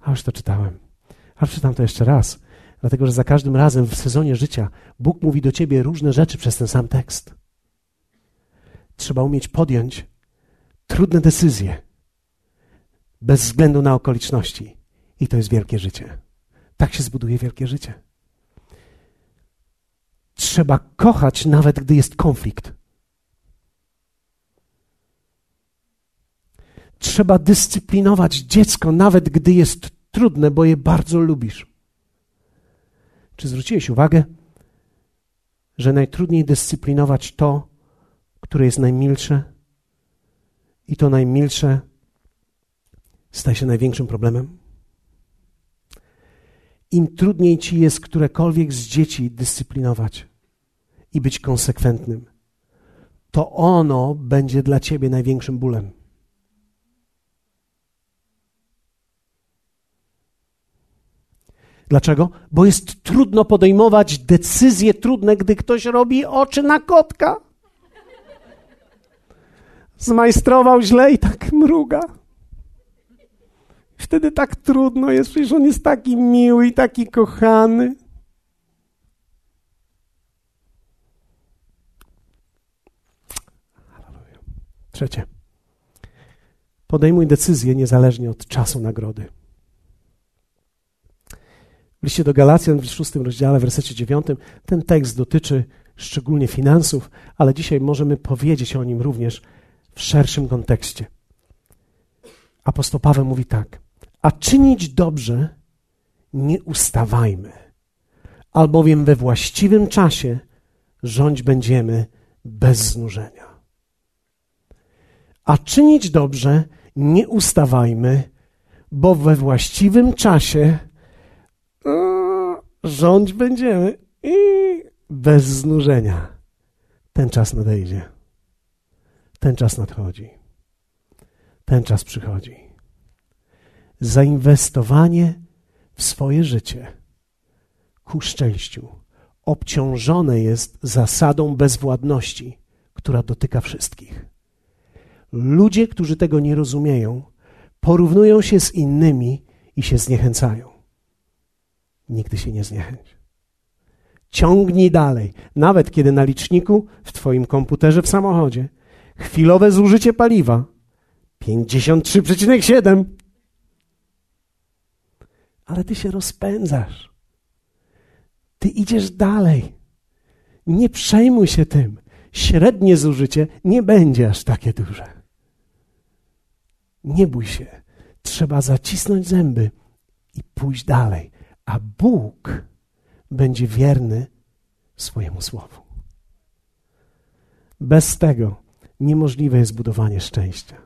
a 0.00 0.10
już 0.10 0.22
to 0.22 0.32
czytałem, 0.32 0.78
a 1.36 1.46
przeczytam 1.46 1.74
to 1.74 1.82
jeszcze 1.82 2.04
raz. 2.04 2.40
Dlatego, 2.80 3.06
że 3.06 3.12
za 3.12 3.24
każdym 3.24 3.56
razem 3.56 3.86
w 3.86 3.94
sezonie 3.94 4.36
życia 4.36 4.70
Bóg 4.98 5.22
mówi 5.22 5.40
do 5.40 5.52
ciebie 5.52 5.82
różne 5.82 6.12
rzeczy 6.12 6.38
przez 6.38 6.56
ten 6.56 6.68
sam 6.68 6.88
tekst. 6.88 7.34
Trzeba 8.96 9.22
umieć 9.22 9.48
podjąć 9.48 10.06
trudne 10.86 11.20
decyzje 11.20 11.82
bez 13.20 13.42
względu 13.42 13.82
na 13.82 13.94
okoliczności. 13.94 14.76
I 15.20 15.28
to 15.28 15.36
jest 15.36 15.50
wielkie 15.50 15.78
życie. 15.78 16.18
Tak 16.76 16.94
się 16.94 17.02
zbuduje 17.02 17.38
wielkie 17.38 17.66
życie. 17.66 18.09
Trzeba 20.40 20.78
kochać, 20.78 21.46
nawet 21.46 21.80
gdy 21.80 21.94
jest 21.94 22.16
konflikt. 22.16 22.72
Trzeba 26.98 27.38
dyscyplinować 27.38 28.36
dziecko, 28.36 28.92
nawet 28.92 29.28
gdy 29.28 29.52
jest 29.52 29.90
trudne, 30.10 30.50
bo 30.50 30.64
je 30.64 30.76
bardzo 30.76 31.20
lubisz. 31.20 31.66
Czy 33.36 33.48
zwróciłeś 33.48 33.90
uwagę, 33.90 34.24
że 35.78 35.92
najtrudniej 35.92 36.44
dyscyplinować 36.44 37.34
to, 37.34 37.68
które 38.40 38.64
jest 38.64 38.78
najmilsze, 38.78 39.42
i 40.88 40.96
to 40.96 41.10
najmilsze 41.10 41.80
staje 43.32 43.56
się 43.56 43.66
największym 43.66 44.06
problemem? 44.06 44.58
Im 46.90 47.16
trudniej 47.16 47.58
ci 47.58 47.80
jest 47.80 48.00
którekolwiek 48.00 48.72
z 48.72 48.86
dzieci 48.86 49.30
dyscyplinować 49.30 50.29
i 51.12 51.20
być 51.20 51.38
konsekwentnym, 51.38 52.24
to 53.30 53.50
ono 53.50 54.14
będzie 54.14 54.62
dla 54.62 54.80
ciebie 54.80 55.10
największym 55.10 55.58
bólem. 55.58 55.90
Dlaczego? 61.88 62.30
Bo 62.52 62.66
jest 62.66 63.02
trudno 63.02 63.44
podejmować 63.44 64.18
decyzje 64.18 64.94
trudne, 64.94 65.36
gdy 65.36 65.56
ktoś 65.56 65.84
robi 65.84 66.24
oczy 66.24 66.62
na 66.62 66.80
kotka. 66.80 67.36
Zmajstrował 69.98 70.82
źle 70.82 71.12
i 71.12 71.18
tak 71.18 71.52
mruga. 71.52 72.00
Wtedy 73.96 74.32
tak 74.32 74.56
trudno 74.56 75.10
jest, 75.10 75.30
przecież 75.30 75.52
on 75.52 75.64
jest 75.64 75.84
taki 75.84 76.16
miły 76.16 76.66
i 76.66 76.72
taki 76.72 77.06
kochany. 77.06 77.94
Trzecie. 85.00 85.22
Podejmuj 86.86 87.26
decyzję 87.26 87.74
niezależnie 87.74 88.30
od 88.30 88.46
czasu 88.46 88.80
nagrody. 88.80 89.24
W 92.02 92.04
liście 92.04 92.24
do 92.24 92.34
Galacjan 92.34 92.80
w 92.80 92.84
szóstym 92.84 93.22
rozdziale, 93.22 93.58
w 93.58 93.60
wersecie 93.60 93.94
dziewiątym, 93.94 94.36
ten 94.66 94.82
tekst 94.82 95.16
dotyczy 95.16 95.64
szczególnie 95.96 96.48
finansów, 96.48 97.10
ale 97.36 97.54
dzisiaj 97.54 97.80
możemy 97.80 98.16
powiedzieć 98.16 98.76
o 98.76 98.84
nim 98.84 99.00
również 99.00 99.42
w 99.94 100.00
szerszym 100.00 100.48
kontekście. 100.48 101.06
Apostoł 102.64 103.00
Paweł 103.00 103.24
mówi 103.24 103.44
tak: 103.44 103.80
A 104.22 104.32
czynić 104.32 104.88
dobrze 104.88 105.48
nie 106.32 106.62
ustawajmy, 106.62 107.52
albowiem 108.52 109.04
we 109.04 109.16
właściwym 109.16 109.86
czasie 109.86 110.38
rządź 111.02 111.42
będziemy 111.42 112.06
bez 112.44 112.78
znużenia. 112.78 113.49
A 115.50 115.58
czynić 115.58 116.10
dobrze 116.10 116.64
nie 116.96 117.28
ustawajmy, 117.28 118.30
bo 118.92 119.14
we 119.14 119.36
właściwym 119.36 120.14
czasie 120.14 120.78
rządź 122.84 123.32
będziemy 123.32 123.98
i 124.22 124.34
bez 125.10 125.44
znużenia. 125.44 126.28
Ten 127.12 127.30
czas 127.30 127.54
nadejdzie. 127.54 128.02
Ten 129.40 129.56
czas 129.56 129.78
nadchodzi. 129.78 130.30
Ten 131.64 131.84
czas 131.84 132.04
przychodzi. 132.04 132.56
Zainwestowanie 134.00 135.40
w 135.94 136.02
swoje 136.02 136.44
życie 136.44 136.86
ku 138.04 138.20
szczęściu 138.20 138.88
obciążone 139.42 140.40
jest 140.40 140.78
zasadą 140.82 141.56
bezwładności, 141.56 142.58
która 142.94 143.22
dotyka 143.22 143.60
wszystkich. 143.60 144.29
Ludzie, 145.32 145.88
którzy 145.88 146.16
tego 146.16 146.40
nie 146.40 146.54
rozumieją, 146.54 147.22
porównują 147.80 148.42
się 148.42 148.60
z 148.60 148.74
innymi 148.74 149.44
i 149.76 149.82
się 149.82 149.98
zniechęcają. 149.98 150.68
Nigdy 152.08 152.38
się 152.38 152.52
nie 152.52 152.64
zniechęć. 152.64 153.16
Ciągnij 154.30 154.90
dalej, 154.90 155.32
nawet 155.56 155.90
kiedy 155.90 156.12
na 156.12 156.24
liczniku, 156.24 156.86
w 157.04 157.12
Twoim 157.12 157.46
komputerze, 157.46 158.02
w 158.02 158.08
samochodzie, 158.08 158.68
chwilowe 159.16 159.72
zużycie 159.72 160.12
paliwa 160.12 160.64
53,7. 161.42 163.04
Ale 165.66 165.84
Ty 165.84 165.94
się 165.94 166.10
rozpędzasz. 166.10 167.10
Ty 168.58 168.68
idziesz 168.68 169.10
dalej. 169.10 169.72
Nie 170.66 170.88
przejmuj 170.88 171.46
się 171.46 171.66
tym. 171.66 172.00
Średnie 172.32 172.96
zużycie 172.96 173.46
nie 173.64 173.82
będzie 173.82 174.28
aż 174.28 174.44
takie 174.44 174.72
duże. 174.72 175.19
Nie 177.04 177.26
bój 177.26 177.46
się. 177.46 177.82
Trzeba 178.22 178.60
zacisnąć 178.60 179.28
zęby 179.28 179.70
i 180.34 180.42
pójść 180.54 180.84
dalej 180.84 181.30
a 181.70 181.78
Bóg 181.98 182.62
będzie 183.30 183.66
wierny 183.66 184.26
swojemu 184.96 185.40
słowu. 185.40 185.82
Bez 187.80 188.18
tego 188.18 188.62
niemożliwe 189.00 189.58
jest 189.58 189.74
budowanie 189.74 190.20
szczęścia, 190.20 190.76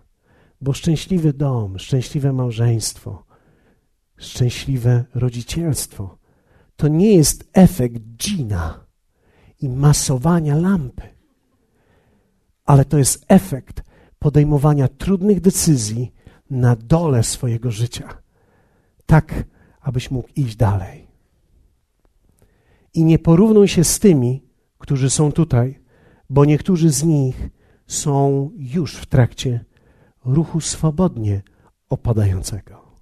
bo 0.61 0.73
szczęśliwy 0.73 1.33
dom, 1.33 1.79
szczęśliwe 1.79 2.33
małżeństwo, 2.33 3.25
szczęśliwe 4.17 5.05
rodzicielstwo 5.15 6.19
to 6.77 6.89
nie 6.89 7.17
jest 7.17 7.51
efekt 7.53 8.03
dżina 8.17 8.87
i 9.61 9.69
masowania 9.69 10.57
lampy, 10.57 11.09
ale 12.65 12.85
to 12.85 12.99
jest 12.99 13.25
efekt 13.29 13.83
podejmowania 14.25 14.89
trudnych 14.89 15.41
decyzji 15.41 16.13
na 16.51 16.77
dole 16.77 17.23
swojego 17.23 17.71
życia. 17.71 18.23
Tak 19.07 19.45
abyś 19.81 20.11
mógł 20.11 20.29
iść 20.37 20.57
dalej. 20.57 21.07
I 22.95 23.05
nie 23.05 23.19
porównuj 23.19 23.69
się 23.69 23.85
z 23.85 23.99
tymi, 23.99 24.43
którzy 24.79 25.11
są 25.11 25.33
tutaj, 25.33 25.81
bo 26.31 26.45
niektórzy 26.45 26.91
z 26.91 27.05
nich 27.05 27.49
są 27.87 28.51
już 28.57 28.97
w 28.97 29.07
trakcie 29.07 29.65
ruchu 30.25 30.61
swobodnie 30.61 31.43
opadającego. 31.89 32.99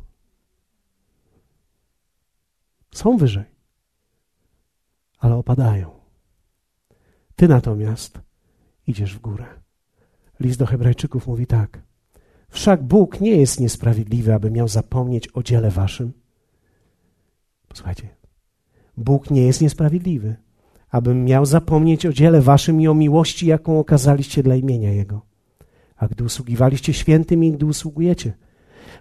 Są 2.94 3.16
wyżej, 3.16 3.54
ale 5.18 5.34
opadają. 5.36 5.90
Ty 7.36 7.48
natomiast 7.48 8.20
idziesz 8.86 9.14
w 9.14 9.20
górę. 9.20 9.62
List 10.42 10.58
do 10.58 10.66
Hebrajczyków 10.66 11.26
mówi 11.26 11.46
tak. 11.46 11.82
Wszak 12.48 12.82
Bóg 12.82 13.20
nie 13.20 13.36
jest 13.36 13.60
niesprawiedliwy, 13.60 14.34
aby 14.34 14.50
miał 14.50 14.68
zapomnieć 14.68 15.28
o 15.34 15.42
dziele 15.42 15.70
waszym 15.70 16.12
Posłuchajcie, 17.72 18.08
Bóg 18.96 19.30
nie 19.30 19.42
jest 19.42 19.60
niesprawiedliwy, 19.60 20.36
abym 20.90 21.24
miał 21.24 21.46
zapomnieć 21.46 22.06
o 22.06 22.12
dziele 22.12 22.40
waszym 22.40 22.80
i 22.80 22.88
o 22.88 22.94
miłości, 22.94 23.46
jaką 23.46 23.78
okazaliście 23.78 24.42
dla 24.42 24.56
imienia 24.56 24.92
Jego. 24.92 25.20
A 25.96 26.08
gdy 26.08 26.24
usługiwaliście 26.24 26.92
świętym 26.92 27.44
i 27.44 27.52
gdy 27.52 27.66
usługujecie. 27.66 28.32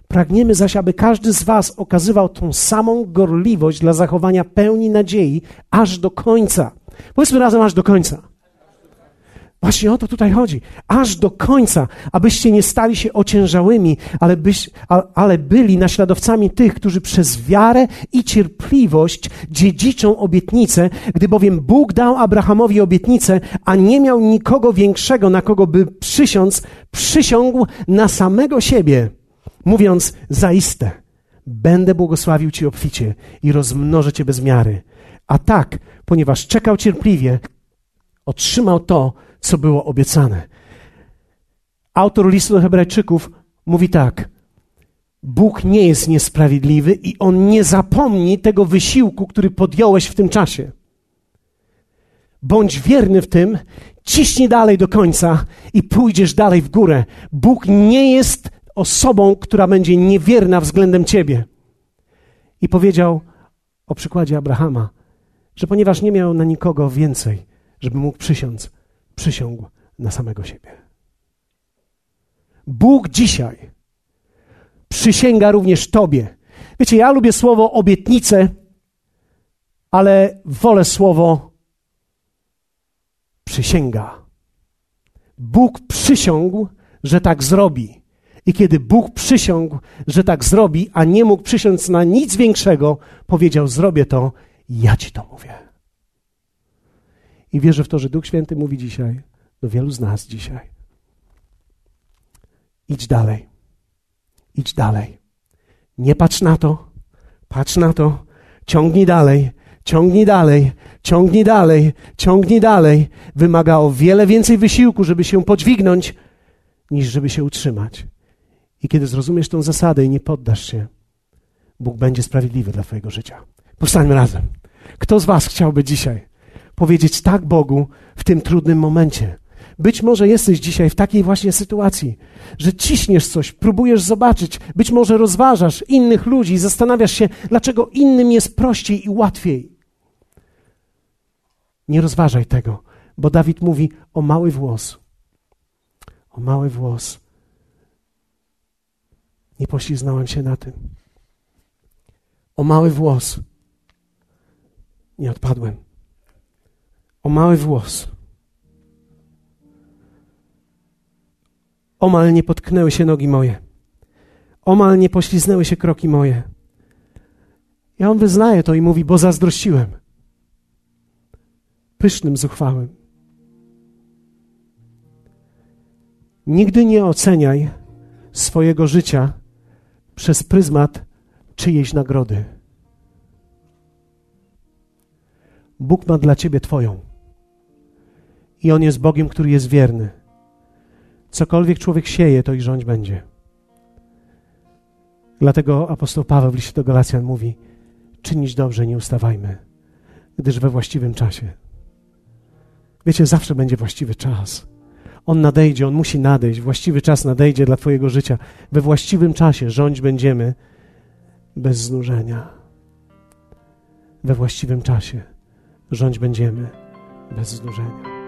Pragniemy 0.08 0.54
zaś, 0.54 0.76
aby 0.76 0.94
każdy 0.94 1.32
z 1.32 1.42
was 1.42 1.70
okazywał 1.76 2.28
tą 2.28 2.52
samą 2.52 3.04
gorliwość 3.04 3.80
dla 3.80 3.92
zachowania 3.92 4.44
pełni 4.44 4.90
nadziei 4.90 5.42
aż 5.70 5.98
do 5.98 6.10
końca. 6.10 6.72
Powiedzmy 7.14 7.38
razem 7.38 7.60
aż 7.60 7.74
do 7.74 7.82
końca. 7.82 8.22
Właśnie 9.62 9.92
o 9.92 9.98
to 9.98 10.08
tutaj 10.08 10.32
chodzi. 10.32 10.60
Aż 10.88 11.16
do 11.16 11.30
końca, 11.30 11.88
abyście 12.12 12.50
nie 12.50 12.62
stali 12.62 12.96
się 12.96 13.12
ociężałymi, 13.12 13.96
ale, 14.20 14.36
byś, 14.36 14.70
ale 15.14 15.38
byli 15.38 15.78
naśladowcami 15.78 16.50
tych, 16.50 16.74
którzy 16.74 17.00
przez 17.00 17.42
wiarę 17.42 17.86
i 18.12 18.24
cierpliwość 18.24 19.30
dziedziczą 19.50 20.18
obietnicę, 20.18 20.90
gdy 21.14 21.28
bowiem 21.28 21.60
Bóg 21.60 21.92
dał 21.92 22.16
Abrahamowi 22.16 22.80
obietnicę, 22.80 23.40
a 23.64 23.76
nie 23.76 24.00
miał 24.00 24.20
nikogo 24.20 24.72
większego, 24.72 25.30
na 25.30 25.42
kogo 25.42 25.66
by 25.66 25.86
przysiąc, 25.86 26.62
przysiągł 26.90 27.66
na 27.88 28.08
samego 28.08 28.60
siebie, 28.60 29.10
mówiąc 29.64 30.12
zaiste, 30.28 30.90
będę 31.46 31.94
błogosławił 31.94 32.50
Ci 32.50 32.66
obficie 32.66 33.14
i 33.42 33.52
rozmnożę 33.52 34.12
Cię 34.12 34.24
bez 34.24 34.42
miary. 34.42 34.82
A 35.26 35.38
tak, 35.38 35.78
ponieważ 36.04 36.46
czekał 36.46 36.76
cierpliwie, 36.76 37.38
otrzymał 38.26 38.80
to, 38.80 39.12
co 39.42 39.58
było 39.58 39.84
obiecane. 39.84 40.48
Autor 41.94 42.30
listu 42.30 42.54
do 42.54 42.60
Hebrajczyków 42.60 43.30
mówi 43.66 43.88
tak: 43.88 44.28
Bóg 45.22 45.64
nie 45.64 45.88
jest 45.88 46.08
niesprawiedliwy 46.08 46.92
i 46.94 47.18
on 47.18 47.48
nie 47.48 47.64
zapomni 47.64 48.38
tego 48.38 48.64
wysiłku, 48.64 49.26
który 49.26 49.50
podjąłeś 49.50 50.06
w 50.06 50.14
tym 50.14 50.28
czasie. 50.28 50.70
Bądź 52.42 52.80
wierny 52.80 53.22
w 53.22 53.28
tym, 53.28 53.58
ciśnij 54.04 54.48
dalej 54.48 54.78
do 54.78 54.88
końca 54.88 55.44
i 55.74 55.82
pójdziesz 55.82 56.34
dalej 56.34 56.62
w 56.62 56.70
górę. 56.70 57.04
Bóg 57.32 57.66
nie 57.68 58.12
jest 58.12 58.50
osobą, 58.74 59.36
która 59.36 59.66
będzie 59.66 59.96
niewierna 59.96 60.60
względem 60.60 61.04
ciebie. 61.04 61.44
I 62.60 62.68
powiedział 62.68 63.20
o 63.86 63.94
przykładzie 63.94 64.36
Abrahama, 64.36 64.90
że 65.56 65.66
ponieważ 65.66 66.02
nie 66.02 66.12
miał 66.12 66.34
na 66.34 66.44
nikogo 66.44 66.90
więcej, 66.90 67.46
żeby 67.80 67.98
mógł 67.98 68.18
przysiąc, 68.18 68.70
przysiągł 69.16 69.66
na 69.98 70.10
samego 70.10 70.44
siebie. 70.44 70.82
Bóg 72.66 73.08
dzisiaj 73.08 73.70
przysięga 74.88 75.50
również 75.50 75.90
Tobie. 75.90 76.36
Wiecie, 76.80 76.96
ja 76.96 77.12
lubię 77.12 77.32
słowo 77.32 77.72
obietnice, 77.72 78.48
ale 79.90 80.40
wolę 80.44 80.84
słowo 80.84 81.52
przysięga. 83.44 84.22
Bóg 85.38 85.80
przysiągł, 85.88 86.68
że 87.04 87.20
tak 87.20 87.42
zrobi. 87.42 88.02
I 88.46 88.52
kiedy 88.52 88.80
Bóg 88.80 89.14
przysiągł, 89.14 89.78
że 90.06 90.24
tak 90.24 90.44
zrobi, 90.44 90.90
a 90.92 91.04
nie 91.04 91.24
mógł 91.24 91.42
przysiąc 91.42 91.88
na 91.88 92.04
nic 92.04 92.36
większego, 92.36 92.98
powiedział: 93.26 93.68
Zrobię 93.68 94.06
to, 94.06 94.32
ja 94.68 94.96
ci 94.96 95.12
to 95.12 95.26
mówię. 95.32 95.71
I 97.52 97.60
wierzę 97.60 97.84
w 97.84 97.88
to, 97.88 97.98
że 97.98 98.10
Duch 98.10 98.26
Święty 98.26 98.56
mówi 98.56 98.78
dzisiaj 98.78 99.22
do 99.62 99.68
wielu 99.68 99.90
z 99.90 100.00
nas 100.00 100.26
dzisiaj. 100.26 100.70
Idź 102.88 103.06
dalej. 103.06 103.48
Idź 104.54 104.74
dalej. 104.74 105.18
Nie 105.98 106.14
patrz 106.14 106.40
na 106.40 106.56
to. 106.56 106.90
Patrz 107.48 107.76
na 107.76 107.92
to. 107.92 108.24
Ciągnij 108.66 109.06
dalej. 109.06 109.50
Ciągnij 109.84 110.26
dalej, 110.26 110.72
ciągnij 111.02 111.44
dalej, 111.44 111.92
ciągnij 112.16 112.60
dalej. 112.60 113.08
Wymaga 113.36 113.76
o 113.78 113.90
wiele 113.90 114.26
więcej 114.26 114.58
wysiłku, 114.58 115.04
żeby 115.04 115.24
się 115.24 115.44
podźwignąć, 115.44 116.14
niż 116.90 117.06
żeby 117.06 117.28
się 117.28 117.44
utrzymać. 117.44 118.06
I 118.82 118.88
kiedy 118.88 119.06
zrozumiesz 119.06 119.48
tę 119.48 119.62
zasadę 119.62 120.04
i 120.04 120.08
nie 120.08 120.20
poddasz 120.20 120.64
się, 120.64 120.86
Bóg 121.80 121.96
będzie 121.96 122.22
sprawiedliwy 122.22 122.72
dla 122.72 122.82
Twojego 122.82 123.10
życia. 123.10 123.44
Powstańmy 123.78 124.14
razem. 124.14 124.42
Kto 124.98 125.20
z 125.20 125.24
Was 125.24 125.46
chciałby 125.46 125.84
dzisiaj 125.84 126.31
powiedzieć 126.74 127.22
tak 127.22 127.44
Bogu 127.44 127.88
w 128.16 128.24
tym 128.24 128.40
trudnym 128.40 128.78
momencie? 128.78 129.38
Być 129.78 130.02
może 130.02 130.28
jesteś 130.28 130.60
dzisiaj 130.60 130.90
w 130.90 130.94
takiej 130.94 131.22
właśnie 131.22 131.52
sytuacji, 131.52 132.18
że 132.58 132.72
ciśniesz 132.72 133.28
coś, 133.28 133.52
próbujesz 133.52 134.02
zobaczyć, 134.02 134.60
być 134.76 134.90
może 134.90 135.18
rozważasz 135.18 135.84
innych 135.88 136.26
ludzi 136.26 136.58
zastanawiasz 136.58 137.12
się, 137.12 137.28
dlaczego 137.48 137.86
innym 137.92 138.32
jest 138.32 138.56
prościej 138.56 139.06
i 139.06 139.08
łatwiej. 139.08 139.72
Nie 141.88 142.00
rozważaj 142.00 142.46
tego, 142.46 142.82
bo 143.18 143.30
Dawid 143.30 143.60
mówi 143.60 143.92
o 144.14 144.22
mały 144.22 144.50
włos. 144.50 144.98
O 146.30 146.40
mały 146.40 146.70
włos. 146.70 147.20
Nie 149.60 149.66
pośliznąłem 149.66 150.26
się 150.26 150.42
na 150.42 150.56
tym. 150.56 150.72
O 152.56 152.64
mały 152.64 152.90
włos. 152.90 153.40
Nie 155.18 155.30
odpadłem. 155.30 155.91
O 157.22 157.28
mały 157.28 157.56
włos. 157.56 158.08
Omal 161.98 162.32
nie 162.32 162.42
potknęły 162.42 162.90
się 162.90 163.04
nogi 163.04 163.28
moje. 163.28 163.62
Omal 164.62 164.98
nie 164.98 165.10
pośliznęły 165.10 165.64
się 165.64 165.76
kroki 165.76 166.08
moje. 166.08 166.42
Ja 167.98 168.10
on 168.10 168.18
wyznaje 168.18 168.62
to 168.62 168.74
i 168.74 168.80
mówi, 168.80 169.04
bo 169.04 169.18
zazdrościłem. 169.18 169.86
Pysznym, 171.98 172.36
zuchwałym. 172.36 172.88
Nigdy 176.46 176.84
nie 176.84 177.04
oceniaj 177.04 177.70
swojego 178.32 178.86
życia 178.86 179.32
przez 180.14 180.42
pryzmat 180.42 181.04
czyjejś 181.54 181.92
nagrody. 181.92 182.44
Bóg 185.80 186.06
ma 186.06 186.18
dla 186.18 186.36
ciebie 186.36 186.60
Twoją. 186.60 187.11
I 188.62 188.72
On 188.72 188.82
jest 188.82 189.00
Bogiem, 189.00 189.28
który 189.28 189.50
jest 189.50 189.68
wierny. 189.68 190.08
Cokolwiek 191.30 191.78
człowiek 191.78 192.06
sieje, 192.06 192.42
to 192.42 192.54
i 192.54 192.60
rządź 192.60 192.84
będzie. 192.84 193.22
Dlatego 195.40 195.90
apostoł 195.90 196.24
Paweł 196.24 196.50
w 196.50 196.54
liście 196.54 196.72
do 196.72 196.84
Galacjan 196.84 197.24
mówi: 197.24 197.56
czynić 198.22 198.54
dobrze, 198.54 198.86
nie 198.86 198.96
ustawajmy, 198.96 199.58
gdyż 200.38 200.60
we 200.60 200.70
właściwym 200.70 201.14
czasie. 201.14 201.52
Wiecie, 203.06 203.26
zawsze 203.26 203.54
będzie 203.54 203.76
właściwy 203.76 204.14
czas. 204.14 204.66
On 205.26 205.40
nadejdzie, 205.40 205.88
on 205.88 205.94
musi 205.94 206.18
nadejść. 206.18 206.60
Właściwy 206.60 207.02
czas 207.02 207.24
nadejdzie 207.24 207.64
dla 207.64 207.76
Twojego 207.76 208.10
życia. 208.10 208.38
We 208.72 208.80
właściwym 208.80 209.34
czasie 209.34 209.70
rządź 209.70 210.00
będziemy 210.00 210.54
bez 211.56 211.78
znużenia. 211.78 212.48
We 214.24 214.34
właściwym 214.34 214.82
czasie 214.82 215.22
rządź 215.90 216.18
będziemy 216.18 216.68
bez 217.36 217.48
znużenia. 217.48 218.21